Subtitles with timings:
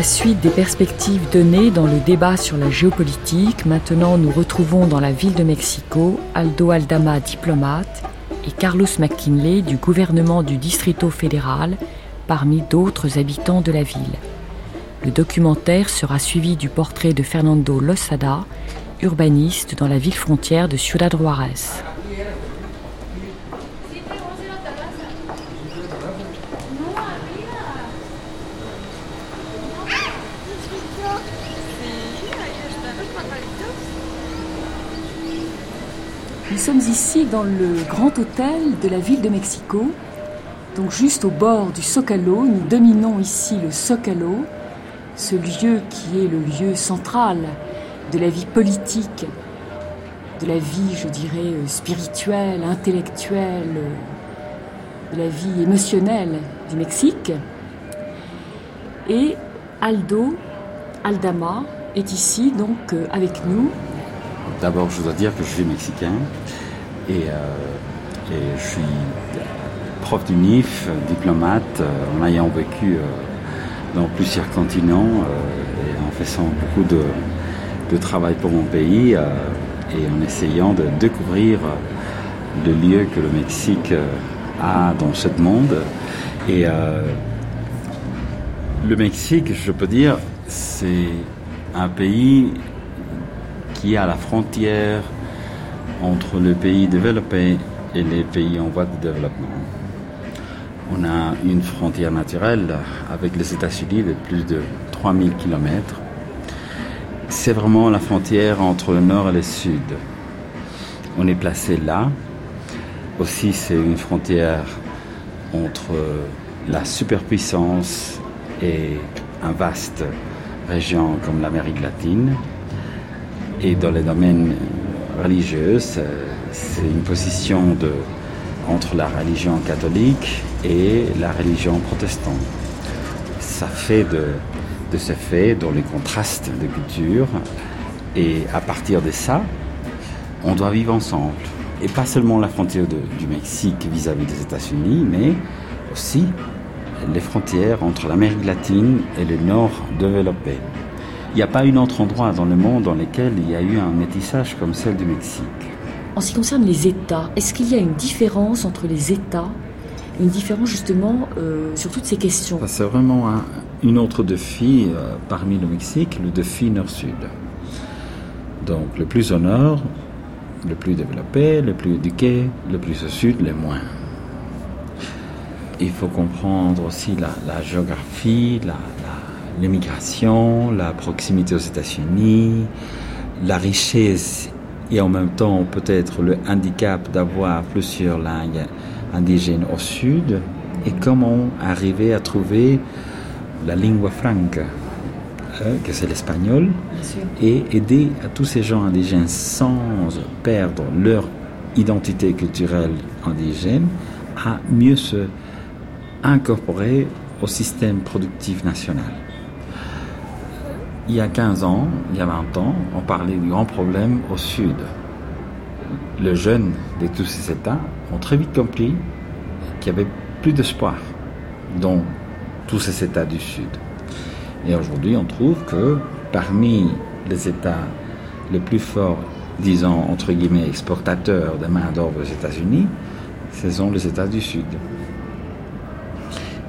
[0.00, 4.98] la suite des perspectives données dans le débat sur la géopolitique, maintenant nous retrouvons dans
[4.98, 8.02] la ville de Mexico Aldo Aldama, diplomate,
[8.46, 11.76] et Carlos McKinley du gouvernement du Distrito fédéral,
[12.26, 14.16] parmi d'autres habitants de la ville.
[15.04, 18.46] Le documentaire sera suivi du portrait de Fernando Losada,
[19.02, 21.82] urbaniste dans la ville frontière de Ciudad Juárez.
[36.90, 39.92] Ici dans le grand hôtel de la ville de Mexico,
[40.74, 42.44] donc juste au bord du Zocalo.
[42.44, 44.44] Nous dominons ici le Zocalo,
[45.14, 47.38] ce lieu qui est le lieu central
[48.12, 49.24] de la vie politique,
[50.40, 53.76] de la vie, je dirais, spirituelle, intellectuelle,
[55.12, 57.32] de la vie émotionnelle du Mexique.
[59.08, 59.36] Et
[59.80, 60.34] Aldo
[61.04, 61.62] Aldama
[61.94, 63.70] est ici donc avec nous
[64.60, 66.12] D'abord, je dois dire que je suis mexicain
[67.08, 68.80] et, euh, et je suis
[70.02, 71.88] prof d'UNIF, diplomate, euh,
[72.18, 75.24] en ayant vécu euh, dans plusieurs continents
[75.84, 77.02] et en faisant beaucoup de,
[77.90, 81.58] de, travail pour mon pays et en essayant de découvrir
[82.64, 83.92] le lieu que le Mexique
[84.62, 85.74] a dans ce monde.
[86.48, 86.66] Et
[88.88, 91.08] le Mexique, je peux dire, c'est
[91.74, 92.52] un pays
[93.74, 95.02] qui est à la frontière
[96.02, 97.58] entre le pays développé
[97.94, 99.48] et les pays en voie de développement.
[100.92, 102.76] On a une frontière naturelle
[103.12, 104.60] avec les États-Unis de plus de
[104.92, 106.00] 3000 km.
[107.28, 109.80] C'est vraiment la frontière entre le nord et le sud.
[111.18, 112.10] On est placé là.
[113.20, 114.64] Aussi, c'est une frontière
[115.54, 115.92] entre
[116.68, 118.20] la superpuissance
[118.62, 118.96] et
[119.42, 120.04] un vaste
[120.68, 122.34] région comme l'Amérique latine.
[123.62, 124.54] Et dans les domaines
[125.20, 126.02] religieux, c'est
[126.82, 127.76] une position
[128.68, 132.34] entre la religion catholique et la religion protestante.
[133.38, 137.26] Ça fait de, ce fait dans les contrastes de culture.
[138.16, 139.42] Et à partir de ça,
[140.44, 141.34] on doit vivre ensemble.
[141.82, 145.32] Et pas seulement la frontière du Mexique vis-à-vis -vis des États-Unis, mais
[145.92, 146.24] aussi
[147.14, 150.58] les frontières entre l'Amérique latine et le nord développé.
[151.32, 153.62] Il n'y a pas un autre endroit dans le monde dans lequel il y a
[153.62, 155.44] eu un métissage comme celle du Mexique.
[156.16, 159.48] En ce qui concerne les États, est-ce qu'il y a une différence entre les États?
[160.18, 162.58] Une différence justement euh, sur toutes ces questions?
[162.66, 163.44] C'est vraiment un,
[163.84, 167.14] une autre défi euh, parmi le Mexique, le défi nord-sud.
[168.66, 169.80] Donc le plus au nord,
[170.68, 173.80] le plus développé, le plus éduqué, le plus au sud, le moins.
[175.80, 178.74] Il faut comprendre aussi la, la géographie, la,
[179.60, 182.66] l'immigration, la proximité aux États-Unis,
[183.44, 184.50] la richesse
[184.90, 188.66] et en même temps peut-être le handicap d'avoir plusieurs langues
[189.14, 190.40] indigènes au sud
[190.86, 192.80] et comment arriver à trouver
[193.66, 194.62] la lingua franca,
[195.62, 196.68] euh, que c'est l'espagnol,
[197.42, 199.76] et aider à tous ces gens indigènes sans
[200.42, 201.28] perdre leur
[201.76, 202.94] identité culturelle
[203.26, 203.86] indigène
[204.36, 205.26] à mieux se
[206.22, 207.06] incorporer
[207.42, 209.29] au système productif national.
[211.08, 214.20] Il y a 15 ans, il y a 20 ans, on parlait du grand problème
[214.32, 214.76] au sud.
[216.20, 217.78] Les jeunes de tous ces États
[218.12, 218.94] ont très vite compris
[219.80, 220.10] qu'il n'y avait
[220.42, 220.94] plus d'espoir
[221.80, 222.02] dans
[222.66, 223.68] tous ces États du sud.
[224.68, 225.98] Et aujourd'hui, on trouve que
[226.32, 226.90] parmi
[227.28, 227.86] les États
[228.52, 229.18] les plus forts,
[229.58, 232.86] disons entre guillemets exportateurs de main-d'œuvre aux États-Unis,
[233.52, 234.66] ce sont les États du sud.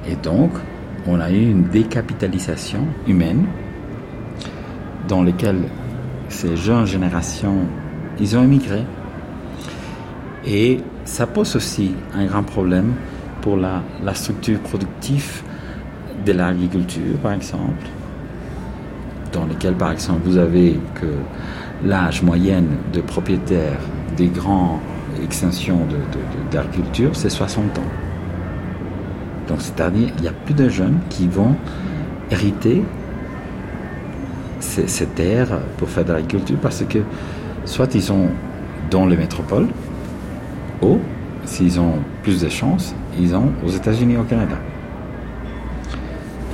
[0.08, 0.52] Et donc,
[1.08, 3.46] on a eu une décapitalisation humaine
[5.12, 5.64] dans laquelle
[6.30, 7.58] ces jeunes générations,
[8.18, 8.82] ils ont émigré.
[10.48, 12.94] Et ça pose aussi un grand problème
[13.42, 15.44] pour la, la structure productive
[16.26, 17.86] de l'agriculture, par exemple,
[19.34, 21.08] dans lequel, par exemple, vous avez que
[21.86, 22.64] l'âge moyen
[22.94, 23.82] de propriétaires
[24.16, 24.80] des grandes
[25.22, 25.80] extensions
[26.52, 27.82] d'agriculture, de, c'est 60 ans.
[29.50, 31.56] Donc, c'est-à-dire, il y a plus de jeunes qui vont
[32.30, 32.82] hériter
[34.62, 37.00] ces, terres pour faire de l'agriculture parce que
[37.66, 38.30] soit ils sont
[38.90, 39.68] dans les métropoles,
[40.82, 41.00] ou
[41.46, 44.56] s'ils ont plus de chance, ils sont aux États-Unis au Canada.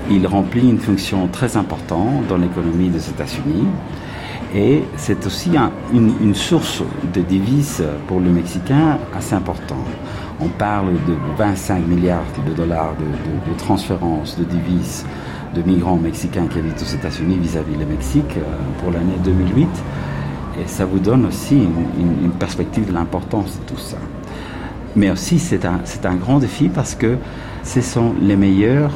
[0.09, 3.67] Il remplit une fonction très importante dans l'économie des États-Unis
[4.55, 5.51] et c'est aussi
[5.93, 6.81] une, source
[7.13, 9.85] de devises pour le Mexicain assez importante.
[10.39, 15.05] On parle de 25 milliards de dollars de, de, transférences de devises
[15.53, 18.41] de migrants mexicains qui habitent aux États-Unis vis-à-vis le Mexique euh,
[18.81, 19.67] pour l'année 2008.
[20.61, 23.97] Et ça vous donne aussi une, une perspective de l'importance de tout ça.
[24.95, 27.17] Mais aussi, c'est un, un grand défi parce que
[27.63, 28.91] ce sont les meilleurs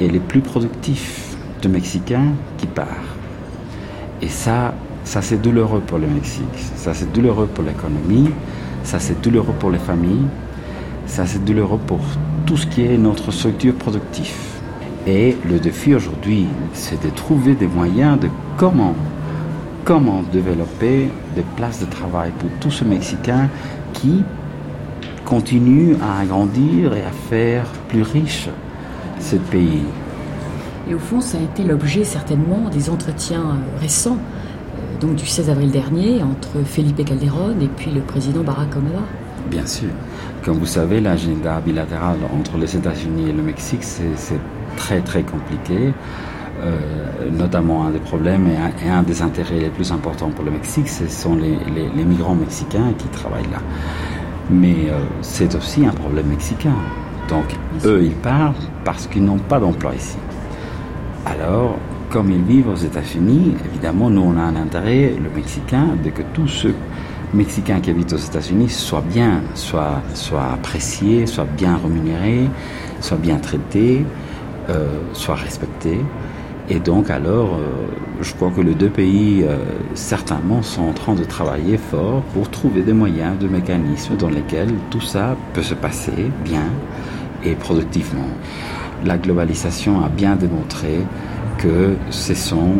[0.00, 2.88] et les plus productifs de Mexicains qui partent.
[4.22, 6.44] Et ça, ça c'est douloureux pour le Mexique,
[6.76, 8.30] ça c'est douloureux pour l'économie,
[8.84, 10.26] ça c'est douloureux pour les familles,
[11.06, 12.00] ça c'est douloureux pour
[12.46, 14.57] tout ce qui est notre structure productive.
[15.06, 18.94] Et le défi aujourd'hui, c'est de trouver des moyens de comment,
[19.84, 23.48] comment développer des places de travail pour tous ces Mexicains
[23.94, 24.22] qui
[25.24, 28.48] continuent à agrandir et à faire plus riche
[29.20, 29.82] ce pays.
[30.88, 35.26] Et au fond, ça a été l'objet certainement des entretiens euh, récents, euh, donc du
[35.26, 39.04] 16 avril dernier, entre Felipe Calderón et puis le président Barack Obama.
[39.50, 39.90] Bien sûr.
[40.44, 44.40] Comme vous savez, l'agenda bilatéral entre les États-Unis et le Mexique, c'est
[44.82, 45.92] très très compliqué.
[46.60, 48.48] Euh, notamment un des problèmes
[48.84, 51.56] et un, des intérêts les plus importants pour le Mexique, ce sont les,
[51.96, 53.62] les, migrants mexicains qui travaillent là.
[54.50, 54.90] Mais
[55.20, 56.74] c'est aussi un problème mexicain.
[57.28, 57.44] Donc
[57.84, 60.16] eux, ils partent parce qu'ils n'ont pas d'emploi ici.
[61.26, 61.76] Alors,
[62.10, 66.22] comme ils vivent aux États-Unis, évidemment, nous, on a un intérêt, le Mexicain, de que
[66.32, 66.74] tous ceux
[67.34, 72.48] Mexicains qui habitent aux États-Unis soient bien, soient, soient appréciés, soient bien rémunérés,
[73.00, 74.06] soient bien traités,
[74.70, 76.00] euh, soient respectés.
[76.70, 77.86] Et donc, alors, euh,
[78.20, 79.56] je crois que les deux pays, euh,
[79.94, 84.74] certainement, sont en train de travailler fort pour trouver des moyens, de mécanismes dans lesquels
[84.90, 86.66] tout ça peut se passer bien
[87.42, 88.28] et productivement.
[89.06, 90.98] La globalisation a bien démontré
[91.56, 92.74] que ce sont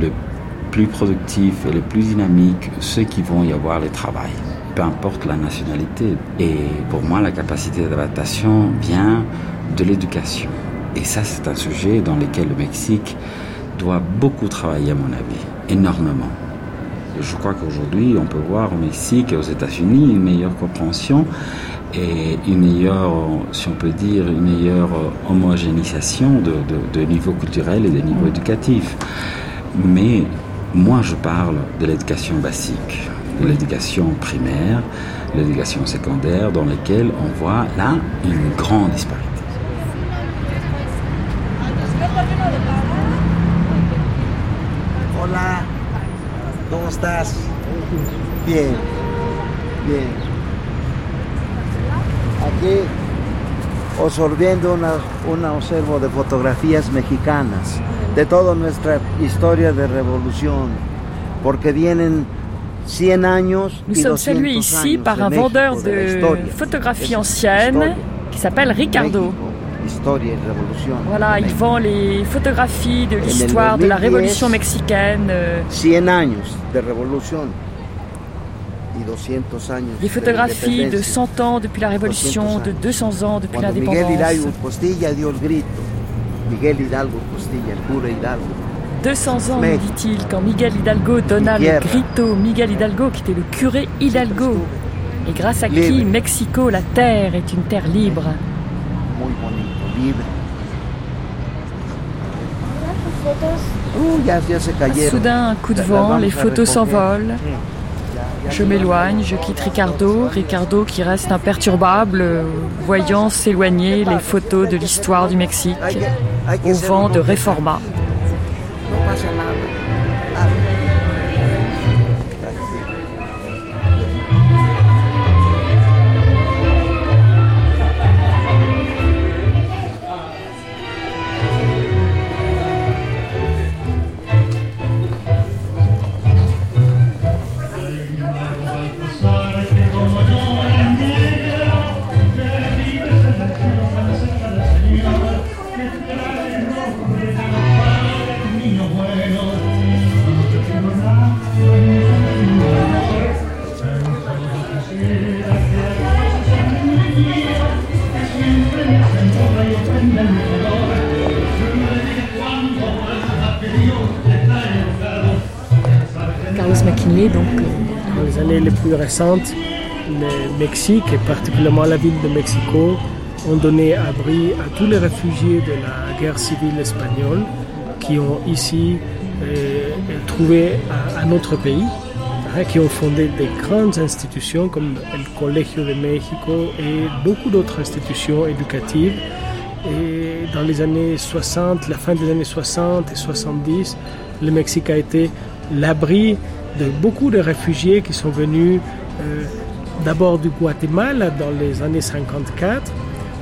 [0.00, 0.10] le
[0.70, 4.30] plus productifs et les plus dynamiques ceux qui vont y avoir le travail,
[4.74, 6.16] peu importe la nationalité.
[6.40, 6.56] Et
[6.88, 9.24] pour moi, la capacité d'adaptation vient
[9.76, 10.48] de l'éducation.
[10.96, 13.16] Et ça, c'est un sujet dans lequel le Mexique
[13.78, 16.30] doit beaucoup travailler, à mon avis, énormément.
[17.20, 21.26] Je crois qu'aujourd'hui, on peut voir au Mexique et aux États-Unis une meilleure compréhension
[21.94, 23.12] et une meilleure,
[23.52, 24.90] si on peut dire, une meilleure
[25.28, 28.96] homogénéisation de, de, de niveaux culturels et de niveaux éducatifs.
[29.84, 30.24] Mais
[30.74, 33.08] moi, je parle de l'éducation basique,
[33.40, 34.82] de l'éducation primaire,
[35.34, 37.94] l'éducation secondaire, dans laquelle on voit là
[38.24, 39.15] une grande disparité.
[46.86, 47.34] ¿Cómo estás?
[48.46, 48.76] Bien,
[49.86, 50.08] bien.
[52.46, 52.78] aquí
[54.00, 54.92] absorbiendo una,
[55.28, 57.80] una observo de fotografías mexicanas
[58.14, 60.68] de toda nuestra historia de revolución,
[61.42, 62.24] porque vienen
[62.86, 63.82] 100 años.
[63.88, 67.96] Nous sommes salués ici par un vendeur de photographies anciennes
[68.30, 69.32] qui s'appelle Ricardo.
[71.08, 75.30] Voilà, il vend les photographies de l'histoire de la révolution mexicaine.
[75.70, 76.36] 100 años
[76.72, 76.80] de.
[80.00, 83.94] Des photographies de 100 ans depuis la Révolution, de 200 ans depuis l'indépendance.
[89.02, 92.34] 200 ans, dit-il, quand Miguel Hidalgo donna le grito.
[92.34, 94.56] Miguel Hidalgo, qui était le curé Hidalgo,
[95.28, 98.24] et grâce à qui Mexico, la terre, est une terre libre.
[105.10, 107.34] Soudain, un coup de vent, les photos s'envolent.
[108.50, 112.44] Je m'éloigne, je quitte Ricardo, Ricardo qui reste imperturbable,
[112.86, 115.76] voyant s'éloigner les photos de l'histoire du Mexique
[116.64, 117.80] au vent de Reforma.
[168.62, 169.52] Les plus récentes,
[170.08, 172.96] le Mexique et particulièrement la ville de Mexico
[173.46, 177.42] ont donné abri à tous les réfugiés de la guerre civile espagnole
[178.00, 178.96] qui ont ici
[179.42, 179.90] euh,
[180.26, 181.84] trouvé un, un autre pays,
[182.56, 187.78] hein, qui ont fondé des grandes institutions comme le Colegio de México et beaucoup d'autres
[187.80, 189.20] institutions éducatives.
[189.84, 193.98] Et dans les années 60, la fin des années 60 et 70,
[194.42, 195.30] le Mexique a été
[195.74, 196.38] l'abri
[196.78, 198.80] de beaucoup de réfugiés qui sont venus
[199.20, 199.44] euh,
[200.04, 202.92] d'abord du Guatemala dans les années 54,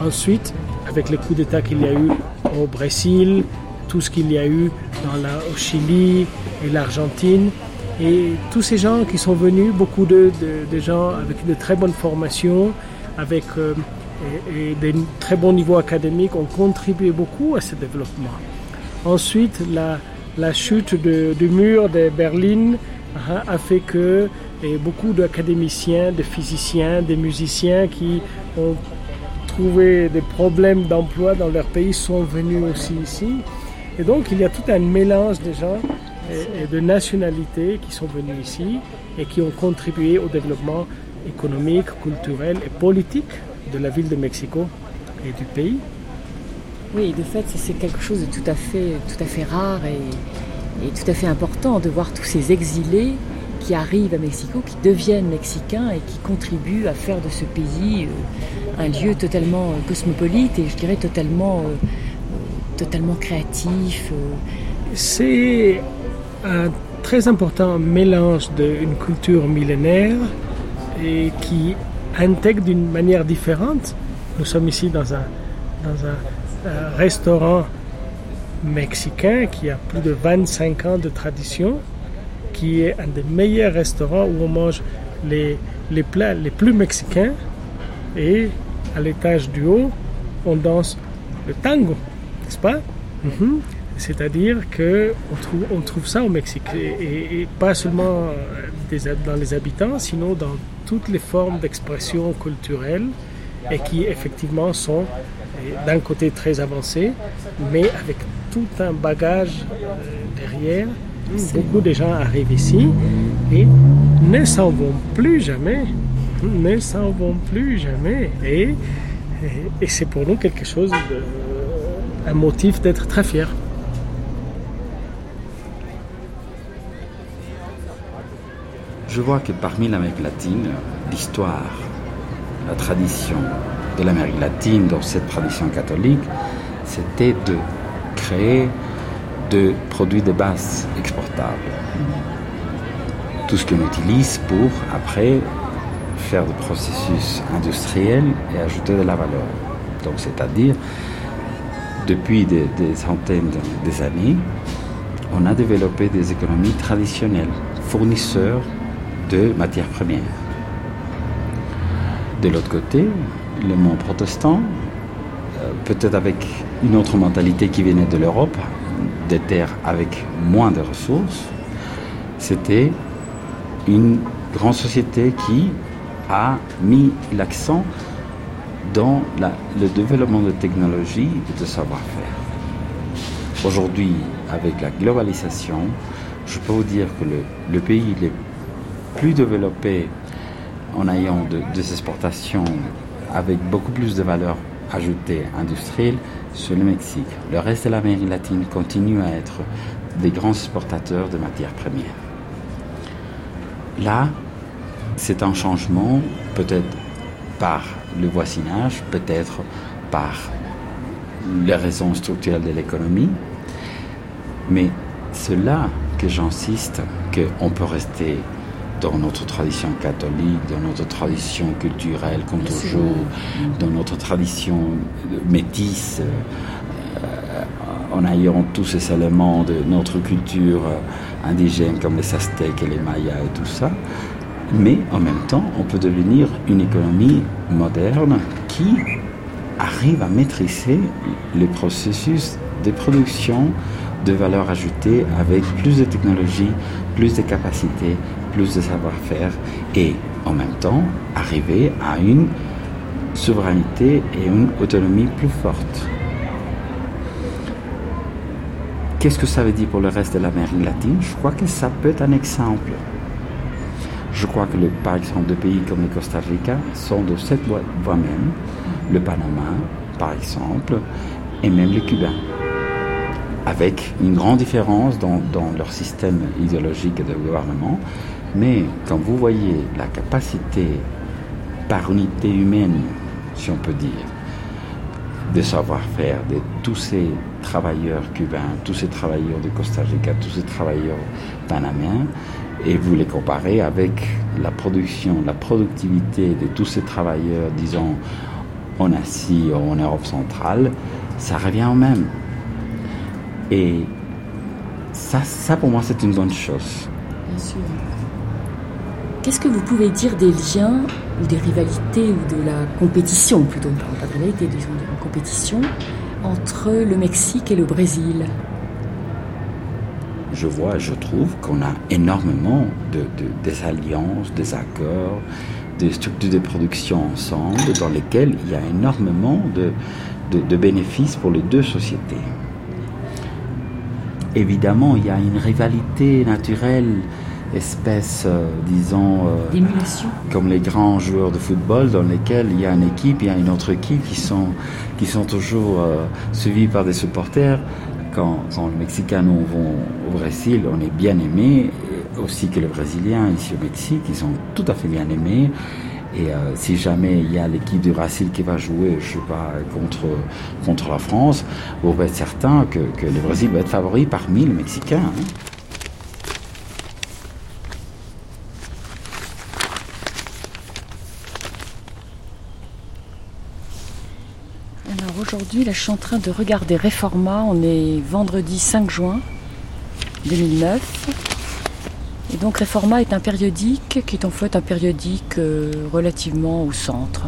[0.01, 0.55] ensuite
[0.89, 2.11] avec les coups d'État qu'il y a eu
[2.61, 3.45] au Brésil,
[3.89, 4.71] tout ce qu'il y a eu
[5.05, 6.27] dans la, au Chili
[6.65, 7.51] et l'Argentine,
[8.01, 10.31] et tous ces gens qui sont venus, beaucoup de,
[10.79, 12.73] gens avec de très bonnes formations,
[13.19, 13.75] avec euh,
[14.81, 18.31] des très bons niveaux académiques, ont contribué beaucoup à ce développement.
[19.05, 22.75] Ensuite, la, chute du mur de Berlin
[23.47, 24.29] a fait que
[24.63, 28.21] et beaucoup d'académiciens, de physiciens, des musiciens qui
[28.59, 28.75] ont
[29.47, 33.37] trouvé des problèmes d'emploi dans leur pays sont venus aussi ici.
[33.99, 35.79] Et donc il y a tout un mélange de gens
[36.31, 38.79] et, et de nationalités qui sont venus ici
[39.19, 40.87] et qui ont contribué au développement
[41.27, 43.31] économique, culturel et politique
[43.73, 44.67] de la ville de Mexico
[45.25, 45.79] et du pays.
[46.95, 49.99] Oui, de fait, c'est quelque chose de tout à fait, tout à fait rare et,
[50.83, 53.15] et tout à fait important de voir tous ces exilés
[53.61, 58.07] qui arrivent à Mexico, qui deviennent mexicains et qui contribuent à faire de ce pays
[58.07, 61.75] euh, un lieu totalement euh, cosmopolite et je dirais totalement, euh,
[62.77, 64.13] totalement créatif.
[64.95, 65.81] C'est
[66.45, 66.71] un
[67.03, 70.17] très important mélange d'une culture millénaire
[71.03, 71.75] et qui
[72.19, 73.95] intègre d'une manière différente.
[74.39, 75.25] Nous sommes ici dans un,
[75.85, 77.65] dans un restaurant
[78.65, 81.79] mexicain qui a plus de 25 ans de tradition
[82.53, 84.83] qui est un des meilleurs restaurants où on mange
[85.29, 85.59] les,
[85.91, 87.33] les plats les plus mexicains
[88.17, 88.49] et
[88.97, 89.91] à l'étage du haut,
[90.47, 90.97] on danse
[91.47, 91.97] le tango,
[92.43, 92.81] n'est-ce pas?
[93.25, 93.61] -hmm.
[93.97, 98.31] C'est-à-dire qu'on trouve, on trouve ça au Mexique, et, et, pas seulement
[98.91, 100.57] des, dans les habitants, sinon dans
[100.87, 103.07] toutes les formes d'expression culturelle,
[103.71, 105.05] et qui effectivement sont
[105.87, 107.13] d'un côté très avancés,
[107.73, 108.17] mais avec
[108.55, 109.65] tout un bagage
[110.37, 110.87] derrière
[111.55, 112.87] Beaucoup de gens arrivent ici
[113.53, 113.67] et
[114.23, 115.85] ne s'en vont plus jamais.
[116.43, 118.31] Ne s'en vont plus jamais.
[118.45, 118.77] Et, et,
[119.81, 123.49] et c'est pour nous quelque chose, de, un motif d'être très fier.
[129.09, 130.69] Je vois que parmi l'Amérique latine,
[131.11, 131.71] l'histoire,
[132.69, 133.39] la tradition
[133.99, 136.23] de l'Amérique latine, dans cette tradition catholique,
[136.85, 137.57] c'était de
[139.51, 141.71] de produits de base exportables.
[143.49, 145.41] Tout ce qu'on utilise pour, après,
[146.17, 149.47] faire des processus industriels et ajouter de la valeur.
[150.03, 150.75] Donc, c'est-à-dire,
[152.07, 153.51] depuis des, centaines
[153.85, 154.37] des années,
[155.33, 157.53] on a développé des économies traditionnelles,
[157.83, 158.63] fournisseurs
[159.31, 160.21] de matières premières.
[162.43, 163.07] De l'autre côté,
[163.67, 164.61] le monde protestant,
[165.85, 166.37] peut-être avec
[166.83, 168.57] une autre mentalité qui venait de l'Europe,
[169.29, 171.45] des terres avec moins de ressources,
[172.39, 172.93] c'était
[173.87, 174.19] une
[174.55, 175.71] grande société qui
[176.31, 177.85] a mis l'accent
[178.93, 182.35] dans le développement de technologies et de savoir-faire.
[183.67, 184.13] Aujourd'hui,
[184.51, 185.81] avec la globalisation,
[186.47, 188.31] je peux vous dire que le, le pays le
[189.17, 190.09] plus développé
[190.97, 192.65] en ayant de, des exportations
[193.33, 194.57] avec beaucoup plus de valeur
[194.93, 196.17] ajoutée industrielle,
[196.53, 197.27] sur le Mexique.
[197.51, 199.61] Le reste de l'Amérique latine continue à être
[200.21, 202.05] des grands exportateurs de matières premières.
[204.01, 204.29] Là,
[205.17, 206.21] c'est un changement
[206.55, 206.97] peut-être
[207.59, 207.83] par
[208.21, 209.63] le voisinage, peut-être
[210.11, 210.35] par
[211.65, 213.31] les raisons structurelles de l'économie,
[214.71, 214.91] mais
[215.33, 215.89] c'est là
[216.19, 218.39] que j'insiste qu'on peut rester
[219.01, 223.17] dans notre tradition catholique, dans notre tradition culturelle, comme toujours,
[223.79, 224.79] dans notre tradition
[225.49, 227.63] métisse, euh,
[228.13, 230.83] en ayant tous ces éléments de notre culture
[231.45, 233.91] indigène, comme les Aztèques et les Mayas et tout ça.
[234.73, 238.97] Mais en même temps, on peut devenir une économie moderne qui
[239.79, 241.01] arrive à maîtriser
[241.55, 243.71] les processus de production
[244.25, 246.71] de valeur ajoutée avec plus de technologie,
[247.15, 248.17] plus de capacités,
[248.55, 249.51] plus de savoir-faire
[249.95, 250.15] et
[250.47, 251.03] en même temps
[251.35, 252.47] arriver à une
[253.35, 256.07] souveraineté et une autonomie plus forte.
[259.19, 261.17] Qu'est-ce que ça veut dire pour le reste de l'Amérique latine?
[261.21, 262.93] Je crois que ça peut être un exemple
[264.33, 267.81] Je crois que, par exemple, des pays comme le Costa Rica sont de cette voie
[268.17, 268.51] même,
[269.13, 269.71] le Panama,
[270.19, 270.99] par exemple,
[271.63, 272.35] et même les Cubains,
[273.65, 277.99] avec une grande différence dans, dans leur système idéologique de gouvernement.
[278.55, 280.87] Mais quand vous voyez la capacité
[281.89, 283.01] par unité humaine,
[283.55, 284.11] si on peut dire,
[285.55, 287.27] de savoir-faire de tous ces
[287.63, 291.19] travailleurs cubains, tous ces travailleurs de Costa Rica, tous ces travailleurs
[291.69, 292.27] panaméens,
[292.87, 294.27] et vous les comparez avec
[294.61, 298.15] la production, la productivité de tous ces travailleurs, disons,
[298.99, 300.93] en Asie ou en Europe centrale,
[301.39, 302.27] ça revient au même.
[303.71, 304.05] Et
[305.13, 307.09] ça, ça pour moi, c'est une bonne chose.
[307.49, 307.79] Bien sûr.
[309.45, 311.03] Qu'est-ce que vous pouvez dire des liens
[311.39, 315.83] ou des rivalités ou de la compétition, plutôt, pas de rivalité, disons, de la compétition
[316.43, 318.47] entre le Mexique et le Brésil?
[320.55, 323.27] Je vois, je trouve qu'on a énormément de,
[323.63, 325.43] des alliances, des accords,
[325.99, 329.93] des structures de production ensemble dans lesquelles il y a énormément de,
[330.59, 332.41] de bénéfices pour les deux sociétés.
[334.55, 337.19] Évidemment, il y a une rivalité naturelle
[337.75, 339.81] espèce, euh, disons, euh,
[340.53, 343.51] comme les grands joueurs de football dans lesquels il y a une équipe, il y
[343.51, 344.69] a une autre équipe qui sont,
[345.19, 347.81] qui sont toujours euh, suivis par des supporters.
[348.35, 349.95] Quand, quand les Mexicains vont
[350.29, 351.91] au Brésil, on est bien aimés,
[352.43, 355.71] aussi que les Brésiliens ici au Mexique, ils sont tout à fait bien aimés.
[356.37, 359.75] Et si jamais il y a l'équipe du Brésil qui va jouer, je sais pas,
[359.93, 360.27] contre,
[360.85, 361.65] contre la France,
[362.03, 365.19] vous pouvez être certain que, que le Brésil va être favori parmi les Mexicains.
[365.19, 365.74] Hein.
[375.83, 377.65] Là, je suis en train de regarder Reforma.
[377.67, 379.41] On est vendredi 5 juin
[380.47, 381.01] 2009.
[382.53, 386.93] Et donc Reforma est un périodique qui est en fait un périodique euh, relativement au
[386.93, 387.47] centre.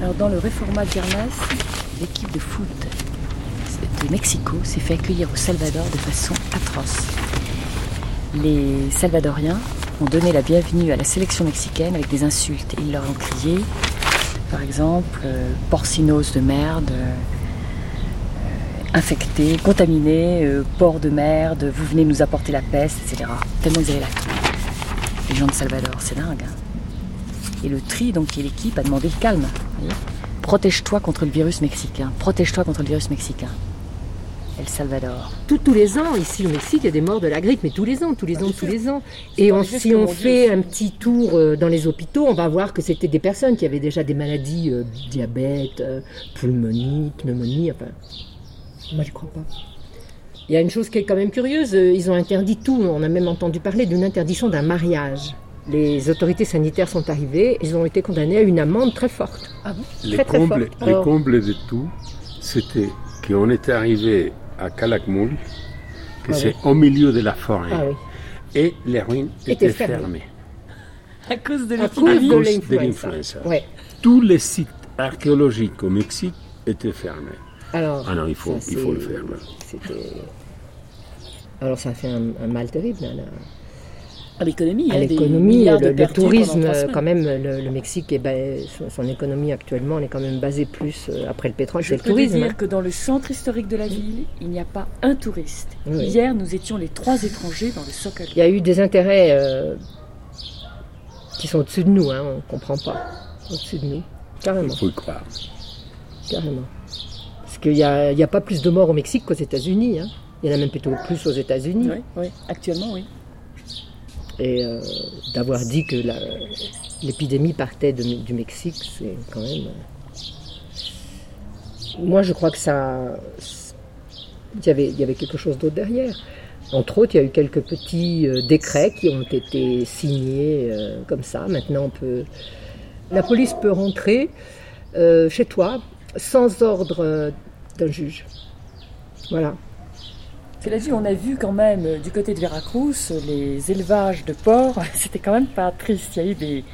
[0.00, 1.28] Alors dans le Reforma Viernes,
[2.00, 2.66] l'équipe de foot
[4.02, 7.06] de Mexico s'est fait accueillir au Salvador de façon atroce.
[8.42, 9.58] Les Salvadoriens
[10.00, 12.74] ont donné la bienvenue à la sélection mexicaine avec des insultes.
[12.78, 13.60] Ils leur ont crié
[14.54, 17.12] par exemple, euh, porcinose de merde, euh,
[18.94, 23.28] infecté, contaminé, euh, porc de merde, vous venez nous apporter la peste, etc.
[23.62, 24.06] Tellement ils avaient la
[25.28, 26.44] Les gens de Salvador, c'est dingue.
[26.44, 26.54] Hein.
[27.64, 29.48] Et le tri, donc, qui est l'équipe, a demandé le calme.
[30.40, 32.12] Protège-toi contre le virus mexicain.
[32.20, 33.48] Protège-toi contre le virus mexicain.
[34.58, 35.32] El Salvador.
[35.48, 37.70] tous les ans, ici au Mexique, il y a des morts de la grippe, mais
[37.70, 39.02] tous les ans, tous les ans, tous les ans.
[39.36, 42.80] Et si on fait un petit tour euh, dans les hôpitaux, on va voir que
[42.80, 46.00] c'était des personnes qui avaient déjà des maladies, euh, diabète, euh,
[46.34, 47.90] pulmonie, pneumonie, enfin.
[48.94, 49.40] Moi, je crois pas.
[50.48, 52.80] Il y a une chose qui est quand même curieuse, ils ont interdit tout.
[52.80, 55.34] On a même entendu parler d'une interdiction d'un mariage.
[55.68, 59.50] Les autorités sanitaires sont arrivées, ils ont été condamnés à une amende très forte.
[59.64, 61.88] Ah bon les, combles, les combles de tout,
[62.42, 62.90] c'était
[63.26, 64.34] qu'on était arrivé
[64.64, 65.36] à Calakmul,
[66.24, 67.70] que ah c'est au milieu de la forêt.
[67.72, 67.84] Ah
[68.54, 70.24] Et les ruines étaient fermées.
[71.30, 73.38] À cause de l'influenza.
[74.02, 76.34] Tous les sites archéologiques au Mexique
[76.66, 77.38] étaient fermés.
[77.72, 79.22] Alors, ah non, il faut, il faut le faire.
[81.62, 82.98] Alors ça fait un, mal terrible.
[83.00, 83.22] Là,
[84.38, 84.90] à l'économie.
[84.90, 90.20] À l'économie, le, tourisme, quand même, le, Mexique, est son, économie actuellement, elle est quand
[90.20, 92.34] même basée plus, euh, après le pétrole, c'est le tourisme.
[92.34, 94.88] Je peux dire que dans le centre historique de la ville, il n'y a pas
[95.02, 95.76] un touriste.
[95.86, 98.26] Hier, nous étions les trois étrangers dans le Socal.
[98.32, 99.76] Il y a eu des intérêts euh,
[101.38, 103.06] qui sont au-dessus de nous, hein, on ne comprend pas.
[103.50, 104.02] Au-dessus de nous,
[104.42, 104.72] carrément.
[104.72, 105.22] Il faut le croire.
[106.28, 106.62] Carrément.
[107.42, 110.00] Parce qu'il n'y a, a, pas plus de morts au Mexique qu'aux États-Unis.
[110.00, 110.06] Hein.
[110.42, 111.88] Il y en a même plutôt plus aux États-Unis.
[111.90, 113.04] Oui, oui, actuellement, oui
[114.38, 114.80] et euh,
[115.34, 115.96] d'avoir dit que
[117.02, 119.68] l'épidémie partait du Mexique, c'est quand même.
[119.68, 119.72] Euh,
[122.00, 123.16] moi, je crois que ça.
[124.56, 126.14] Il y avait, il y avait quelque chose d'autre derrière.
[126.72, 130.70] Entre autres, il y a eu quelques petits euh, décrets qui ont été signés
[131.06, 131.46] comme ça.
[131.48, 132.24] Maintenant, on peut.
[133.10, 134.30] La police peut rentrer
[134.94, 135.82] chez toi
[136.16, 137.32] sans ordre
[137.78, 138.24] d'un juge.
[139.30, 139.54] Voilà.
[140.64, 144.32] Cela dit, on a vu quand même euh, du côté de Veracruz les élevages de
[144.32, 144.80] porcs.
[144.94, 146.16] C'était quand même pas triste.
[146.16, 146.64] Il y a eu des,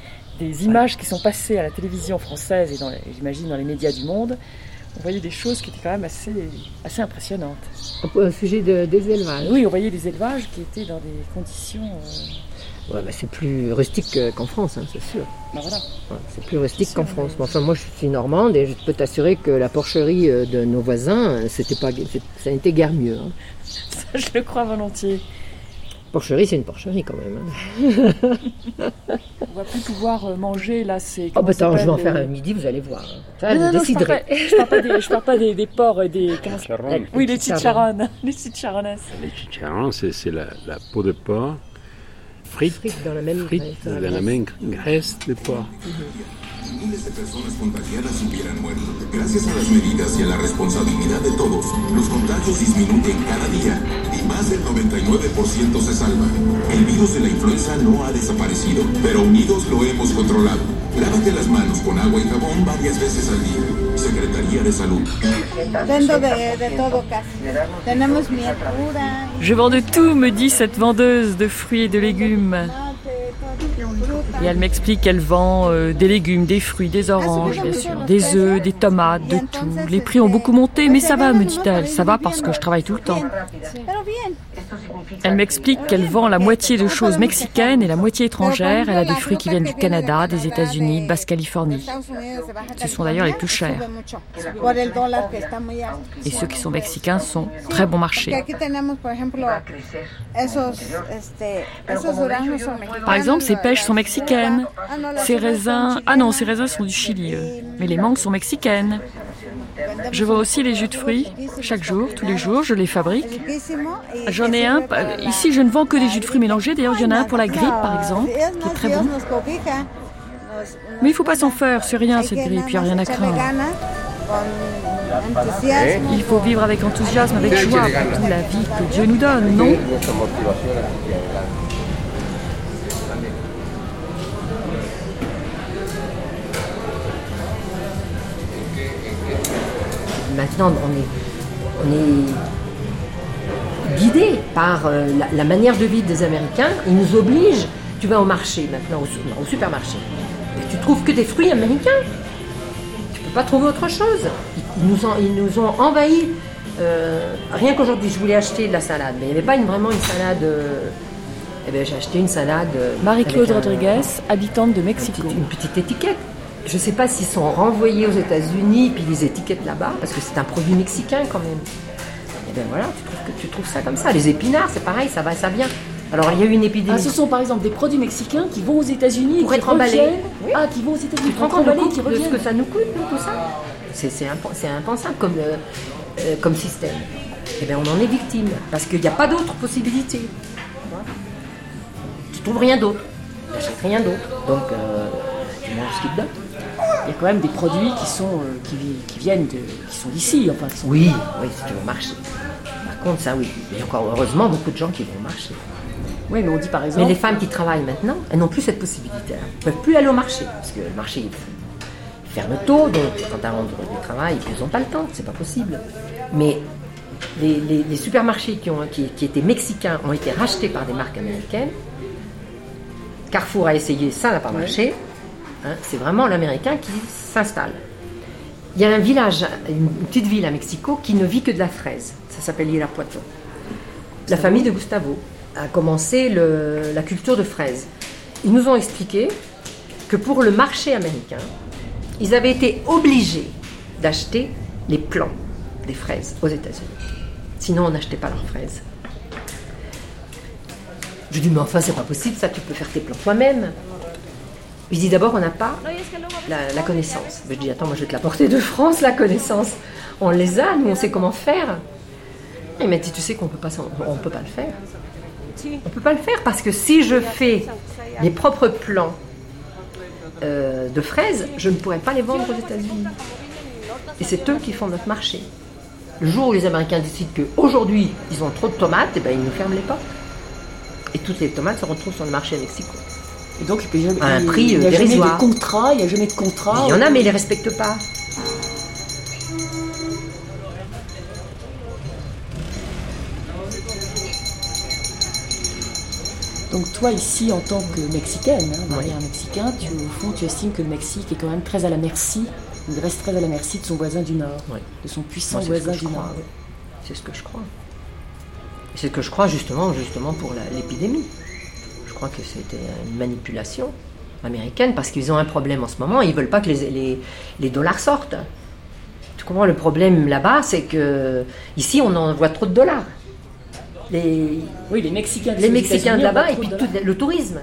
[0.65, 4.39] images qui sont passées à la télévision française et j'imagine dans les médias du monde.
[4.99, 6.33] On voyait des choses qui étaient quand même assez,
[6.85, 7.59] assez impressionnantes.
[8.15, 11.91] Au sujet des élevages Oui, on voyait des élevages qui étaient dans des conditions.
[12.93, 15.27] Euh, ouais, c'est plus rustique qu'en France, hein, c'est sûr.
[15.53, 15.79] Ben voilà.
[16.35, 17.33] c'est plus rustique qu'en France.
[17.39, 20.81] enfin, moi, je suis normande et je peux t'assurer que la porcherie euh, de nos
[20.81, 21.91] voisins, c'était pas,
[22.39, 23.19] ça n'était guère mieux.
[23.19, 23.31] Hein.
[23.71, 25.21] Ça, je le crois volontiers.
[26.13, 27.39] Porcherie, c'est une porcherie quand même.
[27.39, 28.89] Hein.
[29.41, 30.99] On va plus pouvoir euh, manger là.
[30.99, 31.31] C'est.
[31.37, 33.05] Oh bah attends, je vais en faire un midi, vous allez voir.
[33.39, 35.67] Ça, non, non, je parle pas, je parle pas des, je parle pas des, des
[35.67, 36.35] porcs et des.
[36.43, 36.57] Comment
[37.15, 38.09] oui, les chicharrones.
[38.25, 38.97] Les chicharrones.
[39.23, 41.57] Les chicharrones, c'est la, la, peau de porc
[42.43, 43.85] frite, frite dans la même frite graisse.
[43.85, 45.63] Dans la même graisse de porc.
[45.63, 46.40] Mm -hmm.
[46.73, 48.83] Miles de personas contagiadas hubieran muerto.
[49.13, 53.81] Gracias a las medidas y a la responsabilidad de todos, los contagios disminuyen cada día
[54.19, 56.27] y más del 99% se salva.
[56.73, 60.61] El virus de la influenza no ha desaparecido, pero unidos lo hemos controlado.
[60.99, 63.97] Lávate las manos con agua y jabón varias veces al día.
[63.97, 65.03] Secretaría de Salud.
[65.87, 67.29] Vendo de, de todo casi.
[67.85, 69.29] Tenemos miel pura.
[69.41, 72.71] Je vends de tout, me dit cette vendeuse de fruits et de légumes.
[74.43, 78.37] Et elle m'explique qu'elle vend euh, des légumes, des fruits, des oranges, bien sûr, des
[78.37, 79.67] œufs, des tomates, de tout.
[79.89, 81.87] Les prix ont beaucoup monté, mais ça va, me dit-elle.
[81.87, 83.23] Ça va parce que je travaille tout le temps.
[85.25, 88.89] Elle m'explique qu'elle vend la moitié de choses mexicaines et la moitié étrangères.
[88.89, 91.87] Elle a des fruits qui viennent du Canada, des États-Unis, de Basse-Californie.
[92.77, 93.81] Ce sont d'ailleurs les plus chers.
[96.25, 98.45] Et ceux qui sont mexicains sont très bon marché.
[103.05, 104.67] Par exemple, ces pêches sont mexicaines.
[105.25, 107.37] Ces raisins, ah non, ces raisins sont du Chili,
[107.79, 109.01] mais les mangues sont mexicaines.
[110.13, 113.41] Je vends aussi les jus de fruits chaque jour, tous les jours, je les fabrique.
[114.29, 114.83] J'en ai un,
[115.21, 117.19] ici je ne vends que des jus de fruits mélangés, d'ailleurs il y en a
[117.19, 119.07] un pour la grippe par exemple, qui est très bon.
[121.03, 122.99] Mais il ne faut pas s'en faire, c'est rien cette grippe, il n'y a rien
[122.99, 123.39] à craindre.
[126.13, 129.77] Il faut vivre avec enthousiasme, avec joie, pour la vie que Dieu nous donne, non?
[140.41, 141.97] Maintenant, on est,
[143.99, 146.71] guidé par euh, la, manière de vivre des Américains.
[146.87, 147.67] Ils nous obligent.
[148.01, 149.99] Tu vas au marché maintenant, au, supermarché,
[150.59, 152.01] et tu trouves que des fruits américains.
[153.13, 154.25] Tu peux pas trouver autre chose.
[154.79, 156.29] Ils nous ont, ils nous ont envahis.
[156.81, 159.91] Euh, rien qu'aujourd'hui, je voulais acheter de la salade, mais il n'y avait pas vraiment
[159.91, 160.43] une salade.
[160.43, 160.89] Euh,
[161.69, 162.69] eh bien, j'ai acheté une salade.
[163.05, 164.01] Marie-Claude Rodriguez,
[164.31, 165.29] habitante de Mexico.
[165.29, 166.17] une petite étiquette.
[166.71, 170.21] Je ne sais pas s'ils sont renvoyés aux États-Unis, puis les étiquettes là-bas, parce que
[170.21, 171.59] c'est un produit mexicain quand même.
[172.49, 174.13] Et bien voilà, tu trouves, que, tu trouves ça comme ça.
[174.13, 175.67] Les épinards, c'est pareil, ça va, ça vient.
[176.13, 176.97] Alors il y a eu une épidémie.
[176.97, 180.11] Ah, ce sont par exemple des produits mexicains qui vont aux États-Unis pour être emballés.
[180.55, 182.23] Ah, qui vont aux États-Unis pour être emballés, qui reviennent.
[182.23, 183.63] De ce que ça nous coûte, tout ça.
[183.93, 185.57] C'est impensable comme, euh,
[186.21, 186.91] euh, comme système.
[186.91, 190.21] Et eh bien on en est victime parce qu'il n'y a pas d'autre possibilité.
[192.33, 193.01] Tu trouves rien d'autre.
[193.49, 194.47] Tu n'achètes rien d'autre.
[194.47, 195.09] Donc euh,
[195.65, 196.50] tu manges ce qu'ils te donnent
[197.11, 199.97] il y a quand même des produits qui sont euh, qui, qui, viennent de, qui
[199.97, 201.11] sont d'ici enfin oui
[201.43, 202.15] oui tu veux marcher
[202.87, 203.49] par contre ça oui.
[203.73, 205.55] Il y a encore heureusement beaucoup de gens qui vont marcher
[206.31, 208.63] oui mais on dit par exemple mais les femmes qui travaillent maintenant elles n'ont plus
[208.63, 209.35] cette possibilité.
[209.35, 213.03] Elles ne peuvent plus aller au marché parce que le marché il ferme tôt donc
[213.31, 215.81] quand elles rentrent du travail ils n'ont pas le temps c'est pas possible.
[216.33, 216.59] Mais
[217.41, 221.19] les, les, supermarchés qui, ont, qui, qui étaient mexicains ont été rachetés par des marques
[221.19, 221.69] américaines.
[223.31, 224.95] Carrefour a essayé, ça n'a pas marché.
[225.65, 227.73] Hein, c'est vraiment l'Américain qui s'installe.
[228.77, 231.59] Il y a un village, une petite ville à Mexico qui ne vit que de
[231.59, 232.15] la fraise.
[232.29, 233.19] Ça s'appelle Irapuato.
[234.29, 235.19] La famille de Gustavo
[235.57, 237.87] a commencé la culture de fraises.
[238.45, 239.29] Ils nous ont expliqué
[240.09, 241.39] que pour le marché américain,
[242.21, 243.51] ils avaient été obligés
[244.01, 244.51] d'acheter
[244.89, 245.33] les plants
[245.87, 246.89] des fraises aux États-Unis.
[247.59, 248.83] Sinon, on n'achetait pas leurs fraises.
[251.33, 253.73] Je dis, mais enfin, c'est pas possible, ça, tu peux faire tes plants toi-même.
[254.93, 255.79] Il dit d'abord, on n'a pas
[256.49, 257.43] la, connaissance.
[257.49, 259.71] Je dis, attends, moi je vais te l'apporter de France, la connaissance.
[260.21, 261.79] On les a, nous on sait comment faire.
[262.81, 264.73] Il m'a dit, tu sais qu'on on, peut pas le faire.
[265.85, 267.67] On peut pas le faire parce que si je fais
[268.23, 269.15] mes propres plans
[270.43, 273.05] euh, de fraises, je ne pourrais pas les vendre aux États-Unis.
[274.21, 275.41] Et c'est eux qui font notre marché.
[276.21, 279.43] Le jour où les Américains décident qu'aujourd'hui ils ont trop de tomates, eh ben, ils
[279.43, 280.01] nous ferment les portes.
[281.15, 282.93] Et toutes les tomates se retrouvent sur le marché à Mexico.
[283.61, 286.09] Et donc, il à un prix Il n'y a jamais de contrat, il n'y a
[286.09, 286.85] jamais de contrat.
[286.87, 287.97] Il y en a, mais ils ne les respectent pas.
[296.71, 300.83] Donc toi ici en tant que mexicaine, hein, mexicain, tu, au fond tu estimes que
[300.83, 302.47] le Mexique est quand même très à la merci,
[302.89, 304.63] il reste très à la merci de son voisin du Nord,
[305.03, 306.35] de son puissant voisin du Nord.
[307.05, 307.63] C'est ce que je crois.
[308.95, 311.25] C'est ce que je crois justement, justement pour l'épidémie
[312.21, 313.91] crois que c'était une manipulation
[314.45, 316.21] américaine parce qu'ils ont un problème en ce moment.
[316.21, 317.19] Ils veulent pas que les,
[317.59, 318.37] les, dollars sortent.
[319.39, 321.45] Tu comprends Le problème là-bas, c'est que
[321.79, 323.05] ici, on envoie trop de dollars.
[324.11, 327.61] les, oui, les Mexicains, les Mexicains de là-bas et puis tout le tourisme.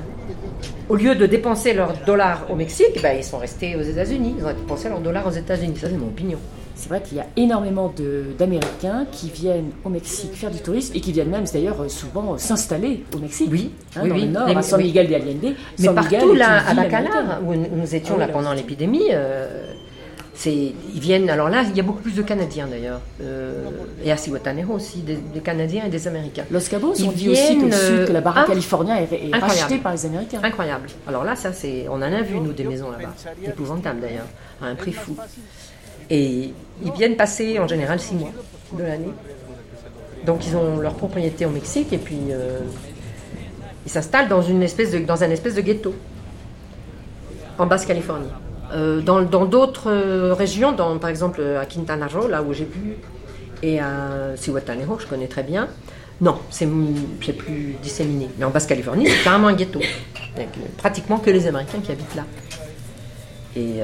[0.89, 4.37] Au lieu de dépenser leurs dollars au Mexique, ben, ils sont restés aux États-Unis.
[4.39, 5.77] Ils ont dépensé leurs dollars aux États-Unis.
[5.79, 6.39] Ça, c'est mon opinion.
[6.77, 7.91] C'est vrai qu'il y a énormément
[8.37, 13.03] d'Américains qui viennent au Mexique faire du tourisme et qui viennent même d'ailleurs souvent s'installer
[13.15, 13.49] au Mexique.
[13.51, 15.55] Oui, hein, dans le nord, à San Miguel de Allende.
[15.79, 19.73] Mais partout là, à Bacalar, où nous étions ah là pendant l'épidémie, euh,
[20.45, 21.29] ils viennent.
[21.29, 23.65] Alors là, il y a beaucoup plus de Canadiens d'ailleurs, euh,
[24.03, 26.45] et à Cihuatanejo aussi, des, Canadiens et des Américains.
[26.51, 30.05] Los Cabos, ils on dit aussi que, la barre californienne est, est rachetée par les
[30.05, 30.39] Américains.
[30.43, 30.89] Incroyable.
[31.07, 33.13] Alors là, ça c'est, on en a vu nous des maisons là-bas,
[33.43, 34.27] épouvantable d'ailleurs,
[34.61, 35.15] à un prix fou.
[36.09, 38.31] Et ils viennent passer en général six mois
[38.73, 39.11] de l'année.
[40.25, 42.59] Donc ils ont leur propriété au Mexique et puis euh,
[43.85, 45.95] ils s'installent dans, une espèce de, dans un espèce de ghetto
[47.57, 48.29] en Basse-Californie.
[48.73, 52.97] Euh, dans d'autres euh, régions, dans, par exemple à Quintana Roo, là où j'ai pu,
[53.63, 55.69] et à Cihuatanejo, je connais très bien,
[56.19, 58.27] non, c'est plus disséminé.
[58.37, 59.79] Mais en Basse-Californie, c'est carrément un ghetto.
[60.35, 62.25] Avec pratiquement que les Américains qui habitent là.
[63.55, 63.81] Et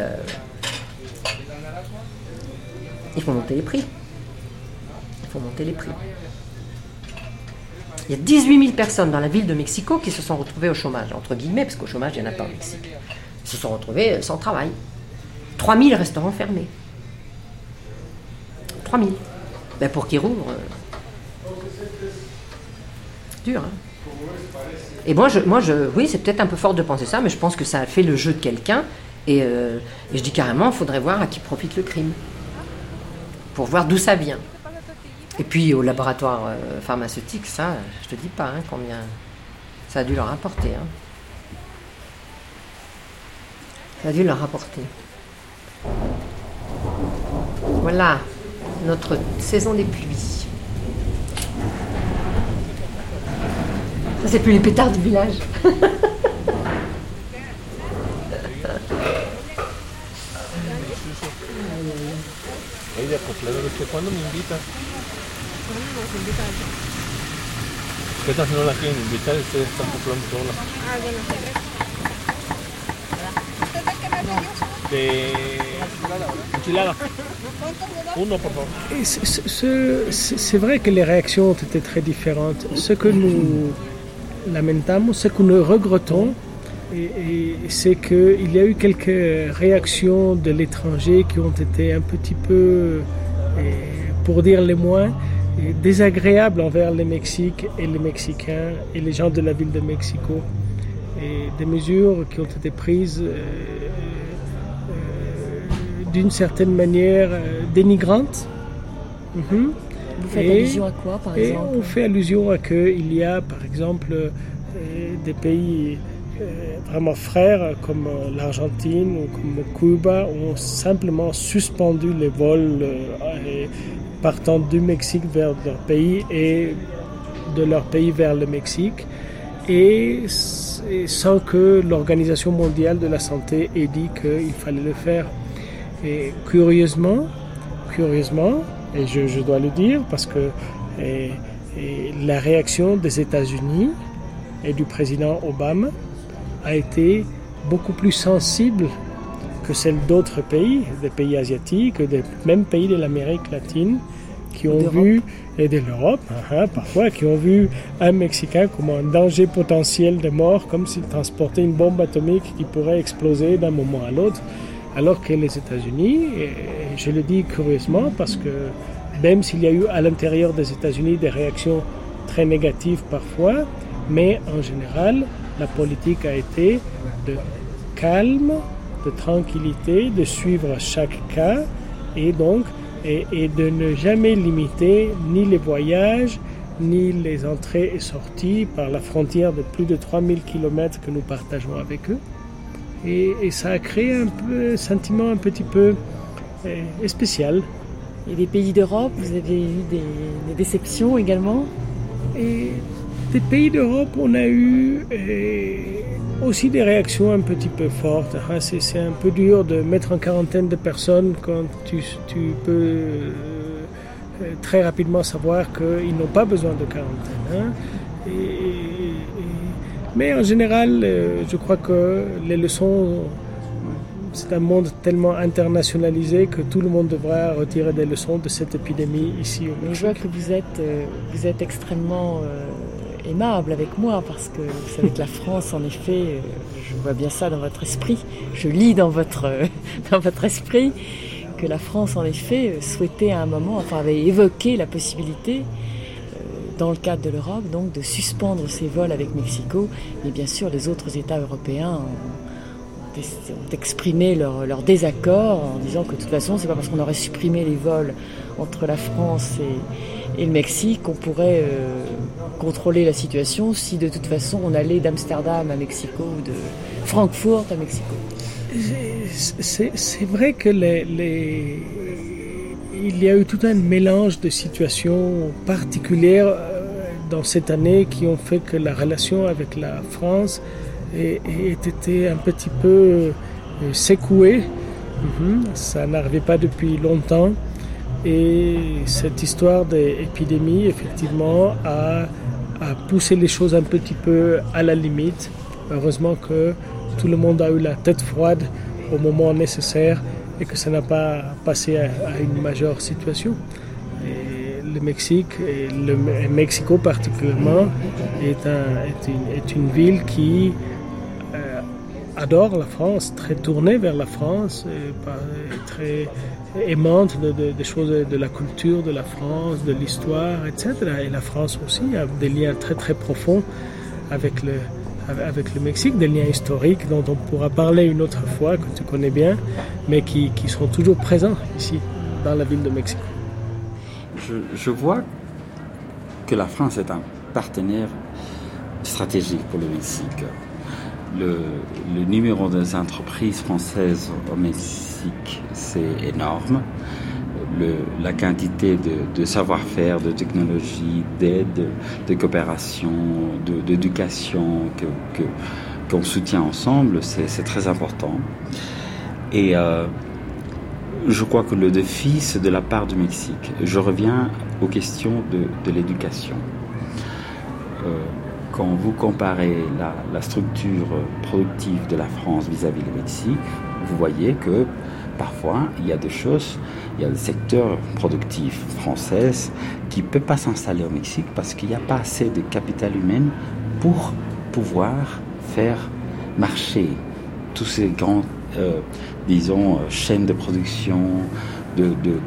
[3.15, 3.83] il faut monter les prix.
[5.23, 5.89] Il faut monter les prix.
[8.09, 10.69] Il y a 18 000 personnes dans la ville de Mexico qui se sont retrouvées
[10.69, 12.89] au chômage, entre guillemets, parce qu'au chômage, il n'y en a pas au Mexique.
[13.45, 14.69] Ils se sont retrouvés sans travail.
[15.57, 16.67] 3 000 restaurants fermés.
[18.83, 19.11] 3 000.
[19.79, 20.49] Ben pour qu'ils rouvrent.
[20.49, 21.49] Euh,
[23.45, 23.71] dur, hein
[25.05, 25.61] Et moi, je, moi
[25.95, 27.85] oui, c'est peut-être un peu fort de penser ça, mais je pense que ça a
[27.85, 28.83] fait le jeu de quelqu'un.
[29.27, 29.79] Et, euh,
[30.13, 32.11] et je dis carrément, il faudrait voir à qui profite le crime
[33.53, 34.39] pour voir d'où ça vient.
[35.39, 38.99] Et puis au laboratoire euh, pharmaceutique, ça, je te dis pas hein, combien
[39.89, 40.69] ça a dû leur apporter.
[40.75, 40.85] Hein.
[44.01, 44.81] Ça a dû leur apporter.
[47.61, 48.19] Voilà
[48.85, 50.45] notre saison des pluies.
[54.21, 55.35] Ça, c'est plus les pétards du village.
[63.01, 63.65] de acoplador.
[63.65, 64.55] ¿Usted cuándo me invita?
[65.67, 66.47] ¿Cuándo nos invita a
[68.25, 69.35] ¿Qué tal si no la quieren invitar?
[69.35, 70.55] Ustedes están acoplando solas.
[70.87, 71.17] Ah, bueno,
[73.63, 75.03] ¿Usted de qué me De
[76.55, 76.95] enchilada.
[78.15, 78.67] Uno, por favor.
[79.03, 82.65] C'est vrai que les réactions ont été très différentes.
[82.75, 83.73] Ce que nous
[84.51, 86.33] lamentamos, ce que nous regrettons,
[86.95, 92.35] et, c'est qu'il y a eu quelques réactions de l'étranger qui ont été un petit
[92.35, 93.01] peu,
[94.23, 95.11] pour dire les moins,
[95.81, 100.41] désagréables envers le Mexique et les Mexicains et les gens de la ville de Mexico.
[101.21, 103.33] Et des mesures qui ont été prises euh,
[104.89, 108.47] euh, d'une certaine manière euh, dénigrantes.
[109.35, 109.71] Mhm.
[110.21, 111.67] Vous faites allusion à quoi, par exemple?
[111.77, 114.31] On fait allusion à qu'il y a, par exemple,
[115.25, 115.97] des pays
[116.41, 123.65] euh, vraiment frères comme l'Argentine ou comme Cuba ont simplement suspendu les vols euh,
[124.21, 126.75] partant du Mexique vers leur pays et
[127.55, 129.05] de leur pays vers le Mexique
[129.69, 130.23] et,
[131.07, 135.25] sans que l'Organisation mondiale de la santé ait dit qu'il fallait le faire.
[136.03, 137.27] Et curieusement,
[137.91, 138.63] curieusement,
[138.95, 140.49] et je, dois le dire parce que
[142.25, 143.91] la réaction des États-Unis
[144.65, 145.87] et du président Obama
[146.65, 147.25] a été
[147.69, 148.85] beaucoup plus sensible
[149.63, 153.99] que celle d'autres pays, des pays asiatiques, des mêmes pays de l'Amérique latine,
[154.53, 155.21] qui ont vu,
[155.57, 156.19] et de l'Europe
[156.51, 161.03] hein, parfois, qui ont vu un Mexicain comme un danger potentiel de mort, comme s'il
[161.03, 164.41] transportait une bombe atomique qui pourrait exploser d'un moment à l'autre.
[164.95, 168.49] Alors que les États-Unis, et je le dis curieusement parce que
[169.23, 171.81] même s'il y a eu à l'intérieur des États-Unis des réactions
[172.27, 173.65] très négatives parfois,
[174.09, 175.25] mais en général,
[175.59, 176.79] la politique a été
[177.27, 177.35] de
[177.95, 178.53] calme,
[179.05, 181.61] de tranquillité, de suivre chaque cas
[182.15, 182.65] et donc
[183.05, 186.39] et, de ne jamais limiter ni les voyages
[186.79, 191.21] ni les entrées et sorties par la frontière de plus de 3000 km que nous
[191.21, 192.17] partageons avec eux.
[193.05, 195.93] Et, ça a créé un, peu, sentiment un petit peu
[196.65, 197.61] eh, spécial.
[198.27, 200.01] Et des pays d'Europe, vous avez eu des,
[200.47, 201.65] des déceptions également?
[202.35, 202.71] Et
[203.33, 208.35] des pays d'Europe, on a eu euh, aussi des réactions un petit peu fortes.
[208.35, 208.59] Hein.
[208.59, 212.03] C'est un peu dur de mettre en quarantaine de personnes quand tu,
[212.63, 213.31] peux euh,
[214.61, 217.49] très rapidement savoir qu'ils n'ont pas besoin de quarantaine.
[217.55, 217.71] Hein.
[220.15, 223.23] mais en général, euh, je crois que les leçons
[224.33, 228.73] c'est un monde tellement internationalisé que tout le monde devrait retirer des leçons de cette
[228.75, 229.93] épidémie ici au Mexique.
[229.93, 232.65] Je vois que vous êtes, euh, vous êtes extrêmement euh,
[233.29, 236.39] aimable avec moi parce que vous savez que la France, en effet, euh,
[236.87, 238.17] je vois bien ça dans votre esprit,
[238.53, 239.49] je lis dans votre,
[240.11, 240.91] dans votre esprit
[241.57, 245.63] que la France, en effet, souhaitait à un moment, enfin avait évoqué la possibilité
[246.77, 249.87] dans le cadre de l'Europe, donc de suspendre ses vols avec Mexico.
[250.23, 253.21] Mais bien sûr, les autres États européens ont,
[253.71, 257.63] exprimé leur, désaccord en disant que de toute façon, c'est pas parce qu'on aurait supprimé
[257.63, 258.13] les vols
[258.57, 259.77] entre la France et,
[260.37, 262.05] le Mexique qu'on pourrait euh,
[262.59, 266.53] contrôler la situation si de toute façon on allait d'Amsterdam à Mexico ou de
[267.05, 268.15] Francfort à Mexico.
[269.59, 271.05] C'est vrai que les
[273.05, 278.25] il y a eu tout un mélange de situations particulières euh, dans cette année qui
[278.25, 280.61] ont fait que la relation avec la France
[281.15, 281.41] ait,
[281.85, 283.31] été un petit peu euh,
[283.91, 284.63] secouée.
[285.21, 285.63] Mhm.
[285.73, 287.51] Ça n'arrivait pas depuis longtemps.
[288.25, 292.25] Et cette histoire d'épidémie, effectivement, a,
[293.07, 295.49] poussé les choses un petit peu à la limite.
[295.89, 296.73] Heureusement que
[297.17, 298.63] tout le monde a eu la tête froide
[299.13, 300.21] au moment nécessaire
[300.59, 302.09] et que ça n'a pas passé à,
[302.39, 303.55] une majeure situation.
[304.21, 306.15] le Mexique, et le
[306.49, 307.87] Mexico particulièrement,
[308.41, 310.73] est, une, ville qui
[311.55, 311.81] euh,
[312.35, 314.85] adore la France, très tournée vers la France,
[315.87, 316.27] très
[316.87, 320.95] aimante des choses de la culture de la France, de l'histoire, etc.
[321.25, 323.63] Et la France aussi a des liens très très profonds
[324.31, 324.73] avec le,
[325.27, 329.03] avec le Mexique, des liens historiques dont on pourra parler une autre fois, que tu
[329.03, 329.57] connais bien,
[330.07, 331.99] mais qui, qui sont toujours présents ici,
[332.43, 332.91] dans la ville de.
[334.37, 335.21] Je, je, vois
[336.47, 337.21] que la France est un
[337.53, 338.09] partenaire
[339.03, 340.43] stratégique pour le Mexique.
[341.39, 341.57] Le,
[342.15, 346.81] le numéro des entreprises françaises au Mexique, c'est énorme
[348.21, 348.97] la quantité
[349.35, 351.89] de, savoir-faire, de technologie, d'aide,
[352.27, 353.11] de coopération,
[353.85, 355.43] d'éducation que,
[356.09, 358.35] qu'on soutient ensemble, c'est très important.
[359.51, 360.05] Et euh,
[361.27, 363.71] je crois que le défi, c'est de la part du Mexique.
[363.83, 364.49] Je reviens
[364.81, 366.55] aux questions de, l'éducation.
[368.05, 368.17] Euh,
[368.73, 371.07] quand vous comparez la, structure
[371.43, 373.57] productive de la France vis-à-vis du Mexique,
[374.07, 374.85] vous voyez que
[375.37, 376.77] parfois il y a des choses
[377.17, 379.51] il y a le secteur productif français
[380.09, 383.15] qui ne peut pas s'installer au Mexique parce qu'il n'y a pas assez de capital
[383.15, 383.43] humain
[383.99, 384.33] pour
[384.71, 385.39] pouvoir
[385.75, 386.09] faire
[386.57, 387.09] marcher
[387.75, 388.43] tous ces grands,
[388.77, 388.99] euh,
[389.47, 391.19] disons, euh, chaînes de production,
[391.97, 392.39] de, de,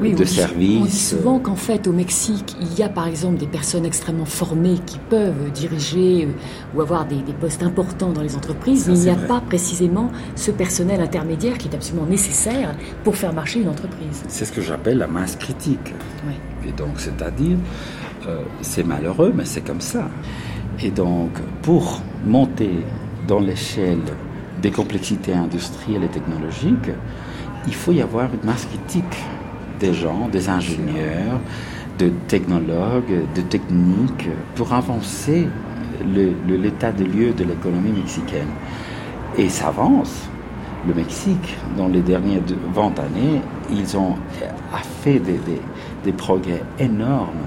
[0.00, 0.80] oui, de services.
[0.80, 4.24] On dit souvent qu'en fait, au Mexique, il y a par exemple des personnes extrêmement
[4.24, 9.02] formées qui peuvent diriger euh, ou avoir des, postes importants dans les entreprises, mais il
[9.02, 13.68] n'y a pas précisément ce personnel intermédiaire qui est absolument nécessaire pour faire marcher une
[13.68, 14.22] entreprise.
[14.28, 15.94] C'est ce que j'appelle la masse critique.
[16.66, 17.56] Et donc, c'est-à-dire,
[18.26, 20.08] euh, c'est malheureux, mais c'est comme ça.
[20.82, 21.30] Et donc,
[21.62, 22.84] pour monter
[23.26, 24.00] dans l'échelle
[24.60, 26.90] des complexités industrielles et technologiques,
[27.66, 29.16] il faut y avoir une masse critique
[29.80, 31.40] des gens, des ingénieurs,
[31.98, 35.48] de technologues, de techniques, pour avancer
[36.48, 38.48] l'état de lieu de l'économie mexicaine.
[39.36, 40.28] Et ça avance.
[40.88, 42.40] Le Mexique, dans les dernières
[42.72, 44.16] 20 années, ils ont
[45.02, 45.20] fait
[46.04, 47.44] des, progrès énormes.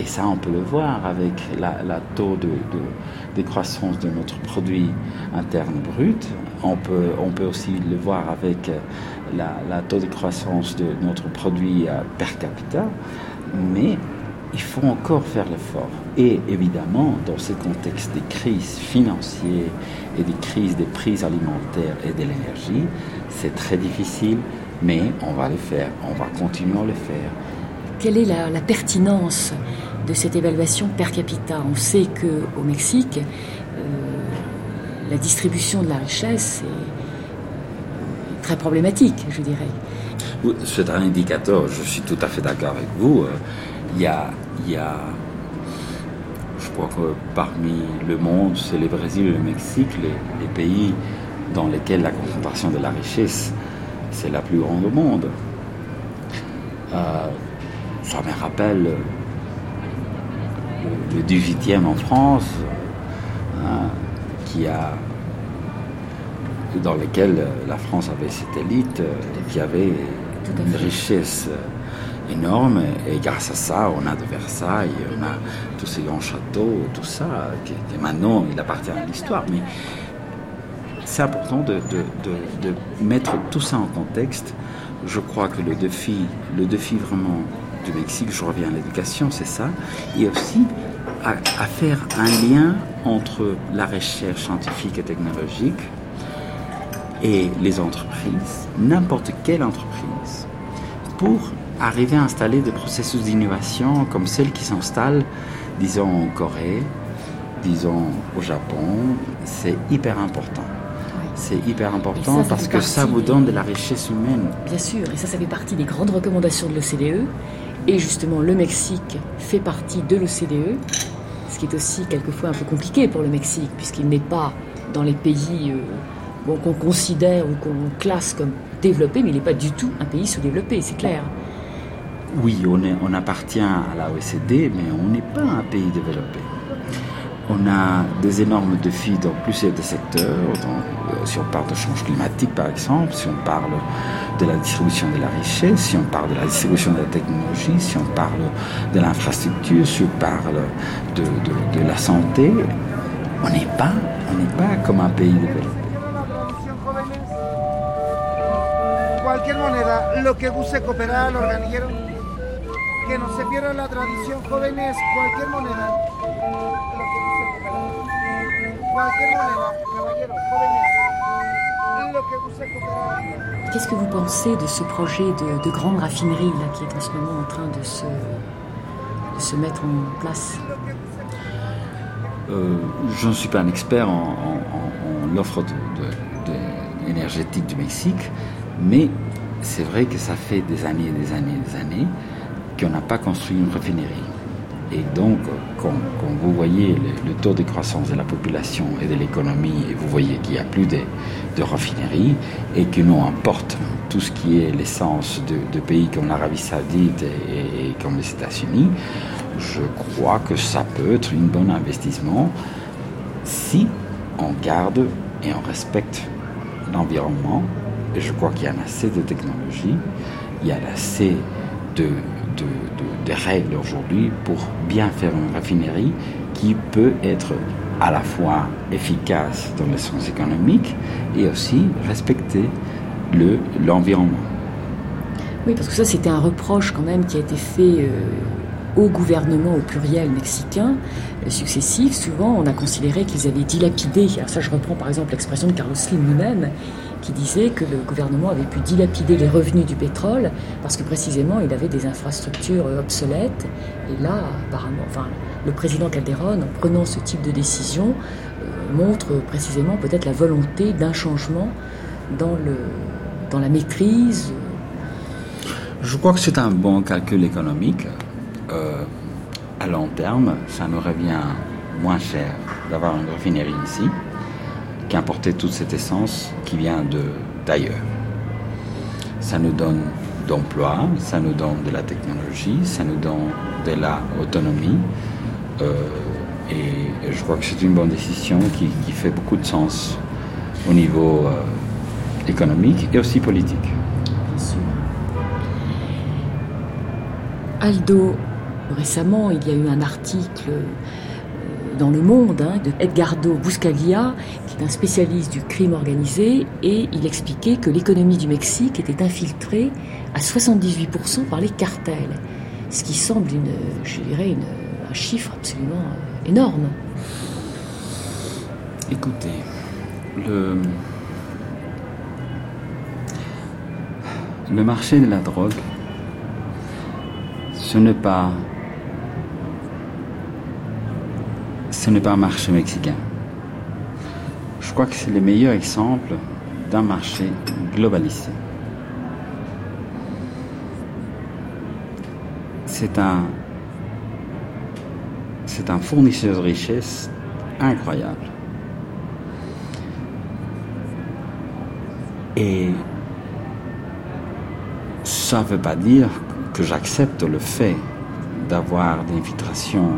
[0.00, 4.38] Et ça, on peut le voir avec la, taux de, de, de, croissance de notre
[4.40, 4.90] produit
[5.34, 6.26] interne brut.
[6.62, 8.70] On peut aussi le voir avec
[9.34, 12.84] la, taux de croissance de notre produit euh, per capita,
[13.72, 13.98] mais
[14.52, 15.90] il faut encore faire l'effort.
[16.16, 19.70] Et évidemment, dans ce contexte des crises financières
[20.18, 22.86] et des crises des prix alimentaires et de l'énergie,
[23.28, 24.38] c'est très difficile,
[24.82, 27.30] mais on va le faire, on va continuer à le faire.
[27.98, 29.52] Quelle est la, pertinence
[30.06, 31.62] de cette évaluation per capita?
[31.70, 33.80] On sait qu'au Mexique, euh,
[35.10, 36.85] la distribution de la richesse est
[38.46, 39.72] très problématique, je dirais.
[40.64, 43.22] C'est un indicateur, je suis tout à fait d'accord avec vous.
[43.22, 43.30] Euh,
[43.96, 44.30] il y a,
[44.64, 44.94] il y a,
[46.60, 50.94] je crois que parmi le monde, c'est le Brésil et le Mexique, les, pays
[51.54, 53.52] dans lesquels la concentration de la richesse,
[54.12, 55.26] c'est la plus grande au monde.
[56.94, 57.28] Euh,
[58.02, 58.84] ça me rappelle
[61.14, 62.48] le, 18e en France,
[63.64, 63.88] hein,
[64.44, 64.92] qui a
[66.82, 69.14] dans lesquels euh, la France avait cette élite euh,
[69.48, 75.22] qui avait une richesse euh, énorme et grâce à ça on a de Versailles, on
[75.22, 75.36] a
[75.78, 77.26] tous ces grands châteaux, tout ça,
[77.64, 79.44] qui, maintenant il appartient à l'histoire.
[79.50, 79.60] Mais
[81.04, 81.80] c'est important de,
[83.00, 84.54] mettre tout ça en contexte.
[85.06, 87.42] Je crois que le défi, le défi vraiment
[87.84, 89.68] du Mexique, je reviens à l'éducation, c'est ça,
[90.18, 90.64] et aussi
[91.24, 92.74] à, à, faire un lien
[93.04, 95.78] entre la recherche scientifique et technologique
[97.22, 100.46] et les entreprises, n'importe quelle entreprise,
[101.18, 101.40] pour
[101.80, 105.24] arriver à installer des processus d'innovation comme celles qui s'installent,
[105.80, 106.82] disons, en Corée,
[107.62, 108.04] disons,
[108.36, 110.64] au Japon, c'est hyper important.
[111.34, 114.46] C'est hyper important parce que ça vous donne de la richesse humaine.
[114.64, 117.26] Bien sûr, et ça, ça fait partie des grandes recommandations de l'OCDE.
[117.86, 120.78] Et justement, le Mexique fait partie de l'OCDE,
[121.50, 124.52] ce qui est aussi quelquefois un peu compliqué pour le Mexique, puisqu'il n'est pas
[124.92, 125.80] dans les pays euh,
[126.54, 130.26] qu'on considère ou qu'on classe comme développés, mais il n'est pas du tout un pays
[130.26, 131.22] sous-développé, c'est clair.
[132.42, 136.38] Oui, on, appartient à la OECD, mais on n'est pas un pays développé.
[137.48, 140.24] On a des énormes défis dans plusieurs secteurs.
[140.26, 143.70] Euh, si on parle de changement climatique, par exemple, si on parle
[144.38, 147.78] de la distribution de la richesse, si on parle de la distribution de la technologie,
[147.78, 148.50] si on parle
[148.92, 150.60] de l'infrastructure, si on parle
[151.14, 152.52] de, la santé,
[153.44, 153.92] on n'est pas,
[154.30, 155.85] on n'est pas comme un pays développé.
[159.56, 161.88] Cualquier moneda, lo que guste cooperar al organillero,
[163.08, 165.96] que no se pierda la tradición, jóvenes, cualquier moneda.
[173.72, 177.10] Qu'est-ce que vous pensez de ce projet de, grande raffinerie là, qui est en ce
[177.10, 178.06] moment en train de se,
[179.38, 180.58] se mettre en place?
[182.50, 182.76] Euh,
[183.16, 184.26] Je ne suis pas un expert en,
[185.34, 185.62] l'offre
[187.06, 188.30] énergétique du Mexique,
[188.80, 189.10] mais
[189.66, 192.06] c'est vrai que ça fait des années et des années et des années
[192.80, 194.26] qu'on n'a pas construit une raffinerie.
[194.92, 195.38] Et donc,
[195.78, 195.92] quand,
[196.42, 196.94] vous voyez
[197.26, 200.58] le, taux de croissance de la population et de l'économie, et vous voyez qu'il n'y
[200.58, 202.36] a plus de, raffineries,
[202.76, 203.76] et que nous importe
[204.08, 208.88] tout ce qui est l'essence de, pays comme l'Arabie Saoudite et, comme les États-Unis,
[209.58, 212.50] je crois que ça peut être un bon investissement
[213.42, 213.88] si
[214.38, 215.06] on garde
[215.42, 216.22] et on respecte
[216.92, 217.62] l'environnement.
[218.16, 219.96] Et je crois qu'il y a assez de technologies,
[220.62, 221.36] il y a assez
[221.96, 222.08] de
[223.26, 224.56] des règles aujourd'hui pour
[224.88, 226.12] bien faire une raffinerie
[226.54, 227.52] qui peut être
[228.00, 230.94] à la fois efficace dans le sens économique
[231.36, 232.64] et aussi respecter
[233.84, 234.38] l'environnement.
[235.66, 238.08] oui, parce que ça, c'était un reproche quand même qui a été fait euh,
[238.96, 240.94] au gouvernement au pluriel mexicain
[241.44, 242.14] euh, successif.
[242.14, 244.28] Souvent, on a considéré qu'ils avaient dilapidé.
[244.36, 246.70] Alors ça, je reprends par exemple l'expression de Carlos Slim lui-même
[247.26, 251.58] qui disait que le gouvernement avait pu dilapider les revenus du pétrole parce que précisément
[251.58, 253.66] il avait des infrastructures obsolètes.
[254.08, 255.26] Et là, apparemment, enfin,
[255.64, 260.92] le président Calderon, en prenant ce type de décision, euh, montre précisément peut-être la volonté
[260.92, 261.68] d'un changement
[262.38, 262.76] dans, le,
[263.50, 264.52] dans la maîtrise.
[266.02, 268.06] Je crois que c'est un bon calcul économique.
[268.70, 269.02] Euh,
[269.80, 271.42] à long terme, ça nous revient
[272.00, 272.52] moins cher
[272.88, 274.08] d'avoir une raffinerie ici
[275.08, 277.04] qu'importer toute cette essence qui vient
[277.64, 278.02] d'ailleurs.
[279.40, 280.02] Ça nous donne
[280.48, 283.50] d'emploi, ça nous donne de la technologie, ça nous donne
[283.84, 284.98] de la autonomie.
[285.82, 285.92] Euh,
[286.70, 290.18] et, je crois que c'est une bonne décision qui, fait beaucoup de sens
[290.88, 291.62] au niveau euh,
[292.48, 293.92] économique et aussi politique.
[297.80, 298.34] Aldo,
[298.96, 300.70] récemment, il y a eu un article
[301.98, 304.34] dans le monde hein, de Edgardo Buscaglia,
[304.66, 309.22] qui est un spécialiste du crime organisé, et il expliquait que l'économie du Mexique était
[309.22, 309.90] infiltrée
[310.34, 312.40] à 78% par les cartels,
[312.90, 313.48] ce qui semble,
[314.04, 314.56] je dirais,
[315.08, 316.88] un chiffre absolument euh, énorme.
[319.10, 319.48] Écoutez,
[320.46, 320.76] le,
[324.72, 325.74] le marché de la drogue,
[327.72, 328.50] ce n'est pas
[332.06, 333.16] ce n'est pas un marché mexicain.
[334.80, 336.34] Je crois que c'est le meilleur exemple
[336.88, 337.50] d'un marché
[337.96, 338.52] globalisé.
[342.86, 343.40] C'est un,
[345.66, 347.28] c'est un fournisseur de richesse
[347.80, 348.46] incroyable.
[352.56, 352.90] Et
[355.24, 356.28] ça ne veut pas dire
[356.72, 357.96] que j'accepte le fait
[358.68, 360.12] d'avoir des infiltrations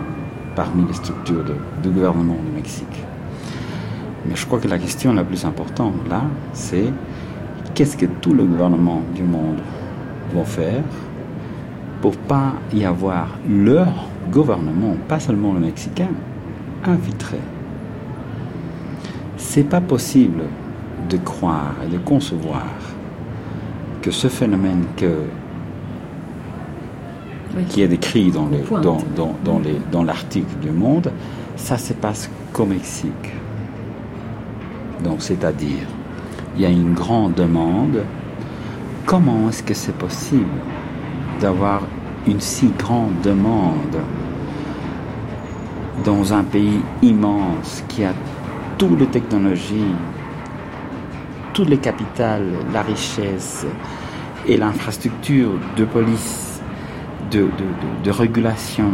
[0.58, 1.44] parmi les structures
[1.84, 3.04] du gouvernement du Mexique.
[4.26, 6.92] Mais je crois que la question la plus importante là, c'est
[7.76, 9.60] qu'est-ce que tout le gouvernement du monde
[10.34, 10.82] vont faire
[12.02, 13.92] pour pas y avoir leur
[14.32, 16.10] gouvernement, pas seulement le mexicain,
[16.84, 17.38] infiltré.
[19.36, 20.42] C'est pas possible
[21.08, 22.66] de croire et de concevoir
[24.02, 25.12] que ce phénomène que,
[27.68, 28.48] qui est décrit dans,
[28.80, 28.98] dans,
[29.44, 31.10] dans, dans l'article du Monde,
[31.56, 33.32] ça se passe qu'au Mexique.
[35.02, 35.86] Donc, c'est-à-dire,
[36.56, 38.04] il y a une grande demande.
[39.06, 40.44] Comment est-ce que c'est possible
[41.40, 41.82] d'avoir
[42.26, 43.96] une si grande demande
[46.04, 48.12] dans un pays immense qui a
[48.76, 49.94] toutes les technologies,
[51.52, 53.66] toutes les capitales, la richesse
[54.46, 56.47] et l'infrastructure de police,
[57.30, 57.48] de,
[58.04, 58.90] de, régulation,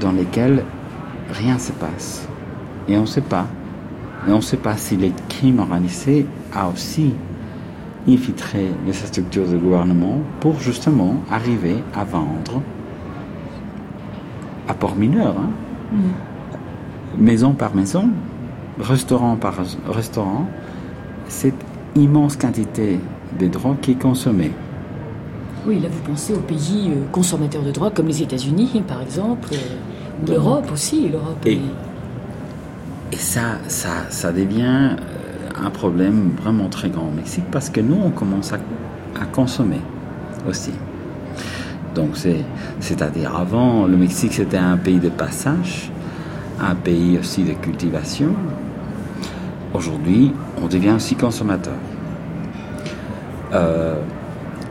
[0.00, 0.64] dans lesquelles
[1.30, 2.28] rien ne se passe.
[2.88, 3.46] Et on ne sait pas.
[4.26, 7.14] Et on ne sait pas si les crimes organisés a aussi
[8.08, 12.62] infiltré les structures de gouvernement pour justement arriver à vendre
[14.68, 15.50] à port mineur, hein.
[15.92, 17.22] mm.
[17.22, 18.08] maison par maison,
[18.78, 19.54] restaurant par
[19.88, 20.46] restaurant,
[21.28, 21.62] cette
[21.96, 23.00] immense quantité
[23.38, 24.52] de drogue qui est consommée.
[25.66, 29.50] Oui, là vous pensez aux pays euh, consommateurs de drogue comme les États-Unis, par exemple,
[29.52, 31.08] euh, l'Europe aussi.
[31.08, 31.60] L'Europe et,
[33.12, 37.80] et ça, ça, ça devient euh, un problème vraiment très grand au Mexique parce que
[37.80, 38.56] nous, on commence à,
[39.20, 39.80] à consommer
[40.48, 40.72] aussi.
[41.94, 42.10] Donc,
[42.78, 45.90] c'est-à-dire avant, le Mexique, c'était un pays de passage,
[46.60, 48.28] un pays aussi de cultivation.
[49.74, 50.32] Aujourd'hui,
[50.62, 51.74] on devient aussi consommateur.
[53.52, 53.96] Euh,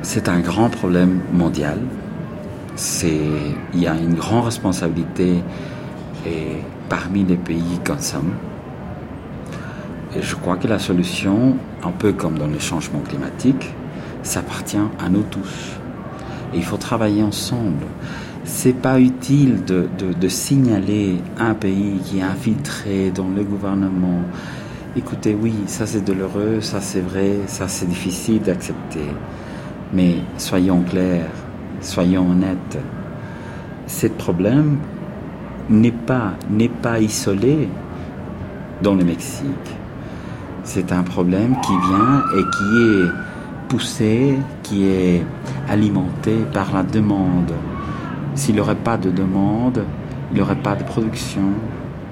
[0.02, 1.80] c'est un grand problème mondial.
[3.74, 5.43] Il y a une grande responsabilité
[6.26, 8.36] et parmi les pays consomment.
[10.16, 13.74] Et je crois que la solution, un peu comme dans les changements climatiques,
[14.24, 15.78] ça appartient à nous tous.
[16.54, 17.86] Et il faut travailler ensemble.
[18.43, 24.22] C'est pas utile de, de, signaler un pays qui est infiltré dans le gouvernement.
[24.95, 29.06] Écoutez, oui, ça c'est douloureux, ça c'est vrai, ça c'est difficile d'accepter.
[29.94, 31.32] Mais soyons clairs,
[31.82, 32.78] soyons honnêtes.
[33.88, 34.78] Ce problème
[35.70, 37.68] n'est pas, n'est pas isolé
[38.84, 39.46] dans le Mexique.
[40.64, 43.10] C'est un problème qui vient et qui est
[43.68, 45.26] poussé, qui est
[45.68, 47.52] alimenté par la demande.
[48.36, 49.84] S'il n'y aurait pas de demande,
[50.32, 51.54] il n'y aurait pas de production.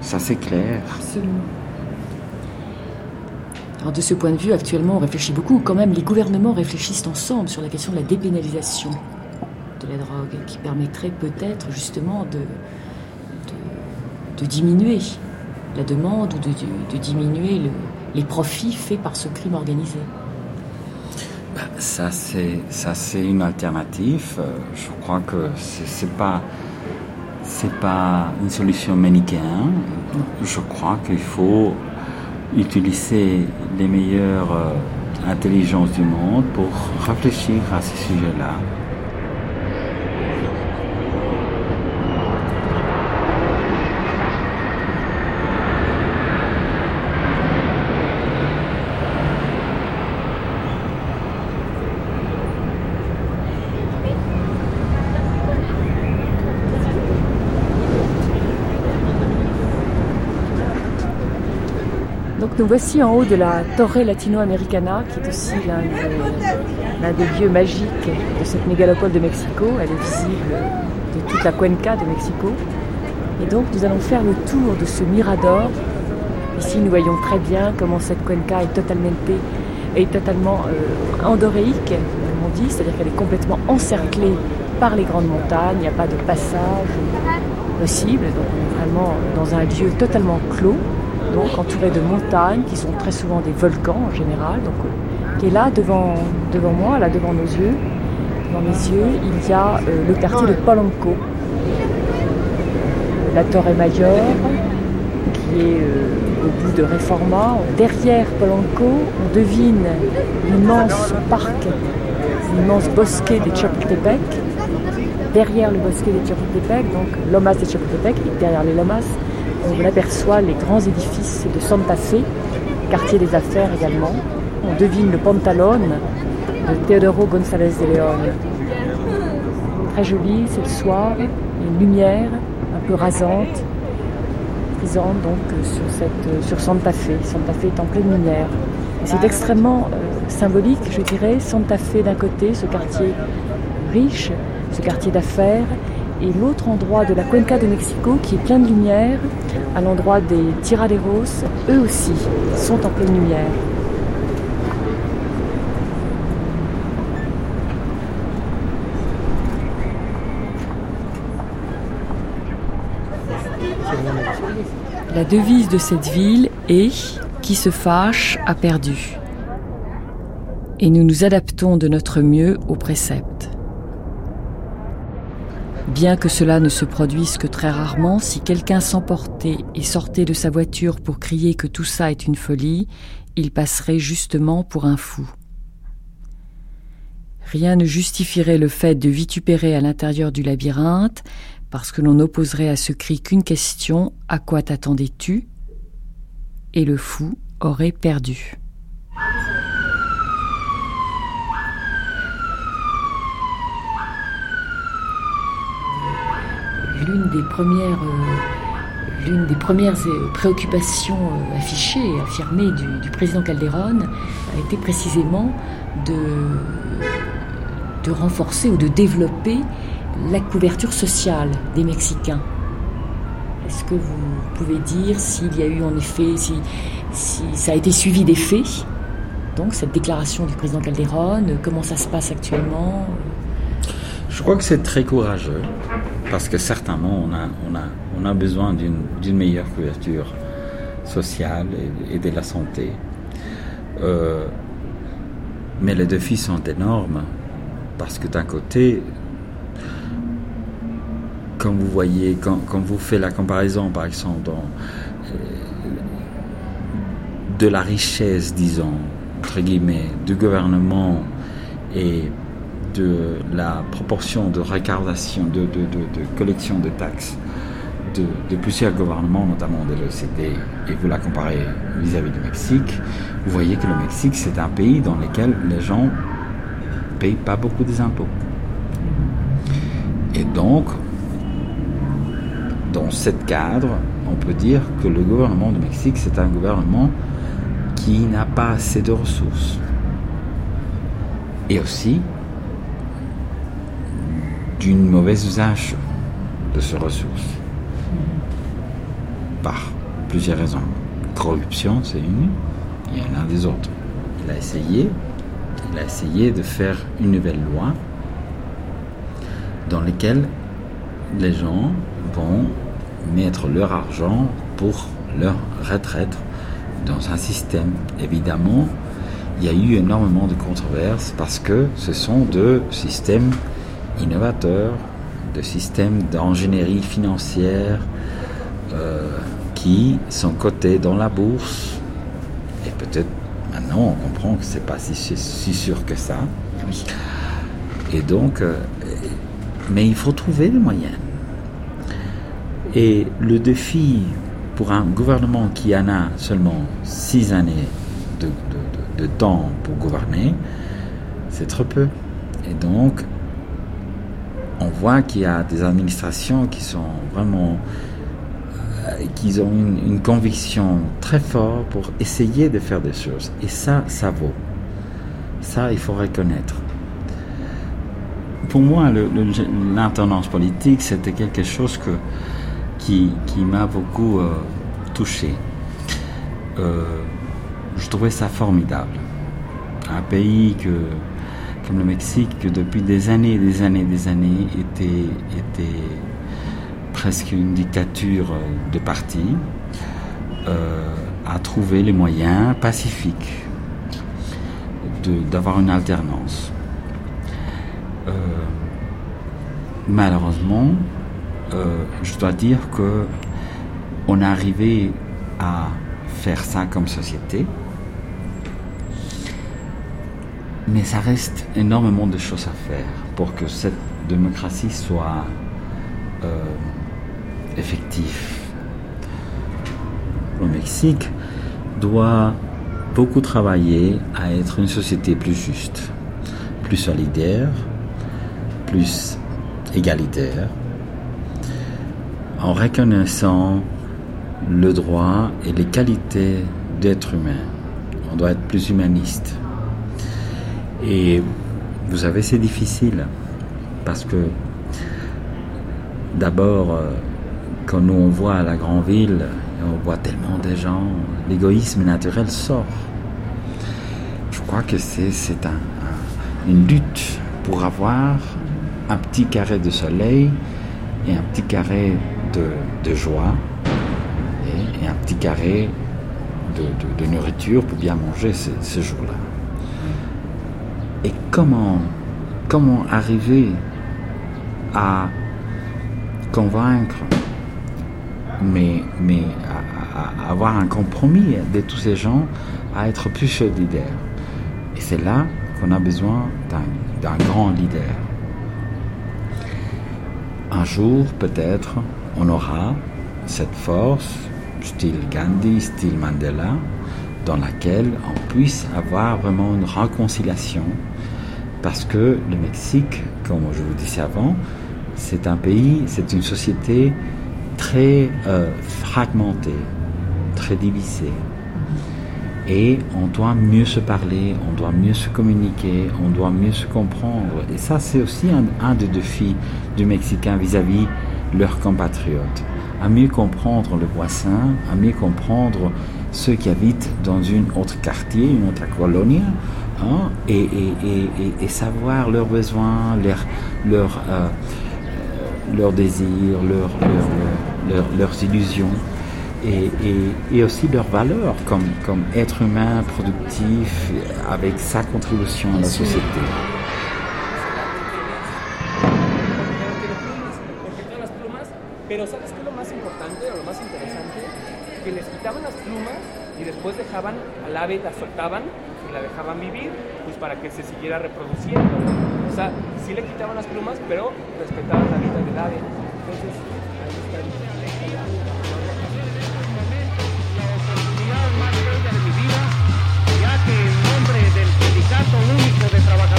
[0.00, 0.82] Ça, c'est clair.
[0.96, 1.57] Absolument.
[3.80, 5.60] Alors, de ce point de vue, actuellement, on réfléchit beaucoup.
[5.62, 10.44] Quand même, les gouvernements réfléchissent ensemble sur la question de la dépénalisation de la drogue,
[10.46, 12.40] qui permettrait peut-être justement de,
[14.42, 14.98] de, diminuer
[15.76, 16.50] la demande ou de,
[16.92, 17.60] de diminuer
[18.14, 19.98] les profits faits par ce crime organisé.
[21.78, 24.36] Ça, c'est, ça, c'est une alternative.
[24.38, 26.42] Euh, je crois que c'est, n'est pas,
[27.42, 29.74] c'est pas une solution manichéenne.
[30.42, 31.72] Je crois qu'il faut
[32.56, 33.46] utiliser
[33.78, 36.68] les meilleures euh, intelligences du monde pour
[37.06, 38.54] réfléchir à ce sujet-là.
[62.58, 67.86] Nous voici en haut de la Torre Latino-Americana, qui est aussi l'un des, lieux magiques
[67.86, 69.66] de cette mégalopole de Mexico.
[69.80, 70.56] Elle est visible
[71.14, 72.50] de toute la cuenca de Mexico.
[73.40, 75.70] Et donc nous allons faire le tour de ce mirador.
[76.58, 79.10] Ici nous voyons très bien comment cette cuenca est totalement,
[80.10, 84.34] totalement euh, endoréique, comme on dit, c'est-à-dire qu'elle est complètement encerclée
[84.80, 86.88] par les grandes montagnes, il n'y a pas de passage
[87.80, 90.76] possible, donc vraiment dans un lieu totalement clos
[91.34, 94.74] donc entouré de montagnes qui sont très souvent des volcans en général, donc,
[95.44, 96.14] est là devant,
[96.78, 97.74] moi, là devant nos yeux.
[98.52, 101.14] Dans mes yeux, il y a euh, le quartier de Polanco,
[103.34, 104.24] la Torre Mayor,
[105.34, 107.58] qui est euh, au bout de Reforma.
[107.76, 109.86] Derrière Polanco, on devine
[110.50, 111.52] l'immense parc,
[112.56, 114.20] l'immense bosquet des Chapultepec.
[115.34, 119.04] Derrière le bosquet des Chapultepec, donc Lomas de Chapultepec, et derrière les Lomas,
[119.66, 122.16] on aperçoit les grands édifices de Santa Fe,
[122.90, 124.14] quartier des affaires également.
[124.64, 125.90] On devine le Pantalone
[126.68, 128.18] de Teodoro González de León.
[129.94, 132.30] Très joli, c'est le soir, une lumière
[132.76, 133.62] un peu rasante,
[134.78, 137.12] présente donc sur Santa Fe.
[137.24, 138.48] Santa Fe est en pleine lumière.
[139.04, 139.96] C'est extrêmement euh,
[140.28, 141.40] symbolique, je dirais.
[141.40, 143.14] Santa Fe d'un côté, ce quartier
[143.92, 144.30] riche,
[144.72, 145.64] ce quartier d'affaires,
[146.20, 149.18] et l'autre endroit de la Cuenca de Mexico qui est plein de lumière,
[149.74, 152.12] à l'endroit des Tiraderos, eux aussi
[152.56, 153.50] sont en pleine lumière.
[165.14, 166.92] La devise de cette ville est
[167.42, 169.16] Qui se fâche a perdu.
[170.80, 173.37] Et nous nous adaptons de notre mieux aux préceptes.
[175.94, 180.34] Bien que cela ne se produise que très rarement, si quelqu'un s'emportait et sortait de
[180.34, 182.86] sa voiture pour crier que tout ça est une folie,
[183.36, 185.28] il passerait justement pour un fou.
[187.42, 191.24] Rien ne justifierait le fait de vitupérer à l'intérieur du labyrinthe,
[191.70, 195.48] parce que l'on n'opposerait à ce cri qu'une question À quoi t'attendais-tu?
[196.74, 198.58] Et le fou aurait perdu.
[207.06, 212.70] L'une des premières, euh, l'une des premières euh, préoccupations euh, affichées et affirmées
[213.02, 215.52] du, président Calderon a été précisément
[216.06, 216.14] de
[218.04, 219.58] de renforcer ou de développer
[220.30, 222.40] la couverture sociale des Mexicains.
[223.66, 226.54] Est-ce que vous pouvez dire s'il y a eu en effet, si,
[227.12, 228.86] si ça a été suivi des faits?
[229.56, 233.06] Donc cette déclaration du président Calderon, comment ça se passe actuellement?
[234.28, 235.62] Je crois que c'est très courageux
[236.30, 237.84] parce que certainement on a, on a,
[238.20, 240.34] on a besoin d'une meilleure couverture
[241.04, 241.66] sociale
[242.12, 242.92] et, de la santé.
[244.00, 244.46] Euh,
[245.80, 247.22] mais les défis sont énormes
[247.96, 249.02] parce que d'un côté,
[251.58, 255.34] quand vous voyez, quand, vous faites la comparaison, par exemple, euh,
[257.58, 258.94] de la richesse, disons,
[259.38, 261.22] entre guillemets, du gouvernement
[261.94, 262.30] et
[262.94, 265.66] de la proportion de recaudation, de,
[266.36, 267.36] collection de taxes
[268.50, 270.58] de, plusieurs gouvernements, notamment de l'OCDE,
[270.88, 271.58] et vous la comparez
[272.00, 273.00] vis-à-vis du Mexique,
[273.44, 276.08] vous voyez que le Mexique, c'est un pays dans lequel les gens
[277.18, 278.26] paye pas beaucoup des impôts.
[280.34, 280.86] Et donc,
[282.92, 283.88] dans ce cadre,
[284.30, 287.10] on peut dire que le gouvernement du Mexique, c'est un gouvernement
[287.96, 289.78] qui n'a pas assez de ressources.
[291.70, 292.20] Et aussi
[294.80, 295.94] d'une mauvaise usage
[296.74, 297.48] de ces ressources.
[299.62, 299.80] Par
[300.28, 300.80] plusieurs raisons.
[301.34, 302.48] Corruption, c'est une,
[303.12, 303.90] il y en a des autres.
[304.44, 305.10] Il a essayé
[305.92, 307.94] il a essayé de faire une nouvelle loi
[309.88, 310.44] dans laquelle
[311.38, 311.92] les gens
[312.34, 312.66] vont
[313.34, 315.06] mettre leur argent pour
[315.38, 316.36] leur retraite
[317.06, 317.92] dans un système.
[318.20, 318.88] Évidemment,
[319.60, 323.50] il y a eu énormément de controverses parce que ce sont deux systèmes
[324.20, 324.94] innovateurs,
[325.54, 328.00] de systèmes d'ingénierie financière
[328.92, 329.38] euh,
[329.74, 331.98] qui sont cotés dans la bourse
[332.86, 333.28] et peut-être
[333.72, 336.38] Maintenant, on comprend que c'est pas si, sûr que ça.
[338.12, 338.74] Et donc, euh,
[339.90, 341.12] mais il faut trouver des moyens.
[342.94, 344.22] Et le défi
[344.74, 347.88] pour un gouvernement qui en a seulement six années
[348.40, 350.54] de, temps pour gouverner,
[351.50, 352.08] c'est trop peu.
[352.68, 353.24] Et donc,
[354.80, 357.78] on voit qu'il y a des administrations qui sont vraiment
[359.34, 363.50] qu'ils ont une, conviction très forte pour essayer de faire des choses.
[363.62, 364.52] Et ça, ça vaut.
[365.62, 366.74] Ça, il faut reconnaître.
[368.68, 369.10] Pour moi,
[369.94, 371.98] l'intendance politique, c'était quelque chose
[372.98, 374.52] qui m'a beaucoup euh,
[375.14, 375.54] touché.
[376.78, 377.04] Euh,
[377.96, 379.18] je trouvais ça formidable.
[380.10, 380.88] Un pays que,
[381.88, 385.24] comme le Mexique, que depuis des années, des années, des années, était,
[385.56, 385.98] était
[387.14, 388.52] presque une dictature
[388.92, 389.56] de parti,
[390.66, 391.14] euh,
[391.46, 393.64] a trouvé les moyens pacifiques
[395.50, 396.70] d'avoir une alternance.
[398.26, 398.32] Euh,
[400.06, 400.88] malheureusement,
[401.72, 403.26] euh, je dois dire que
[404.26, 405.10] on arrivé
[405.58, 405.88] à
[406.26, 407.64] faire ça comme société,
[410.92, 413.92] mais ça reste énormément de choses à faire pour que cette
[414.28, 415.44] démocratie soit
[417.76, 418.60] effectif.
[420.60, 421.30] Le Mexique
[422.00, 422.52] doit
[423.14, 426.10] beaucoup travailler à être une société plus juste,
[426.82, 427.68] plus solidaire,
[428.86, 429.38] plus
[429.94, 430.68] égalitaire,
[432.60, 433.80] en reconnaissant
[434.68, 436.64] le droit et les qualités
[437.00, 437.62] d'être humain.
[438.32, 439.56] On doit être plus humaniste.
[441.08, 441.42] Et
[442.10, 443.26] vous savez, c'est difficile
[444.04, 444.48] parce que
[446.34, 447.10] d'abord, euh,
[447.86, 449.46] quand nous on voit à la grande ville,
[449.82, 451.04] on voit tellement de gens,
[451.48, 452.84] l'égoïsme naturel sort.
[454.50, 458.36] Je crois que c'est un, une lutte pour avoir
[459.08, 460.50] un petit carré de soleil
[461.26, 462.12] et un petit carré
[462.52, 463.54] de, joie
[464.66, 465.88] et, un petit carré
[466.76, 469.47] de, nourriture pour bien manger ce, jour-là.
[471.24, 471.98] Et comment,
[472.68, 473.70] comment arriver
[474.94, 475.28] à
[476.52, 477.16] convaincre,
[478.62, 479.42] mais, mais
[480.16, 482.46] à, avoir un compromis de tous ces gens
[482.96, 484.18] à être plus solidaires.
[484.96, 485.46] Et c'est là
[485.80, 486.46] qu'on a besoin
[487.20, 488.14] d'un grand leader.
[490.70, 491.94] Un jour, peut-être,
[492.36, 492.94] on aura
[493.46, 494.36] cette force,
[494.82, 496.74] style Gandhi, style Mandela,
[497.46, 500.84] dans laquelle on puisse avoir vraiment une réconciliation.
[501.88, 504.54] Parce que le Mexique, comme je vous disais avant,
[505.16, 507.14] c'est un pays, c'est une société
[507.78, 509.80] très euh, fragmentée,
[510.54, 511.32] très divisée.
[512.68, 516.84] Et on doit mieux se parler, on doit mieux se communiquer, on doit mieux se
[516.84, 517.64] comprendre.
[517.74, 518.48] Et ça, c'est aussi
[518.82, 519.56] un, des défis
[519.96, 521.06] du Mexicain vis-à-vis
[521.58, 522.64] leurs compatriotes.
[523.02, 525.90] À mieux comprendre le voisin, à mieux comprendre
[526.32, 529.40] ceux qui habitent dans une autre quartier, une autre colonie,
[530.02, 533.44] hein, et, savoir leurs besoins, leurs,
[533.86, 534.48] leurs, euh,
[535.76, 536.90] leurs désirs, leurs,
[538.18, 538.90] leurs illusions
[539.66, 544.10] et, aussi leurs valeurs comme, comme être humain productif
[544.48, 546.40] avec sa contribution à la société.
[552.08, 554.40] Pero ¿sabes qué es lo más importante o lo más interesante?
[555.04, 557.34] Que les quitaban las plumas y después dejaban
[557.64, 558.62] al ave, la soltaban
[559.08, 559.90] y la dejaban vivir,
[560.24, 561.88] pues para que se siguiera reproduciendo.
[562.50, 562.70] O sea,
[563.06, 565.76] sí le quitaban las plumas, pero respetaban la vida del ave.
[565.76, 566.54] Entonces,
[567.04, 567.46] ahí
[576.26, 576.37] está.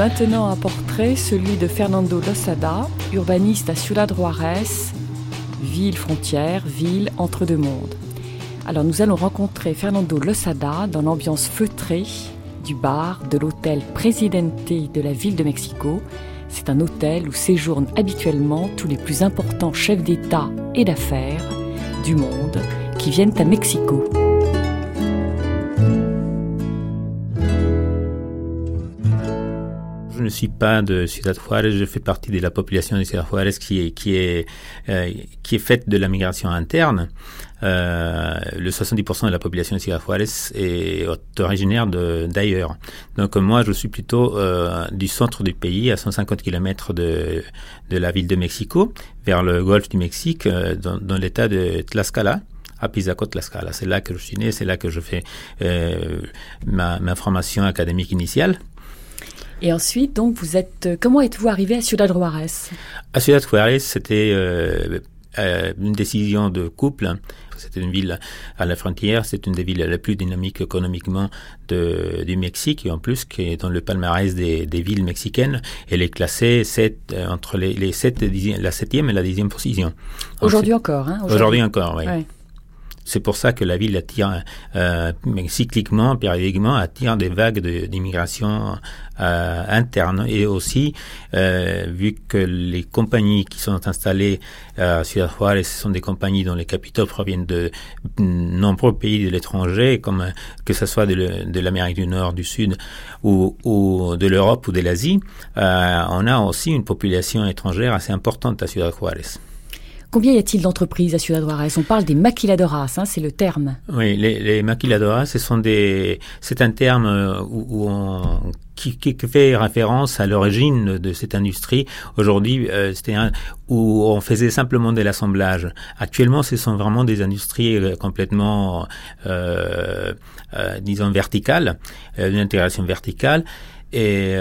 [0.00, 4.64] Maintenant un portrait, celui de Fernando Losada, urbaniste à Ciudad Juarez,
[5.60, 7.94] ville frontière, ville entre deux mondes.
[8.64, 12.06] Alors nous allons rencontrer Fernando Losada dans l'ambiance feutrée
[12.64, 16.00] du bar de l'hôtel Presidente de la ville de Mexico.
[16.48, 21.46] C'est un hôtel où séjournent habituellement tous les plus importants chefs d'État et d'affaires
[22.04, 22.58] du monde
[22.98, 24.02] qui viennent à Mexico.
[30.30, 33.80] Suis pas de Ciudad Juárez, je fais partie de la population de Ciudad Juárez qui
[33.80, 34.46] est, qui est,
[34.88, 35.12] euh,
[35.42, 37.08] qui est faite de la migration interne.
[37.62, 40.24] Euh, le 70% de la population de Ciudad Juárez
[40.54, 41.06] est
[41.38, 42.76] originaire d'ailleurs.
[43.16, 47.42] Donc moi, je suis plutôt euh, du centre du pays, à 150 km de,
[47.90, 48.94] de la ville de Mexico,
[49.26, 52.40] vers le golfe du Mexique, dans, dans l'état de Tlaxcala
[52.82, 53.72] à Pisaco Tlaxcala.
[53.72, 55.22] C'est là que je suis né, c'est là que je fais
[56.64, 58.58] ma, ma formation académique initiale.
[59.62, 60.86] Et ensuite, donc, vous êtes.
[60.86, 62.46] Euh, comment êtes-vous arrivé à Ciudad Juarez?
[63.12, 65.00] À Ciudad Juarez, c'était euh,
[65.38, 67.14] euh, une décision de couple.
[67.58, 68.18] C'était une ville
[68.56, 71.28] à la frontière, c'est une des villes les plus dynamiques économiquement
[71.68, 75.60] de, du Mexique et en plus qui est dans le palmarès des, des villes mexicaines.
[75.90, 78.24] Elle est classée 7, entre les, les 7,
[78.58, 79.92] la septième et la dixième position.
[80.40, 82.24] Aujourd'hui encore, hein Aujourd'hui encore, oui.
[83.10, 84.44] C'est pour ça que la ville attire
[84.76, 85.10] euh,
[85.48, 88.78] cycliquement, périodiquement, attire des vagues d'immigration
[89.18, 90.94] euh, interne et aussi
[91.34, 94.38] euh, vu que les compagnies qui sont installées
[94.78, 97.72] à Ciudad Juárez sont des compagnies dont les capitaux proviennent de
[98.20, 100.32] nombreux pays de l'étranger, comme
[100.64, 102.78] que ce soit de l'Amérique du Nord, du Sud
[103.24, 105.18] ou, ou de l'Europe ou de l'Asie,
[105.56, 109.40] euh, on a aussi une population étrangère assez importante à Ciudad Juárez.
[110.10, 113.76] Combien y a-t-il d'entreprises à Ciudad Juarez On parle des maquiladoras, hein, c'est le terme.
[113.92, 118.50] Oui, les, les maquiladoras, ce sont des, c'est un terme euh, où, on,
[118.80, 121.86] qui, qui, fait référence à l'origine de cette industrie.
[122.16, 123.30] Aujourd'hui, euh, c'était un,
[123.68, 125.68] où on faisait simplement de l'assemblage.
[125.98, 128.88] Actuellement, ce sont vraiment des industries euh, complètement,
[129.26, 130.12] euh,
[130.80, 131.78] disons, verticales,
[132.18, 133.44] une intégration verticale.
[133.92, 134.34] Et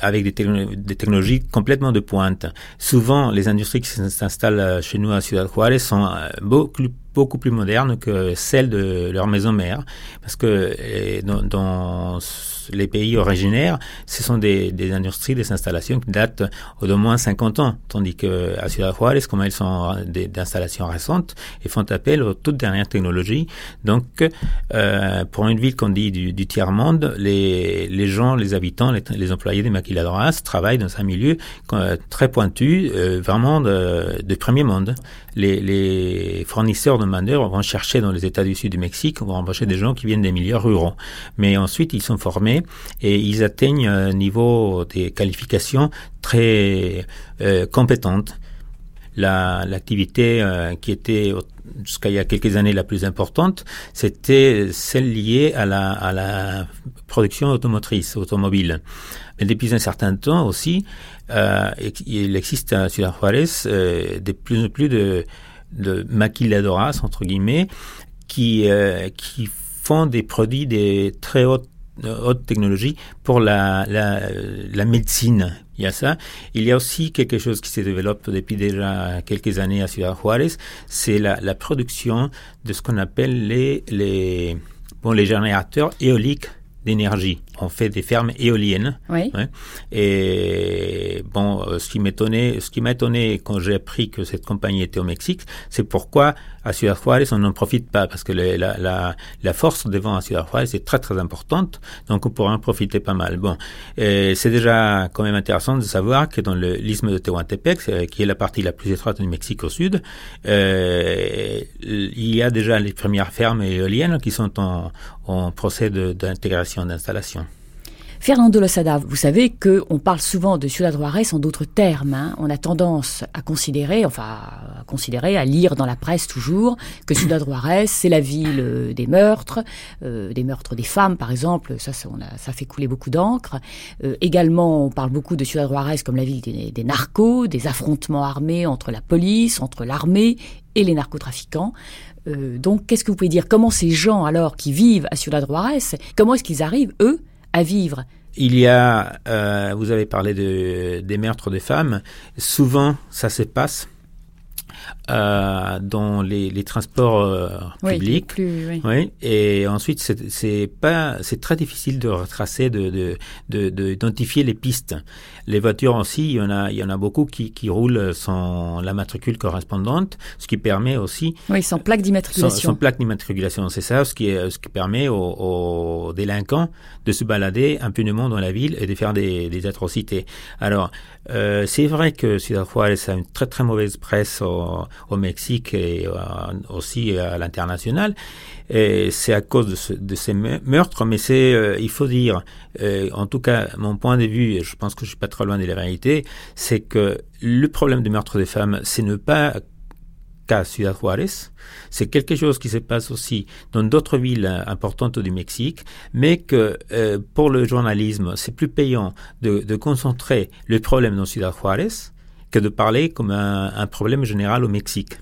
[0.00, 2.46] avec des, technologies complètement de pointe.
[2.78, 6.08] Souvent, les industries qui s'installent chez nous à Ciudad Juárez sont
[6.40, 9.84] beaucoup, beaucoup plus modernes que celles de leur maison mère,
[10.20, 12.18] parce que dans, dans
[12.72, 16.42] les pays originaires, ce sont des, des industries, des installations qui datent
[16.82, 21.34] d'au moins 50 ans, tandis que à Ciudad Juárez, comme elles sont d'installations récentes,
[21.64, 23.46] ils font appel aux toutes dernières technologies.
[23.84, 24.04] Donc,
[24.74, 29.70] euh, pour une ville qu'on dit du, tiers-monde, les, gens, les habitants, les, employés des
[29.70, 31.36] maquiladoras travaillent dans un milieu
[31.72, 34.94] euh, très pointu, euh, vraiment de, premier monde.
[35.36, 39.34] Les, les fournisseurs de main vont chercher dans les États du Sud du Mexique, vont
[39.34, 40.94] embaucher des gens qui viennent des milieux ruraux.
[41.38, 42.51] Mais ensuite, ils sont formés
[43.00, 45.90] et ils atteignent un niveau des qualifications
[46.20, 47.06] très
[47.40, 47.66] euh.
[49.14, 51.34] L'activité euh, qui était
[51.84, 56.66] jusqu'à il y a quelques années la plus importante, c'était celle liée à la,
[57.06, 58.80] production automotrice, automobile.
[59.38, 60.84] Mais depuis un certain temps aussi,
[61.30, 61.70] euh,
[62.06, 65.24] il existe à Ciudad Juárez euh, de plus en plus de,
[65.72, 66.06] de
[67.02, 67.68] entre guillemets,
[68.28, 69.48] qui, euh, qui
[69.82, 71.68] font des produits de très haute
[72.04, 74.20] haute technologie pour la, la,
[74.72, 75.56] la, médecine.
[75.78, 76.16] Il y a ça.
[76.54, 80.16] Il y a aussi quelque chose qui se développe depuis déjà quelques années à Ciudad
[80.20, 80.52] Juárez,
[80.86, 82.30] c'est la, la, production
[82.64, 84.56] de ce qu'on appelle les, les,
[85.02, 86.46] bon, les générateurs éoliques
[86.84, 87.40] d'énergie.
[87.64, 88.98] On fait des fermes éoliennes.
[89.08, 89.32] Oui.
[89.92, 94.44] Et bon, euh, ce qui m'étonnait, ce qui m'a étonné quand j'ai appris que cette
[94.44, 96.34] compagnie était au Mexique, c'est pourquoi
[96.64, 100.20] à Ciudad Juárez on n'en profite pas parce que la, la, la force devant à
[100.20, 103.36] Ciudad Juárez est très très importante, donc on pourrait en profiter pas mal.
[103.36, 103.56] Bon,
[103.96, 108.26] c'est déjà quand même intéressant de savoir que dans l'isthme de Tehuantepec, euh, qui est
[108.26, 110.02] la partie la plus étroite du Mexique au sud,
[110.46, 114.92] euh, il y a déjà les premières fermes éoliennes qui sont en,
[115.26, 117.46] en procès d'intégration d'installation.
[118.22, 122.14] Fernando Losada, vous savez qu'on parle souvent de Ciudad Juarez en d'autres termes.
[122.14, 122.36] Hein.
[122.38, 127.14] On a tendance à considérer, enfin à considérer, à lire dans la presse toujours, que
[127.14, 129.64] Ciudad Juarez, c'est la ville euh, des meurtres,
[130.04, 133.56] euh, des meurtres des femmes par exemple, ça, ça, fait couler beaucoup d'encre.
[134.04, 138.22] Euh, également, on parle beaucoup de Ciudad Juarez comme la ville des, narcos, des affrontements
[138.22, 140.36] armés entre la police, entre l'armée
[140.76, 141.72] et les narcotrafiquants.
[142.24, 143.48] Donc, qu'est-ce que vous pouvez dire?
[143.48, 145.80] Comment ces gens, alors, qui vivent à Ciudad Juarez,
[146.16, 147.18] comment est-ce qu'ils arrivent, eux,
[147.52, 148.04] à vivre
[148.36, 152.02] il y a, euh, vous avez parlé de, des meurtres des femmes.
[152.38, 153.88] Souvent, ça se passe
[155.10, 158.28] euh, dans les, les transports euh, publics.
[158.28, 158.80] Plus, oui.
[158.84, 159.12] oui.
[159.20, 164.96] Et ensuite, c'est pas, c'est très difficile de retracer, de d'identifier de, de, les pistes.
[165.46, 168.14] Les voitures aussi, il y en a, il y en a beaucoup qui, qui roulent
[168.14, 171.34] sans la matricule correspondante, ce qui permet aussi.
[171.48, 172.50] Oui, sans plaque d'immatriculation.
[172.50, 176.68] Sans, sans, plaque d'immatriculation, c'est ça, ce qui, est, ce qui permet aux, aux, délinquants
[177.04, 180.26] de se balader impunément dans la ville et de faire des, des atrocités.
[180.60, 180.90] Alors,
[181.30, 185.74] euh, c'est vrai que Ciudad Juárez a une très très mauvaise presse au, au Mexique
[185.74, 186.12] et euh,
[186.68, 188.14] aussi à l'international.
[188.74, 192.42] Et c'est à cause de, ce, de, ces meurtres, mais c'est, euh, il faut dire,
[192.80, 195.28] euh, en tout cas, mon point de vue, et je pense que je suis pas
[195.28, 199.16] trop loin de la vérité, c'est que le problème du meurtre des femmes, c'est ne
[199.16, 199.56] pas
[200.46, 201.50] qu'à Ciudad Juárez,
[201.90, 206.78] c'est quelque chose qui se passe aussi dans d'autres villes importantes du Mexique, mais que
[206.92, 209.12] euh, pour le journalisme, c'est plus payant
[209.42, 212.10] de, de concentrer le problème dans Ciudad Juárez
[212.50, 215.18] que de parler comme un, un, problème général au Mexique.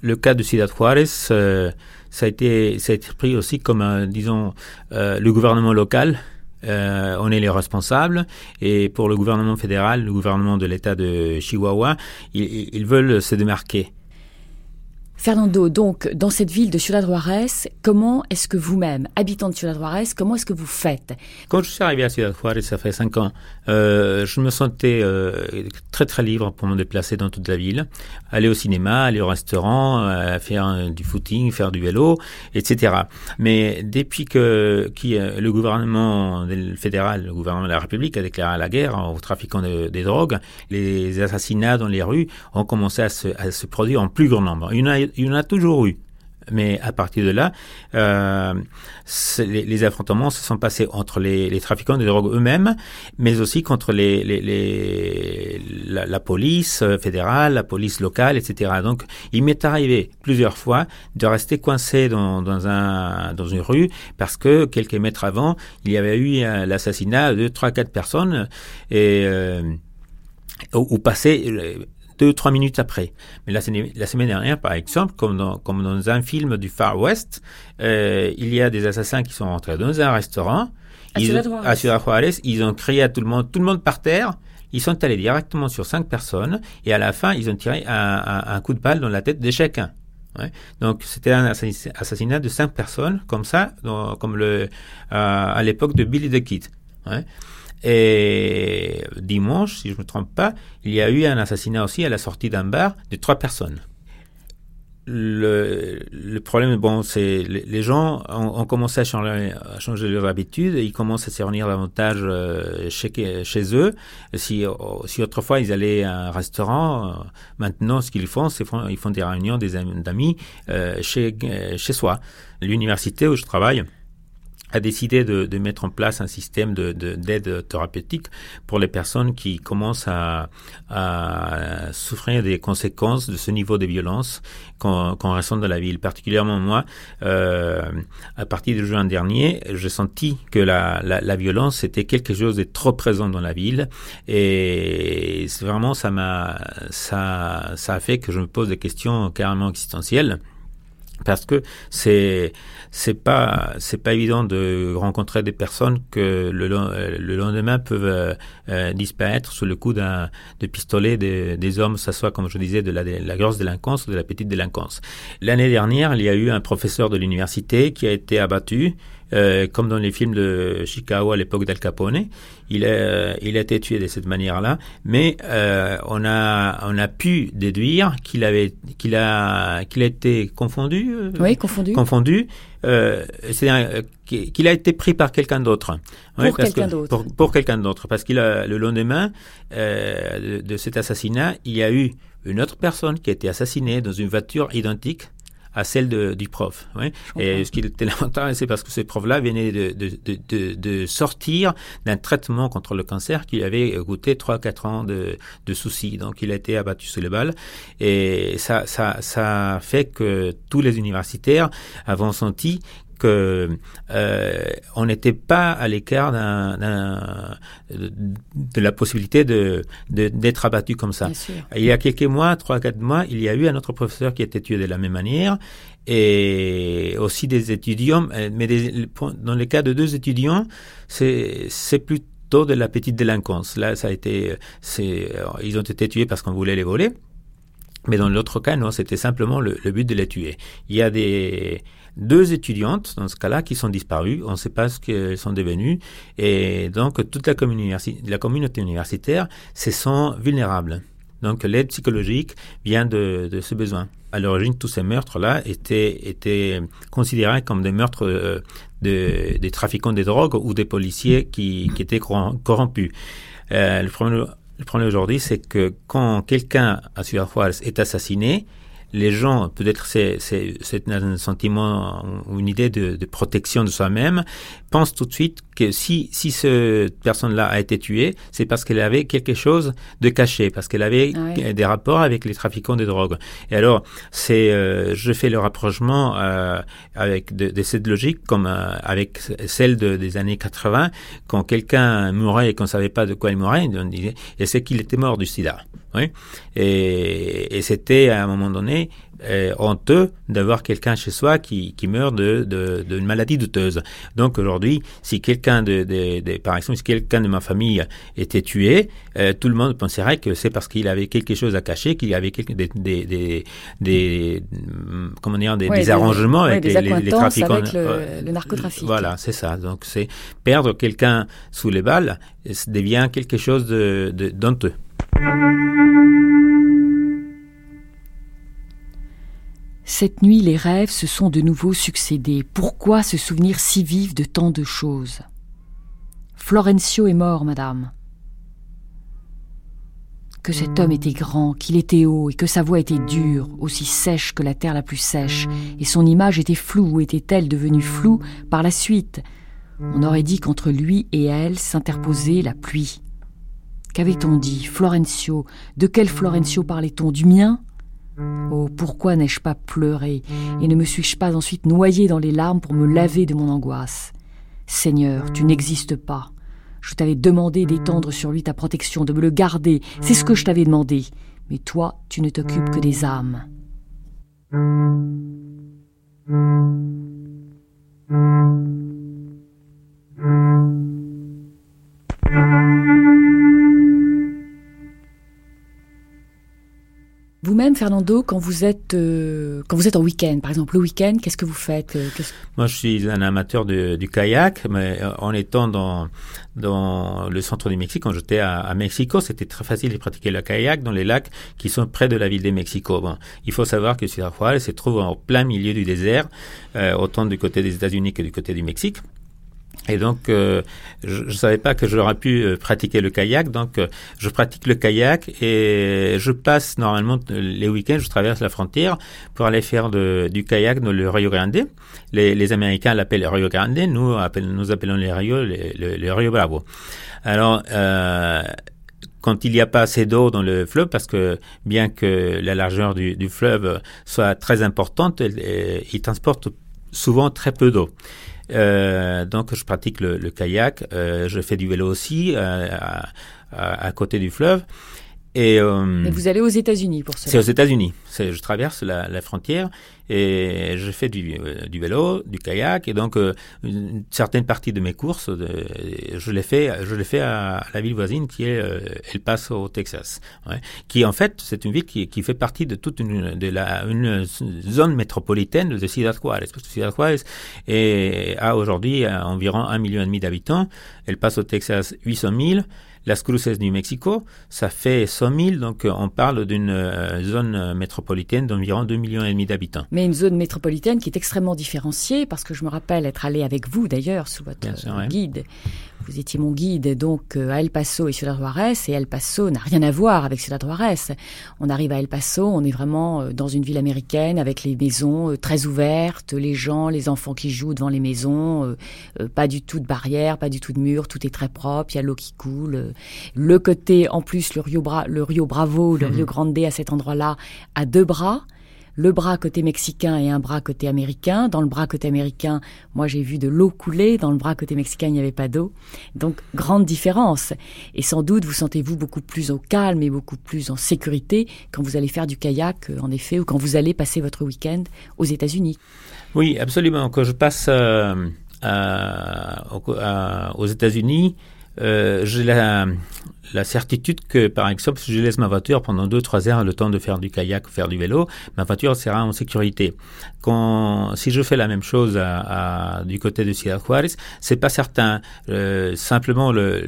[0.00, 1.70] Le cas de Ciudad Juárez, euh,
[2.10, 4.54] ça, a été, ça a été pris aussi comme, disons,
[4.92, 6.18] euh, le gouvernement local.
[6.64, 8.26] Euh, on est les responsables
[8.60, 11.96] et pour le gouvernement fédéral, le gouvernement de l'État de Chihuahua,
[12.34, 13.92] ils, ils veulent se démarquer.
[15.18, 17.46] Fernando, donc, dans cette ville de Ciudad Juarez,
[17.82, 21.12] comment est-ce que vous-même, habitant de Ciudad Juarez, comment est-ce que vous faites?
[21.48, 23.32] Quand je suis arrivé à Ciudad Juarez, ça fait cinq ans,
[23.68, 25.46] euh, je me sentais euh,
[25.92, 27.86] très très libre pour me déplacer dans toute la ville,
[28.30, 32.18] aller au cinéma, aller au restaurant, euh, faire du footing, faire du vélo,
[32.54, 32.94] etc.
[33.38, 36.46] Mais depuis que qui, le gouvernement
[36.76, 40.38] fédéral, le gouvernement de la République a déclaré la guerre aux trafiquants de, des drogues,
[40.70, 44.42] les assassinats dans les rues ont commencé à se, à se produire en plus grand
[44.42, 44.72] nombre.
[44.72, 45.98] Une il y en a toujours eu.
[46.50, 47.52] Mais à partir de là,
[47.94, 48.54] euh,
[49.38, 52.76] les, affrontements se sont passés entre les, trafiquants de drogue eux-mêmes,
[53.18, 58.72] mais aussi contre les, les la, la, police fédérale, la police locale, etc.
[58.82, 60.86] Donc, il m'est arrivé plusieurs fois
[61.16, 65.92] de rester coincé dans, dans, un, dans une rue parce que quelques mètres avant, il
[65.92, 68.48] y avait eu l'assassinat de trois, quatre personnes
[68.90, 69.62] et euh,
[70.74, 71.78] ou, passer
[72.18, 73.12] deux ou trois minutes après.
[73.46, 73.60] Mais la,
[73.94, 77.42] la semaine dernière, par exemple, comme dans, comme dans un film du Far West,
[77.80, 80.70] euh, il y a des assassins qui sont rentrés dans un restaurant.
[81.14, 81.66] À ils, Ciudad Juárez.
[81.66, 84.34] à Ciudad Juárez, ils ont crié à tout le monde, tout le monde par terre.
[84.72, 88.22] Ils sont allés directement sur cinq personnes et à la fin, ils ont tiré un,
[88.26, 89.92] un, un coup de balle dans la tête de chacun.
[90.38, 90.52] Ouais.
[90.80, 94.68] Donc c'était un assassinat de cinq personnes comme ça, dans, comme le euh,
[95.10, 96.66] à l'époque de Billy the Kid.
[97.06, 97.24] Ouais.
[97.84, 100.54] Et dimanche, si je ne me trompe pas,
[100.84, 103.80] il y a eu un assassinat aussi à la sortie d'un bar de trois personnes.
[105.10, 110.26] Le, le problème, bon, c'est les gens ont, ont commencé à changer, à changer, leurs
[110.26, 113.10] habitudes, ils commencent à se réunir davantage euh, chez,
[113.42, 113.94] chez eux.
[114.34, 114.66] Si,
[115.06, 117.12] si autrefois ils allaient à un restaurant, euh,
[117.56, 120.36] maintenant ce qu'ils font, c'est ils font des réunions des d'amis
[120.68, 121.34] euh, chez,
[121.78, 122.20] chez soi.
[122.60, 123.84] L'université où je travaille,
[124.70, 128.26] a décidé de, de, mettre en place un système d'aide de, thérapeutique
[128.66, 130.50] pour les personnes qui commencent à,
[130.88, 134.42] à, souffrir des conséquences de ce niveau de violence
[134.78, 135.98] qu'on qu ressent dans la ville.
[135.98, 136.84] Particulièrement moi,
[137.22, 137.82] euh,
[138.36, 142.56] à partir de juin dernier, j'ai senti que la, la, la violence était quelque chose
[142.56, 143.88] de trop présent dans la ville
[144.26, 146.58] et vraiment ça m'a
[146.90, 150.40] ça ça a fait que je me pose des questions carrément existentielles
[151.24, 152.52] parce que c'est
[152.90, 156.68] c'est pas c'est pas évident de rencontrer des personnes que le,
[157.18, 158.36] le lendemain peuvent
[158.68, 162.58] euh, disparaître sous le coup d'un de pistolet des, des hommes, ça soit comme je
[162.58, 165.00] disais de la, de la grosse délinquance ou de la petite délinquance.
[165.40, 168.94] L'année dernière, il y a eu un professeur de l'université qui a été abattu.
[169.32, 172.26] Euh, comme dans les films de Chicago à l'époque d'Al Capone,
[172.70, 177.08] il a, il a été tué de cette manière-là, mais euh, on a on a
[177.08, 181.14] pu déduire qu'il avait qu'il a qu'il a été confondu.
[181.14, 181.92] Euh, oui, confondu.
[181.92, 182.48] Confondu.
[182.84, 183.68] Euh, c'est
[184.24, 185.98] qu'il a été pris par quelqu'un d'autre.
[186.36, 187.08] Pour Oui, quelqu'un d'autre.
[187.08, 189.32] Pour, pour quelqu'un d'autre, parce qu'il a le lendemain
[189.72, 192.12] de, de cet assassinat, il y a eu
[192.44, 195.28] une autre personne qui a été assassinée dans une voiture identique
[195.74, 196.88] à celle de, du prof.
[197.38, 201.06] Et ce qui était lamentable, c'est parce que ce prof-là venait de, de, de, de
[201.06, 206.18] sortir d'un traitement contre le cancer qui avait goûté 3-4 ans de, de soucis.
[206.18, 207.54] Donc il a été abattu sous les balles.
[208.00, 211.70] Et ça, ça, ça fait que tous les universitaires
[212.06, 212.80] avaient senti
[213.18, 213.68] que
[214.10, 214.62] euh,
[214.96, 216.40] on n'était pas à l'écart de
[218.80, 221.30] la possibilité de d'être abattu comme ça.
[221.76, 224.34] Il y a quelques mois, trois quatre mois, il y a eu un autre professeur
[224.34, 225.58] qui a été tué de la même manière
[226.06, 229.06] et aussi des étudiants, mais des,
[229.42, 230.66] dans le cas de deux étudiants,
[231.06, 233.76] c'est c'est plutôt de la petite délinquance.
[233.76, 234.54] Là, ça a été,
[234.98, 237.10] ils ont été tués parce qu'on voulait les voler.
[238.06, 240.56] Mais dans l'autre cas, non, c'était simplement le, le, but de les tuer.
[240.88, 241.82] Il y a des
[242.18, 244.42] deux étudiantes, dans ce cas-là, qui sont disparues.
[244.44, 246.00] On ne sait pas ce qu'elles sont devenues.
[246.36, 251.02] Et donc, toute la, communauté universitaire se sent vulnérable.
[251.42, 252.54] Donc, l'aide psychologique
[252.84, 254.08] vient de, ce besoin.
[254.32, 258.60] À l'origine, tous ces meurtres-là étaient, considérés comme des meurtres euh,
[259.00, 263.12] de, des trafiquants de drogue ou des policiers qui, étaient corrompus.
[263.70, 267.48] Euh, le problème, aujourd'hui, c'est que quand quelqu'un à Ciudad
[267.82, 268.66] est assassiné,
[269.12, 270.38] les gens, peut-être c'est,
[271.08, 274.44] un sentiment ou une idée de, de protection de soi-même,
[274.90, 279.00] pensent tout de suite que si, si cette personne-là a été tuée, c'est parce qu'elle
[279.00, 281.74] avait quelque chose de caché, parce qu'elle avait ah oui.
[281.74, 283.36] des rapports avec les trafiquants de drogue.
[283.70, 286.80] Et alors, c'est, euh, je fais le rapprochement euh,
[287.14, 291.10] avec de, de, cette logique comme euh, avec celle de, des années 80,
[291.46, 294.82] quand quelqu'un mourait et qu'on savait pas de quoi il mourait, on disait, et c'est
[294.82, 295.78] qu'il était mort du sida.
[296.14, 296.30] Oui.
[296.74, 299.10] Et, et c'était à un moment donné
[299.44, 304.02] euh, honteux d'avoir quelqu'un chez soi qui, qui meurt de, de, d'une maladie douteuse.
[304.34, 308.04] Donc aujourd'hui, si quelqu'un de, de, de, par exemple, si quelqu'un de ma famille
[308.36, 311.82] était tué, euh, tout le monde penserait que c'est parce qu'il avait quelque chose à
[311.82, 313.64] cacher, qu'il avait quelque, des, des, des,
[314.00, 314.62] des
[315.42, 317.74] comment dire, des, ouais, des arrangements ouais, avec des les, les, trafiquants.
[317.74, 319.04] Avec le, le narcotrafic.
[319.04, 319.76] Voilà, c'est ça.
[319.76, 320.26] Donc c'est
[320.64, 322.40] perdre quelqu'un sous les balles,
[322.86, 324.94] devient quelque chose de, de d'honteux.
[330.04, 332.64] Cette nuit, les rêves se sont de nouveau succédés.
[332.64, 335.42] Pourquoi se souvenir si vif de tant de choses?
[336.56, 338.10] Florencio est mort, madame.
[340.64, 344.04] Que cet homme était grand, qu'il était haut, et que sa voix était dure, aussi
[344.04, 345.68] sèche que la terre la plus sèche,
[346.00, 349.40] et son image était floue, ou était-elle devenue floue par la suite?
[350.00, 353.20] On aurait dit qu'entre lui et elle s'interposait la pluie.
[354.14, 355.64] Qu'avait-on dit Florencio?
[355.96, 357.30] De quel Florencio parlait-on?
[357.30, 357.80] Du mien?
[358.70, 360.42] Oh, pourquoi n'ai-je pas pleuré
[360.80, 363.68] et ne me suis-je pas ensuite noyé dans les larmes pour me laver de mon
[363.68, 364.32] angoisse?
[364.86, 366.52] Seigneur, tu n'existes pas.
[367.00, 370.54] Je t'avais demandé d'étendre sur lui ta protection, de me le garder, c'est ce que
[370.54, 371.24] je t'avais demandé.
[371.70, 373.64] mais toi, tu ne t'occupes que des âmes.
[387.68, 391.34] Vous-même, Fernando, quand vous êtes euh, quand vous êtes en week-end, par exemple le week-end,
[391.36, 392.26] qu'est-ce que vous faites euh,
[392.78, 396.28] Moi, je suis un amateur du kayak, mais euh, en étant dans
[396.76, 400.62] dans le centre du Mexique, quand j'étais à, Mexico, c'était très facile de pratiquer le
[400.62, 403.22] kayak dans les lacs qui sont près de la ville de Mexico.
[403.66, 406.48] Il faut savoir que Ciudad Juárez se trouve en plein milieu du désert,
[407.18, 409.18] autant du côté des États-Unis que du côté du Mexique.
[410.08, 410.82] Et donc, euh,
[411.22, 413.70] je ne savais pas que j'aurais pu euh, pratiquer le kayak.
[413.70, 414.06] Donc, euh,
[414.38, 419.18] je pratique le kayak et je passe normalement les week-ends, je traverse la frontière
[419.54, 421.86] pour aller faire de, du kayak dans le Rio Grande.
[422.32, 426.50] Les, les Américains l'appellent le Rio Grande, nous, appelons, nous appelons le Rio le, Rio
[426.50, 426.84] Bravo.
[427.44, 427.82] Alors,
[429.40, 432.74] quand il n'y a pas assez d'eau dans le fleuve, parce que bien que la
[432.74, 435.42] largeur du, du fleuve soit très importante,
[436.12, 436.68] il transporte
[437.12, 438.10] souvent très peu d'eau.
[438.70, 443.28] Euh, donc je pratique le, le kayak, euh, je fais du vélo aussi euh, à,
[443.72, 444.82] à, côté du fleuve.
[445.54, 448.12] Et, euh, Mais vous allez aux États-Unis pour ça C'est aux États-Unis.
[448.38, 449.90] Je traverse la, la, frontière
[450.28, 454.92] et je fais du, euh, du vélo, du kayak, et donc euh, une certaine partie
[454.92, 458.80] de mes courses, je les fais, je les fais à, la ville voisine qui est
[459.32, 462.86] El Paso, au Texas, ouais, qui en fait c'est une ville qui, qui fait partie
[462.86, 466.66] de toute une de la une zone métropolitaine de Ciudad Juárez.
[466.72, 467.42] Parce que Ciudad Juárez
[467.86, 470.88] est, a aujourd'hui environ un million et demi d'habitants,
[471.26, 472.80] El Paso, Texas, 800 000.
[473.28, 477.92] Las Cruces du Mexico, ça fait 100 000, donc euh, on parle d'une euh, zone
[477.94, 480.06] métropolitaine d'environ 2 millions et demi d'habitants.
[480.18, 483.62] Mais une zone métropolitaine qui est extrêmement différenciée, parce que je me rappelle être allé
[483.62, 485.62] avec vous d'ailleurs sous votre guide
[486.28, 489.70] vous étiez mon guide donc euh, à El Paso et Ciudad Juarez, et El Paso
[489.70, 491.34] n'a rien à voir avec Ciudad Juarez.
[491.80, 494.94] On arrive à El Paso, on est vraiment euh, dans une ville américaine avec les
[494.94, 498.94] maisons euh, très ouvertes, les gens, les enfants qui jouent devant les maisons,
[499.54, 502.16] pas du tout de barrières, pas du tout de murs, tout est très propre, il
[502.16, 503.14] y a l'eau qui coule.
[503.54, 507.56] Le côté, en plus, le Rio, le Rio Bravo, le Rio Grande à cet endroit-là,
[507.94, 508.64] a deux bras
[509.18, 511.68] le bras côté mexicain et un bras côté américain.
[511.68, 512.80] Dans le bras côté américain,
[513.16, 514.38] moi j'ai vu de l'eau couler.
[514.38, 515.92] Dans le bras côté mexicain, il n'y avait pas d'eau.
[516.36, 517.72] Donc grande différence.
[518.14, 522.00] Et sans doute vous sentez-vous beaucoup plus au calme et beaucoup plus en sécurité quand
[522.00, 525.02] vous allez faire du kayak, euh, en effet, ou quand vous allez passer votre week-end
[525.36, 525.98] aux États-Unis.
[526.54, 527.28] Oui, absolument.
[527.28, 528.36] Quand je passe euh,
[530.76, 531.56] aux États-Unis,
[532.00, 533.06] euh, j'ai la,
[533.74, 536.94] la certitude que, par exemple, si je laisse ma voiture pendant deux, trois heures le
[536.94, 540.14] temps de faire du kayak ou faire du vélo, ma voiture sera en sécurité.
[540.60, 544.88] Quand, si je fais la même chose à, du côté de Ciudad Juárez, c'est pas
[544.88, 545.40] certain.
[545.68, 547.04] Euh, simplement, le,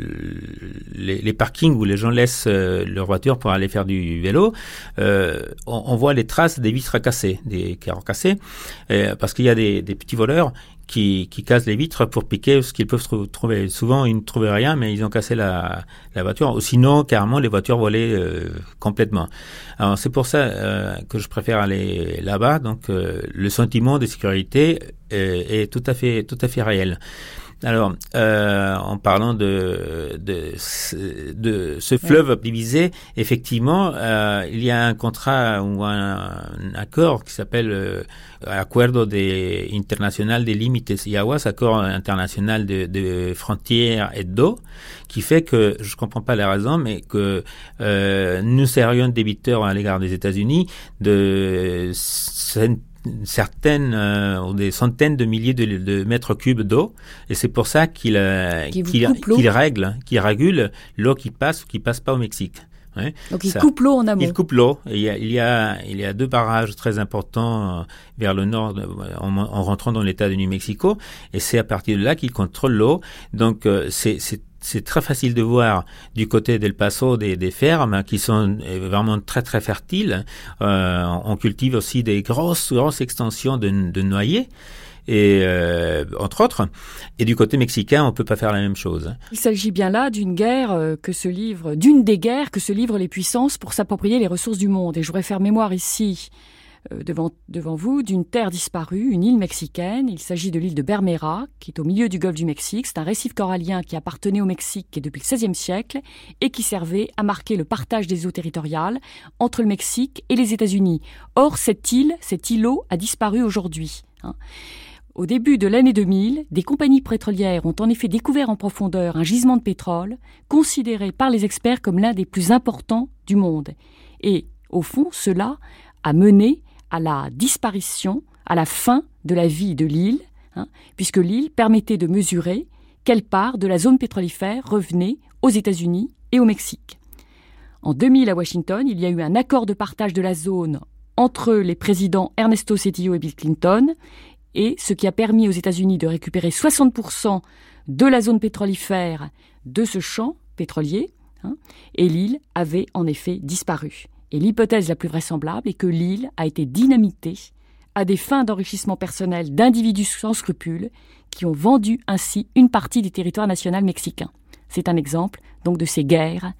[0.94, 4.52] les, parkings où les gens laissent euh, leur voiture pour aller faire du vélo,
[4.98, 8.36] euh, on, voit les traces des vitres cassées, des carreaux cassés,
[9.18, 10.52] parce qu'il y a des, des petits voleurs
[10.90, 13.68] qui, qui cassent les vitres pour piquer ce qu'ils peuvent trouver.
[13.68, 15.84] Souvent, ils ne trouvaient rien, mais ils ont cassé la,
[16.16, 16.60] la voiture.
[16.60, 18.48] Sinon, carrément, les voitures volaient euh,
[18.80, 19.28] complètement.
[19.78, 22.58] Alors, c'est pour ça euh, que je préfère aller là-bas.
[22.58, 24.80] Donc, euh, le sentiment de sécurité
[25.12, 26.98] est tout à fait, tout à fait réel.
[27.62, 30.54] Alors, euh, en parlant de, de,
[31.34, 36.42] de ce fleuve divisé, effectivement, euh, il y a un contrat ou un,
[36.74, 38.02] accord qui s'appelle euh,
[38.46, 44.58] Acuerdo de International de Limites y Aguas, accord international de, de frontières et d'eau,
[45.08, 47.44] qui fait que, je comprends pas la raison, mais que
[47.82, 50.66] euh, nous serions débiteurs à l'égard des États-Unis
[51.02, 51.90] de
[53.24, 56.94] certaines euh, ou des centaines de milliers de, mètres cubes d'eau
[57.28, 61.78] et c'est pour ça qu'il euh, qu'il règle qu'il régule l'eau qui passe ou qui
[61.78, 62.56] passe pas au Mexique.
[63.30, 64.20] Donc il coupe l'eau en amont.
[64.20, 64.78] Il coupe l'eau.
[64.86, 67.82] Il, il, y a il y a deux barrages très importants euh,
[68.18, 68.74] vers le nord
[69.18, 70.98] en, en, rentrant dans l'État de New Mexico
[71.32, 73.00] et c'est à partir de là qu'il contrôle l'eau.
[73.32, 74.18] Donc c'est
[74.60, 75.84] c'est très facile de voir
[76.14, 80.24] du côté d'El Paso des, des, fermes qui sont euh, vraiment très très fertiles.
[80.60, 84.48] Euh, on cultive aussi des grosses grosses extensions de, de noyers.
[85.10, 86.68] Et euh, entre autres,
[87.18, 89.12] et du côté mexicain, on peut pas faire la même chose.
[89.32, 92.72] Il s'agit bien là d'une guerre euh, que se livre, d'une des guerres que se
[92.72, 94.96] livrent les puissances pour s'approprier les ressources du monde.
[94.96, 96.30] Et je voudrais faire mémoire ici
[96.92, 100.08] euh, devant, devant vous d'une terre disparue, une île mexicaine.
[100.08, 102.86] Il s'agit de l'île de Bermera, qui est au milieu du golfe du Mexique.
[102.86, 105.98] C'est un récif corallien qui appartenait au Mexique depuis le XVIe siècle
[106.40, 109.00] et qui servait à marquer le partage des eaux territoriales
[109.40, 111.00] entre le Mexique et les États-Unis.
[111.34, 114.04] Or, cette île, cet îlot a disparu aujourd'hui.
[115.16, 119.24] Au début de l'année 2000, des compagnies pétrolières ont en effet découvert en profondeur un
[119.24, 120.18] gisement de pétrole,
[120.48, 123.70] considéré par les experts comme l'un des plus importants du monde.
[124.20, 125.58] Et au fond, cela
[126.04, 130.20] a mené à la disparition, à la fin de la vie de l'île,
[130.54, 132.68] hein, puisque l'île permettait de mesurer
[133.02, 137.00] quelle part de la zone pétrolifère revenait aux États-Unis et au Mexique.
[137.82, 140.80] En 2000 à Washington, il y a eu un accord de partage de la zone
[141.20, 143.94] entre les présidents Ernesto Cedillo et Bill Clinton,
[144.54, 147.40] et ce qui a permis aux États-Unis de récupérer 60%
[147.88, 149.30] de la zone pétrolifère
[149.66, 151.10] de ce champ pétrolier,
[151.44, 151.56] hein,
[151.94, 154.06] et l'île avait en effet disparu.
[154.32, 157.38] Et l'hypothèse la plus vraisemblable est que l'île a été dynamitée
[157.94, 160.90] à des fins d'enrichissement personnel d'individus sans scrupules
[161.30, 164.30] qui ont vendu ainsi une partie du territoire national mexicain.
[164.68, 166.52] C'est un exemple donc de ces guerres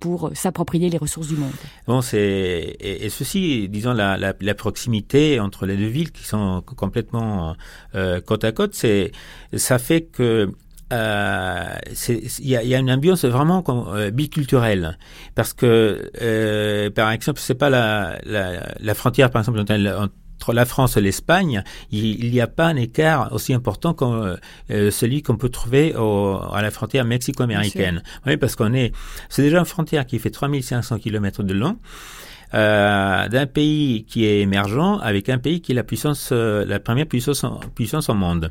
[0.00, 1.52] pour s'approprier les ressources du monde.
[1.86, 7.54] Bon, c'est et, ceci, disons la, proximité entre les deux villes qui sont complètement
[7.94, 9.12] euh, côte à côte, c'est
[9.54, 10.50] ça fait que
[10.92, 11.74] euh,
[12.08, 14.96] il y, a, une ambiance vraiment euh, biculturelle
[15.34, 20.08] parce que par exemple c'est pas la, la, la, frontière par exemple entre
[20.52, 24.36] la France et l'Espagne, il n'y a pas un écart aussi important que
[24.70, 28.02] euh, celui qu'on peut trouver au, à la frontière mexico-américaine.
[28.26, 28.92] Oui, parce qu'on est,
[29.28, 31.78] c'est déjà une frontière qui fait 3500 km de long.
[32.54, 37.06] Euh, d'un pays qui est émergent avec un pays qui est la puissance, la première
[37.06, 37.44] puissance,
[37.74, 38.50] puissance au monde.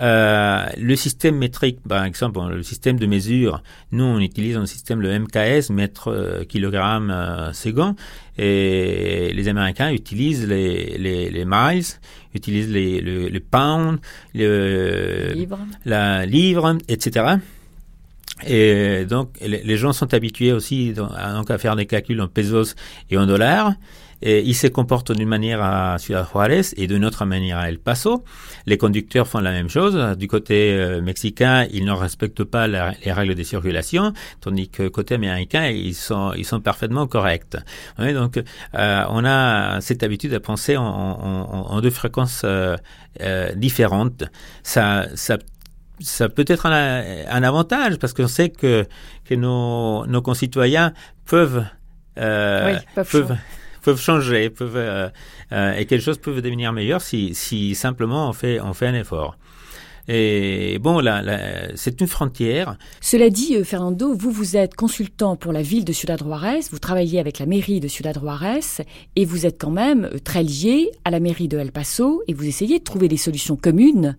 [0.00, 3.62] Euh, le système métrique, par exemple, le système de mesure,
[3.92, 7.94] nous on utilise un système le MKS, mètre euh, kilogramme euh, second,
[8.36, 11.84] et les Américains utilisent les, les, les miles,
[12.34, 13.98] utilisent les, le, le pound,
[14.34, 15.58] le livre.
[15.84, 17.36] la livre, etc.
[18.44, 21.12] Et donc, les gens sont habitués aussi donc,
[21.50, 22.74] à faire des calculs en pesos
[23.10, 23.74] et en dollars.
[24.26, 27.78] Et ils se comportent d'une manière à Ciudad Juárez et d'une autre manière à El
[27.78, 28.24] Paso.
[28.64, 30.16] Les conducteurs font la même chose.
[30.16, 35.14] Du côté euh, mexicain, ils ne respectent pas les règles de circulation, tandis que côté
[35.16, 37.56] américain, ils sont, ils sont parfaitement corrects.
[37.98, 38.42] donc,
[38.74, 42.76] euh, on a cette habitude de penser en, en, en deux fréquences euh,
[43.54, 44.24] différentes.
[44.62, 45.36] Ça, ça
[46.00, 48.86] ça peut être un, un avantage parce qu'on sait que,
[49.24, 50.92] que nos, nos concitoyens
[51.24, 51.64] peuvent,
[52.18, 53.36] euh, peuvent, peuvent,
[53.96, 55.08] changer, peuvent, euh,
[55.52, 58.94] euh, et quelque chose peut devenir meilleur si, si simplement on fait, on fait un
[58.94, 59.36] effort.
[60.06, 61.22] Et bon, là,
[61.76, 62.76] c'est une frontière.
[63.00, 66.78] Cela dit, euh, Fernando, vous, vous êtes consultant pour la ville de Ciudad Juarez, vous
[66.78, 68.84] travaillez avec la mairie de Ciudad Juarez,
[69.16, 72.46] et vous êtes quand même très lié à la mairie de El Paso, et vous
[72.46, 74.16] essayez de trouver des solutions communes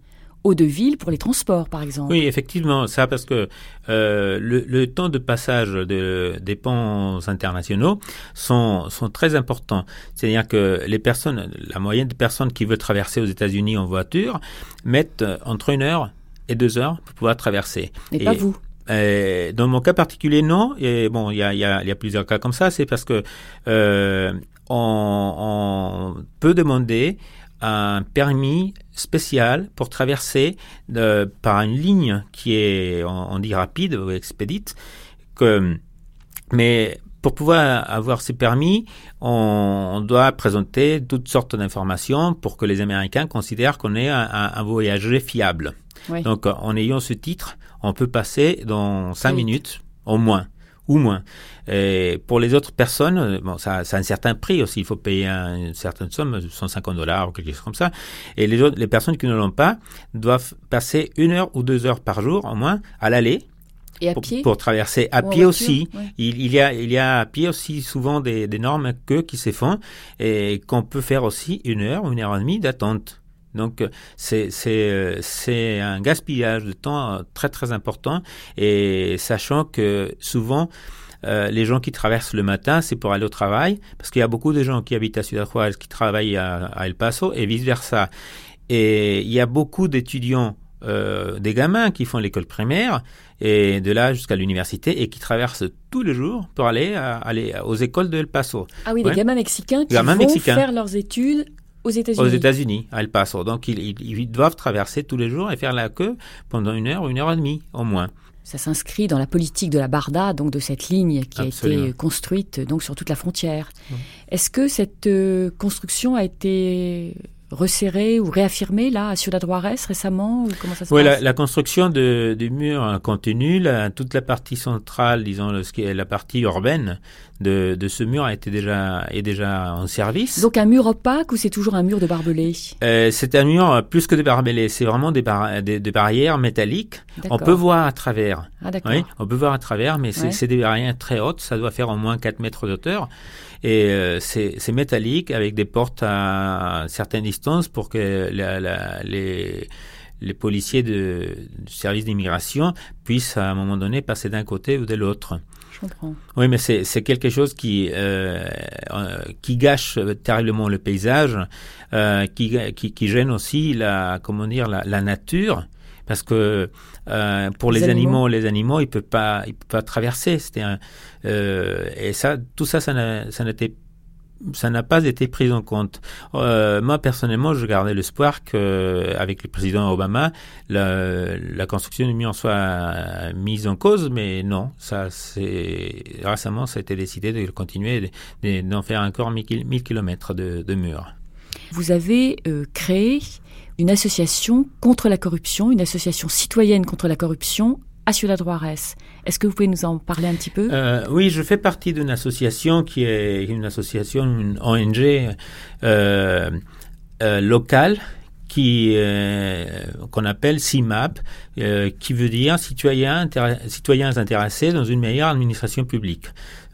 [0.53, 2.11] de ville pour les transports, par exemple.
[2.11, 3.49] Oui, effectivement, ça parce que
[3.89, 7.99] euh, le, temps de passage de, des ponts internationaux
[8.33, 9.85] sont, sont très importants.
[10.13, 14.39] C'est-à-dire que les personnes, la moyenne de personnes qui veulent traverser aux États-Unis en voiture
[14.83, 16.11] mettent entre une heure
[16.47, 17.91] et deux heures pour pouvoir traverser.
[18.11, 18.55] Et, pas vous
[18.89, 20.75] euh, dans mon cas particulier, non.
[20.77, 22.69] Et bon, il y a, y, a, y a, plusieurs cas comme ça.
[22.69, 23.23] C'est parce que
[23.67, 24.33] euh,
[24.69, 27.17] on, on, peut demander
[27.65, 30.57] un permis spécial pour traverser
[30.89, 34.75] de, par une ligne qui est, on, dit rapide ou expédite.
[35.35, 35.77] Que,
[36.51, 38.85] mais pour pouvoir avoir ce permis,
[39.19, 44.63] on, doit présenter toutes sortes d'informations pour que les Américains considèrent qu'on est un, un,
[44.63, 45.73] voyager fiable.
[46.23, 50.47] Donc, en ayant ce titre, on peut passer dans cinq minutes au moins
[50.87, 51.23] ou moins.
[51.67, 54.81] Et pour les autres personnes, bon, ça, ça a un certain prix aussi.
[54.81, 57.91] Il faut payer une certaine somme, 150 dollars ou quelque chose comme ça.
[58.37, 59.77] Et les autres, les personnes qui ne l'ont pas
[60.13, 63.47] doivent passer une heure ou deux heures par jour au moins à l'aller.
[64.01, 64.41] Et à pour, pied?
[64.41, 65.87] pour traverser à pied aussi.
[66.17, 69.21] Il, il, y a, il y a à pied aussi souvent des, des normes que
[69.21, 69.79] qui se font
[70.19, 73.21] et qu'on peut faire aussi une heure ou une heure et demie d'attente.
[73.55, 73.83] Donc
[74.17, 78.21] c'est c'est c'est un gaspillage de temps euh, très très important
[78.57, 80.69] et sachant que souvent
[81.25, 84.23] euh, les gens qui traversent le matin, c'est pour aller au travail, parce qu'il y
[84.23, 87.33] a beaucoup de gens qui habitent à Ciudad Juárez qui travaillent à, à El Paso
[87.33, 88.09] et vice versa.
[88.69, 93.01] Et il y a beaucoup d'étudiants euh, des gamins qui font l'école primaire
[93.41, 97.75] et de là jusqu'à l'université et qui traversent tous les jours pour aller, aller aux
[97.75, 98.67] écoles de El Paso.
[98.85, 101.45] Ah oui, des gamins mexicains qui vont faire leurs études
[101.85, 102.25] aux États-Unis.
[102.25, 103.43] Aux États-Unis, à El Paso.
[103.43, 106.17] Donc ils, ils, doivent traverser tous les jours et faire la queue
[106.49, 108.09] pendant une heure, une heure et demie au moins.
[108.43, 111.93] Ça s'inscrit dans la politique de la Barda, donc de cette ligne qui a été
[111.93, 113.69] construite donc sur toute la frontière.
[114.29, 117.15] Est-ce que cette euh, construction a été
[117.51, 121.19] resserrée ou réaffirmée là à Ciudad Juarez récemment ou comment ça se oui, passe?
[121.19, 123.63] la, la, construction de, du mur continue.
[123.95, 126.99] toute la partie centrale, disons ce qui est la partie urbaine
[127.41, 130.39] de, de ce mur était déjà, est déjà en service.
[130.39, 132.53] Donc un mur opaque ou c'est toujours un mur de barbelés?
[132.83, 135.23] Euh, C'est un mur plus que de barbelés, c'est vraiment des,
[135.61, 137.01] des, barrières métalliques.
[137.29, 138.49] On peut voir à travers.
[138.63, 141.71] Ah, oui, on peut voir à travers, mais c'est des barrières très hautes, ça doit
[141.71, 143.09] faire au moins 4 mètres d'auteur.
[143.63, 149.67] Et euh, c'est métallique avec des portes à certaines distances pour que la, la, les
[150.21, 154.85] les policiers de, du service d'immigration puissent à un moment donné passer d'un côté ou
[154.85, 155.39] de l'autre.
[155.75, 156.15] Je comprends.
[156.37, 158.47] Oui, mais c'est quelque chose qui euh,
[158.91, 161.37] euh, qui gâche terriblement le paysage,
[161.93, 165.67] euh, qui, qui, qui gêne aussi la comment dire la, la nature
[166.05, 166.69] parce que
[167.09, 168.27] euh, pour les, les animaux.
[168.27, 170.39] les animaux, ils peuvent pas, ils peuvent pas traverser.
[170.39, 170.63] C'était
[171.25, 173.73] euh, et ça, tout ça, ça n'était
[174.53, 176.01] ça n'a pas été pris en compte.
[176.33, 180.31] Euh, moi, personnellement, je gardais l'espoir que, avec le président Obama,
[180.69, 184.71] la, construction du mur soit mise en cause, mais non.
[184.77, 185.07] Ça,
[186.23, 188.11] récemment, ça a été décidé de continuer,
[188.43, 191.13] d'en faire encore 1000 km de, de murs.
[191.71, 193.19] Vous avez euh, créé
[193.77, 198.75] une association contre la corruption, une association citoyenne contre la corruption à Ciudad Juarez.
[199.25, 200.69] Est-ce que vous pouvez nous en parler un petit peu?
[200.71, 204.99] Euh, Oui, je fais partie d'une association qui est une association, une ONG
[205.83, 206.51] euh,
[207.23, 207.97] euh, locale
[210.11, 211.19] qu'on appelle CIMAP,
[211.99, 213.27] qui veut dire citoyens,
[213.67, 216.27] citoyens intéressés dans une meilleure administration publique.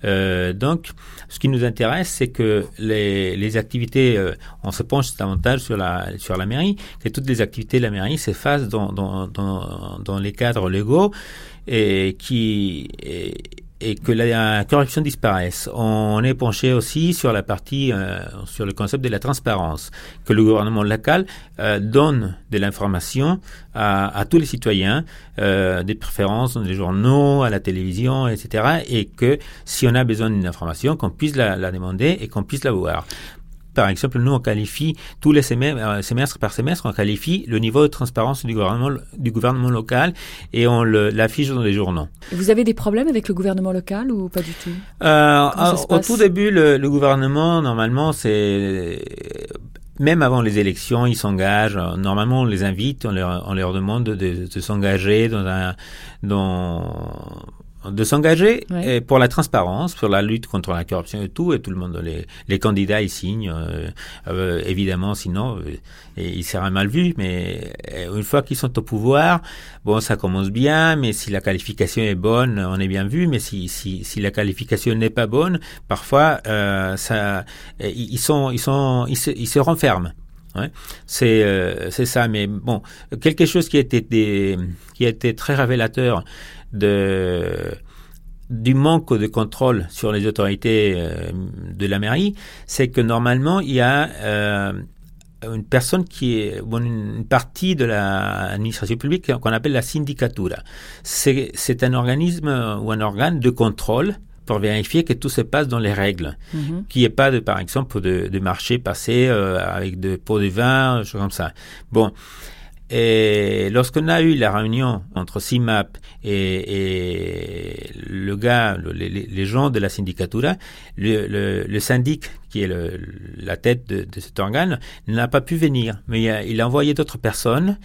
[0.04, 0.92] Euh, donc,
[1.30, 4.34] ce qui nous intéresse, c'est que les, les activités, euh,
[4.64, 7.92] on se penche davantage sur la sur la mairie, que toutes les activités de la
[7.92, 11.12] mairie s'effacent dans, dans, dans, dans les cadres légaux
[11.68, 13.34] et qui et,
[13.82, 15.70] et que la corruption disparaisse.
[15.74, 19.92] On est penché aussi sur la partie, euh, sur le concept de la transparence,
[20.26, 21.26] que le gouvernement local
[21.60, 23.40] euh, donne de l'information
[23.74, 25.06] à, à, tous les citoyens,
[25.40, 28.84] euh, des préférences dans les journaux, à la télévision, etc.
[28.88, 32.44] Et que si on a besoin d'une information, qu'on puisse la, la demander et qu'on
[32.44, 33.06] puisse la voir.
[33.74, 37.84] Par exemple, nous, on qualifie tous les euh, semestres, par semestre, on qualifie le niveau
[37.84, 40.14] de transparence du gouvernement, du gouvernement local
[40.54, 42.08] et on l'affiche dans les journaux.
[42.32, 44.72] Vous avez des problèmes avec le gouvernement local ou pas du tout?
[45.04, 45.50] Euh,
[45.90, 49.04] Au tout début, le, le gouvernement, normalement, c'est
[50.00, 51.78] même avant les élections, ils s'engagent.
[51.98, 55.76] Normalement, on les invite, on leur, on leur demande de, de, de s'engager dans un,
[56.24, 57.06] dans
[57.90, 58.66] de s'engager
[59.08, 62.00] pour la transparence, pour la lutte contre la corruption et tout, et tout le monde,
[62.04, 63.90] les, les candidats, ils signent, euh,
[64.28, 65.78] euh, évidemment, sinon, euh,
[66.18, 67.74] ils seraient mal vus, mais
[68.14, 69.42] une fois qu'ils sont au pouvoir,
[69.84, 73.40] bon, ça commence bien, mais si la qualification est bonne, on est bien vu, mais
[73.40, 76.40] si, si, si la qualification n'est pas bonne, parfois,
[76.98, 77.46] ça,
[77.80, 80.14] ils sont, ils sont, ils se, ils se renferment.
[80.54, 80.70] Ouais.
[81.08, 81.46] C'est
[81.92, 82.82] c'est ça, mais bon,
[83.22, 84.58] quelque chose qui été des,
[84.94, 86.26] qui a été très révélateur
[86.74, 87.74] de
[88.50, 91.32] du manque de contrôle sur les autorités euh,
[91.74, 92.36] de la mairie,
[92.66, 94.74] c'est que normalement il y a euh,
[95.44, 100.58] une personne qui est une partie de l'administration publique qu'on appelle la syndicatura.
[101.04, 102.48] C'est un organisme
[102.82, 104.16] ou un organe de contrôle
[104.46, 106.88] pour vérifier que tout se passe dans les règles, mm-hmm.
[106.90, 110.40] qu'il n'y ait pas de, par exemple, de, de marché passé euh, avec de pots
[110.40, 111.54] de vin, choses comme ça.
[111.92, 112.12] Bon,
[112.94, 119.70] et lorsqu'on a eu la réunion entre CIMAP et, et le gars, les, les, gens
[119.70, 120.56] de la syndicatura,
[120.98, 123.00] le, le, le syndic qui est le,
[123.38, 124.78] la tête de, de cet organe
[125.08, 127.78] n'a pas pu venir, mais il a, il a envoyé d'autres personnes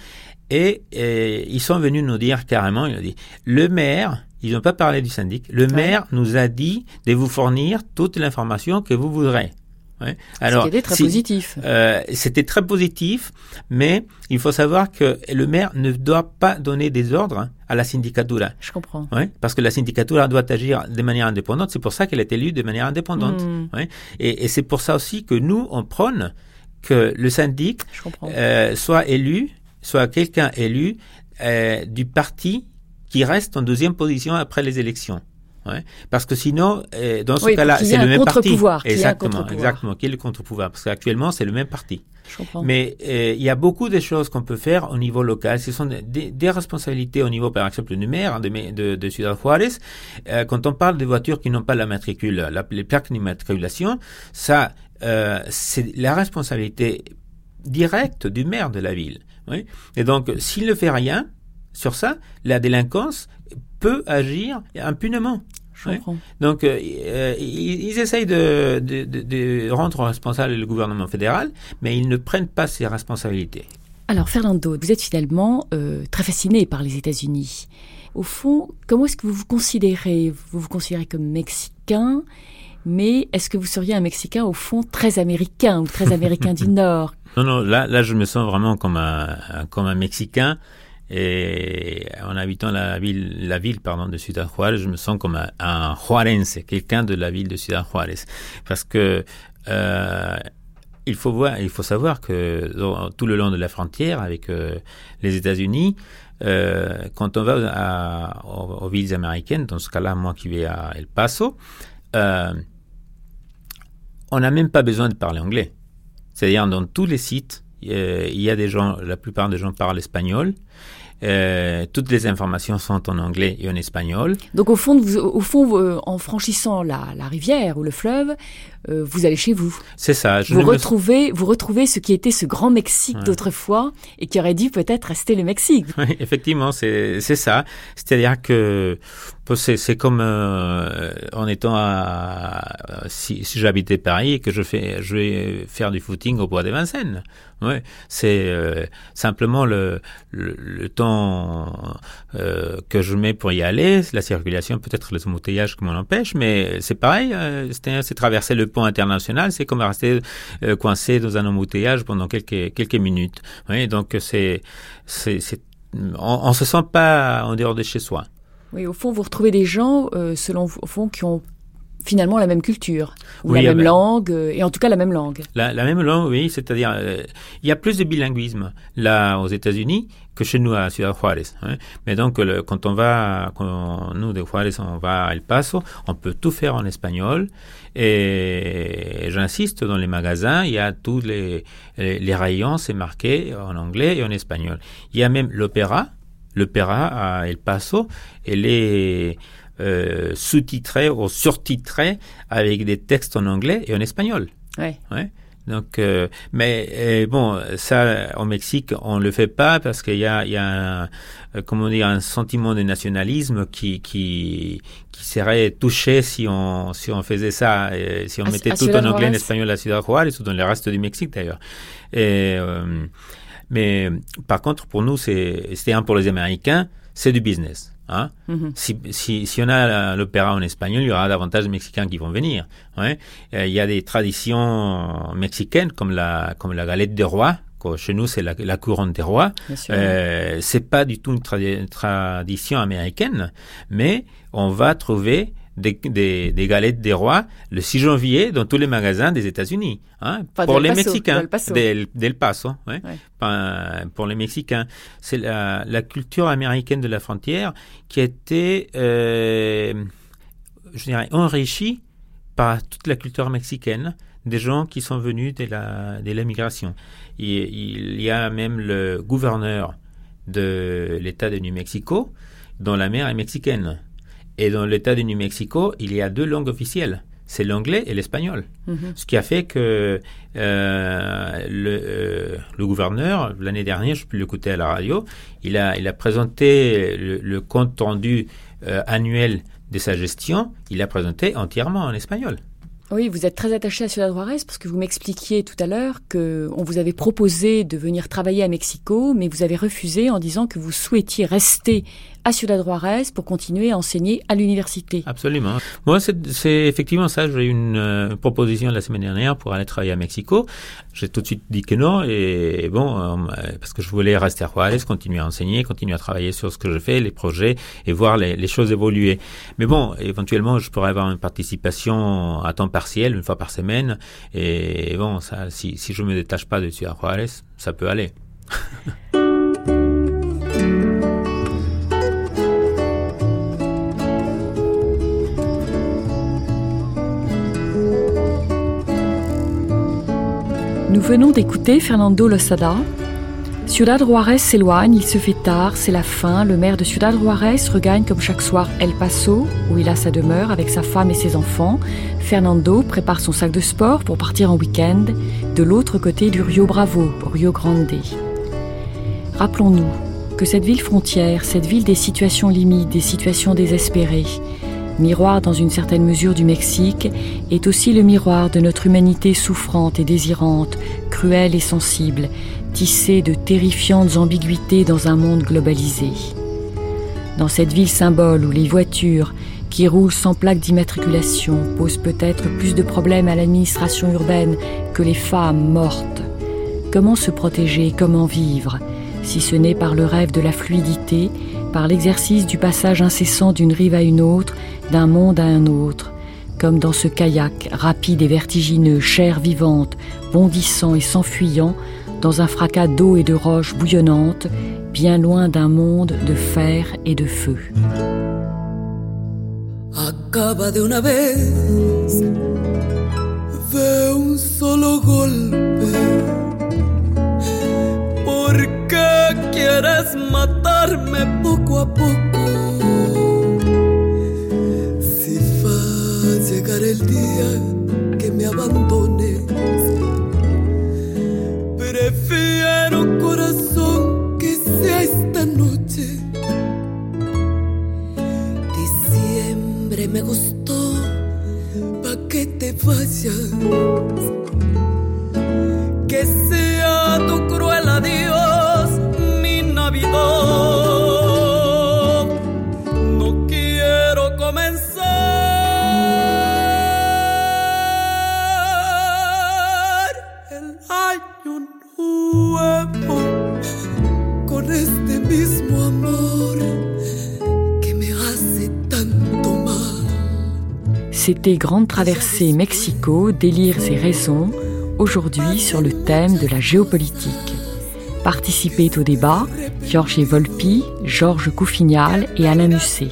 [0.51, 3.15] et, et, ils sont venus nous dire carrément, il a dit,
[3.45, 7.29] le maire, ils n'ont pas parlé du syndic, le maire nous a dit de vous
[7.29, 9.53] fournir toute l'information que vous voudrez.
[10.01, 10.17] Ouais.
[10.41, 11.59] Alors, c'était très positif.
[11.65, 13.33] Euh, c'était très positif,
[13.71, 17.83] mais il faut savoir que le maire ne doit pas donner des ordres à la
[17.83, 18.51] syndicatura.
[18.61, 19.09] Je comprends.
[19.11, 21.71] Ouais, parce que la syndicatura doit agir de manière indépendante.
[21.71, 23.43] C'est pour ça qu'elle est élue de manière indépendante.
[23.73, 26.35] Ouais, et, et c'est pour ça aussi que nous, on prône
[26.83, 27.83] que le syndic
[28.23, 29.51] euh, soit élu,
[29.83, 30.97] soit quelqu'un élu
[31.41, 32.67] euh, du parti
[33.09, 35.21] qui reste en deuxième position après les élections.
[35.67, 35.85] Ouais.
[36.11, 38.57] Parce que sinon, euh, dans ce cas-là, c'est le même parti.
[38.85, 40.71] Exactement, exactement, qui est le contre-pouvoir.
[40.71, 42.05] Parce qu'actuellement, c'est le même parti.
[42.63, 45.61] Mais euh, il y a beaucoup de choses qu'on peut faire au niveau local.
[45.61, 49.37] Ce sont des, des responsabilités au niveau, par exemple, du maire de, de, de Ciudad
[49.41, 49.69] Juarez.
[50.29, 53.99] Euh, quand on parle de voitures qui n'ont pas la matricule, la, les plaques d'immatriculation,
[54.33, 54.73] ça,
[55.03, 57.05] euh, c'est la responsabilité
[57.65, 59.21] directe du maire de la ville.
[59.49, 59.67] Oui.
[59.97, 61.29] Et donc, s'il ne fait rien
[61.73, 63.29] sur ça, la délinquance
[63.87, 65.43] peut agir impunément.
[66.41, 71.53] Donc, euh, euh, ils, essayent de, de, de, rendre responsable le gouvernement fédéral,
[71.83, 73.67] mais ils ne prennent pas ses responsabilités.
[74.09, 77.69] Alors Fernando, vous êtes finalement euh, très fasciné par les États-Unis.
[78.15, 80.33] Au fond, comment est-ce que vous vous considérez?
[80.51, 82.23] Vous vous considérez comme mexicain,
[82.85, 86.67] mais est-ce que vous seriez un Mexicain au fond très américain ou très américain du
[86.83, 87.15] Nord?
[87.37, 89.37] Non, non, là, là je me sens vraiment comme un,
[89.71, 90.59] comme un Mexicain.
[91.09, 95.37] Et en habitant la ville, la ville pardon, de Ciudad Juárez, je me sens comme
[95.37, 98.25] un, un Juarense, quelqu'un de la ville de Ciudad Juárez.
[98.67, 99.25] Parce que
[99.69, 100.37] euh,
[101.07, 102.73] il faut voir, il faut savoir que
[103.17, 104.79] tout le long de la frontière avec euh,
[105.23, 105.95] les États-Unis,
[106.43, 110.91] euh, quand on va à, aux, villes américaines, dans ce cas-là, moi qui vais à
[110.97, 111.57] El Paso,
[114.33, 115.73] on n'a même pas besoin de parler anglais.
[116.35, 119.99] C'est-à-dire dans tous les sites, il y a des gens, la plupart des gens parlent
[119.99, 120.55] espagnol.
[121.23, 124.37] Euh, toutes les informations sont en anglais et en espagnol.
[124.55, 128.37] Donc au fond, vous, au fond, euh, en franchissant la, la, rivière ou le fleuve,
[128.89, 129.77] euh, vous allez chez vous.
[129.97, 130.43] C'est ça.
[130.43, 134.55] Je vous retrouvez, vous retrouvez ce qui était ce grand Mexique d'autrefois et qui aurait
[134.55, 135.87] dû peut-être rester le Mexique.
[135.99, 137.65] Oui, effectivement, c'est c'est ça.
[137.95, 138.99] C'est-à-dire que
[139.55, 145.17] c'est comme euh, en étant à si, si j'habitais Paris et que je fais je
[145.17, 147.23] vais faire du footing au bois de Vincennes.
[147.63, 148.85] Ouais, c'est euh,
[149.15, 151.97] simplement le, le, le temps
[152.35, 156.35] euh, que je mets pour y aller, la circulation, peut-être les embouteillages qui m'en empêchent,
[156.35, 157.35] mais c'est pareil,
[157.73, 160.21] c'est traverser le pont international, c'est comme rester
[160.63, 163.43] euh, coincé dans un embouteillage pendant quelques quelques minutes.
[163.69, 164.63] Oui, donc c'est
[165.07, 165.41] c'est
[165.95, 168.25] on, on se sent pas en dehors de chez soi.
[168.73, 171.41] Oui, au fond, vous retrouvez des gens, euh, selon vous, au fond, qui ont
[172.05, 175.13] finalement la même culture, ou la même langue, euh, et en tout cas la même
[175.13, 175.43] langue.
[175.55, 177.23] La, la même langue, oui, c'est-à-dire euh,
[177.63, 181.43] il y a plus de bilinguisme là aux États-Unis que chez nous à Ciudad Juárez.
[181.63, 181.77] Hein.
[182.07, 185.83] Mais donc le, quand on va, quand nous de Juárez, on va à El Paso,
[186.07, 187.49] on peut tout faire en espagnol.
[187.97, 191.65] Et j'insiste, dans les magasins, il y a tous les,
[191.97, 194.79] les, les rayons, c'est marqué en anglais et en espagnol.
[195.13, 196.11] Il y a même l'opéra,
[196.55, 198.07] l'opéra à El Paso,
[198.47, 199.39] elle est
[199.81, 202.19] euh, sous-titré ou surtitré
[202.49, 204.49] avec des textes en anglais et en espagnol.
[204.79, 204.99] Ouais.
[205.11, 205.31] ouais.
[205.67, 210.25] Donc, euh, mais euh, bon, ça, au Mexique, on le fait pas parce qu'il y
[210.25, 210.65] a, il y a
[211.03, 211.09] un,
[211.57, 214.81] euh, comment dire, un sentiment de nationalisme qui, qui,
[215.11, 218.77] qui serait touché si on, si on faisait ça, et si on À- mettait à
[218.77, 221.59] tout en anglais, en espagnol à Ciudad Juárez ou dans le reste du Mexique d'ailleurs.
[222.13, 223.07] Et, euh,
[223.69, 224.11] mais
[224.47, 227.93] par contre, pour nous, c'est, c'est un pour les Américains, c'est du business.
[228.09, 228.31] Hein?
[228.49, 228.73] Mhm.
[228.77, 232.19] si, si, si on a l'opéra en espagnol, il y aura davantage de Mexicains qui
[232.19, 232.67] vont venir.
[232.97, 233.19] Ouais.
[233.55, 237.59] Euh, Il y a des traditions mexicaines comme la, comme la galette des rois.
[237.81, 239.53] que Chez nous, c'est la, la couronne des rois.
[239.91, 243.53] Euh, c'est pas du tout une tradi- tradition américaine,
[243.91, 248.79] mais on va trouver des, des, des galettes des rois le 6 janvier dans tous
[248.79, 250.01] les magasins des États-Unis.
[250.21, 251.39] Hein, Enfin, pour les Paso, Mexicains.
[251.41, 251.75] d'El Paso.
[251.75, 253.01] Del, del Paso, ouais.
[253.05, 253.19] Ouais.
[253.41, 254.87] Enfin, pour les Mexicains.
[255.21, 257.75] C'est la, la culture américaine de la frontière
[258.09, 259.93] qui a été, euh,
[260.95, 262.01] je dirais, enrichie
[262.55, 264.17] par toute la culture mexicaine
[264.47, 266.95] des gens qui sont venus de la de l'immigration.
[267.39, 269.95] Il, il y a même le gouverneur
[270.47, 272.33] de l'État de New Mexico
[272.81, 274.01] dont la mère est mexicaine.
[274.59, 277.23] Et dans l'État de New Mexico, il y a deux langues officielles.
[277.47, 278.65] C'est l'anglais et l'espagnol.
[278.89, 279.13] Mhm.
[279.15, 280.21] Ce qui a fait que
[280.57, 285.25] euh, le, euh, le gouverneur, l'année dernière, je peux l'écouter à la radio,
[285.63, 288.49] il a, il a présenté le, le compte rendu
[288.87, 289.63] euh, annuel
[289.93, 292.57] de sa gestion, il l'a présenté entièrement en espagnol.
[293.13, 296.19] Oui, vous êtes très attaché à Ciudad Juárez parce que vous m'expliquiez tout à l'heure
[296.29, 300.41] que on vous avait proposé de venir travailler à Mexico, mais vous avez refusé en
[300.41, 302.03] disant que vous souhaitiez rester
[302.47, 302.85] à Ciudad
[303.35, 305.25] pour continuer à enseigner à l'université.
[305.27, 305.79] Absolument.
[306.07, 307.51] Moi, c'est effectivement ça.
[307.51, 310.65] J'ai eu une euh, proposition la semaine dernière pour aller travailler à Mexico.
[311.13, 312.23] J'ai tout de suite dit que non.
[312.23, 313.37] Et, et bon, euh,
[313.81, 316.79] parce que je voulais rester à Juarez, continuer à enseigner, continuer à travailler sur ce
[316.79, 317.75] que je fais, les projets,
[318.07, 319.41] et voir les, les choses évoluer.
[319.79, 324.21] Mais bon, éventuellement, je pourrais avoir une participation à temps partiel, une fois par semaine.
[324.55, 328.31] Et bon, ça, si, si je me détache pas de Ciudad Juarez, ça peut aller.
[341.17, 342.95] Nous venons d'écouter Fernando Losada.
[343.87, 346.63] Ciudad Juárez s'éloigne, il se fait tard, c'est la fin.
[346.63, 350.31] Le maire de Ciudad Juárez regagne comme chaque soir El Paso, où il a sa
[350.31, 351.99] demeure avec sa femme et ses enfants.
[352.39, 355.25] Fernando prépare son sac de sport pour partir en week-end
[355.75, 358.13] de l'autre côté du Rio Bravo, Rio Grande.
[359.55, 360.11] Rappelons-nous
[360.59, 364.45] que cette ville frontière, cette ville des situations limites, des situations désespérées,
[365.19, 367.29] miroir dans une certaine mesure du Mexique,
[367.71, 370.99] est aussi le miroir de notre humanité souffrante et désirante,
[371.31, 372.49] cruelle et sensible,
[372.93, 376.31] tissée de terrifiantes ambiguïtés dans un monde globalisé.
[377.59, 379.55] Dans cette ville symbole où les voitures,
[379.91, 384.77] qui roulent sans plaque d'immatriculation, posent peut-être plus de problèmes à l'administration urbaine
[385.15, 386.43] que les femmes mortes.
[387.13, 388.99] Comment se protéger, comment vivre,
[389.43, 391.51] si ce n'est par le rêve de la fluidité,
[391.97, 394.75] par l'exercice du passage incessant d'une rive à une autre,
[395.13, 396.31] d'un monde à un autre,
[396.79, 400.15] comme dans ce kayak rapide et vertigineux, chair vivante,
[400.53, 401.97] bondissant et s'enfuyant,
[402.43, 404.67] dans un fracas d'eau et de roches bouillonnantes,
[405.15, 407.79] bien loin d'un monde de fer et de feu.
[410.15, 411.55] Acaba de una vez.
[419.07, 422.63] ¿Por qué quieres matarme poco a poco?
[425.21, 429.61] Si va a llegar el día que me abandones,
[431.97, 436.41] prefiero corazón que sea esta noche.
[438.97, 441.13] Diciembre me gustó,
[442.25, 443.71] pa' que te vayas.
[446.27, 448.66] Que sea tu cruel adiós
[471.47, 474.73] C'était Grande Traversée Mexico, délires et raisons,
[475.21, 477.76] aujourd'hui sur le thème de la géopolitique.
[478.47, 479.67] Participez au débat
[480.05, 483.31] Georges Volpi, Georges Couffignal et Alain Musset.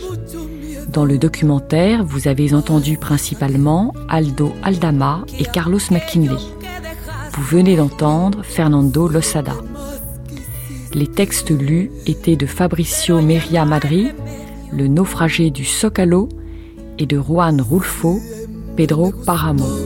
[0.89, 6.43] Dans le documentaire, vous avez entendu principalement Aldo Aldama et Carlos McKinley.
[7.33, 9.55] Vous venez d'entendre Fernando Losada.
[10.95, 14.09] Les textes lus étaient de Fabricio Meria Madri,
[14.73, 16.29] Le naufragé du Socalo
[16.99, 18.19] et de Juan Rulfo,
[18.75, 19.84] Pedro Paramo.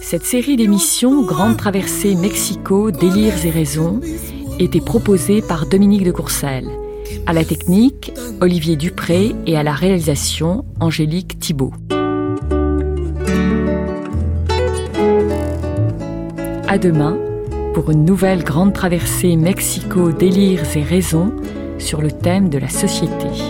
[0.00, 4.00] Cette série d'émissions Grande Traversée Mexico, Délires et Raisons
[4.58, 6.70] était proposée par Dominique de Courcelles.
[7.26, 11.72] À la technique, Olivier Dupré et à la réalisation, Angélique Thibault.
[16.68, 17.18] À demain
[17.74, 21.32] pour une nouvelle grande traversée Mexico, délires et raisons
[21.78, 23.47] sur le thème de la société.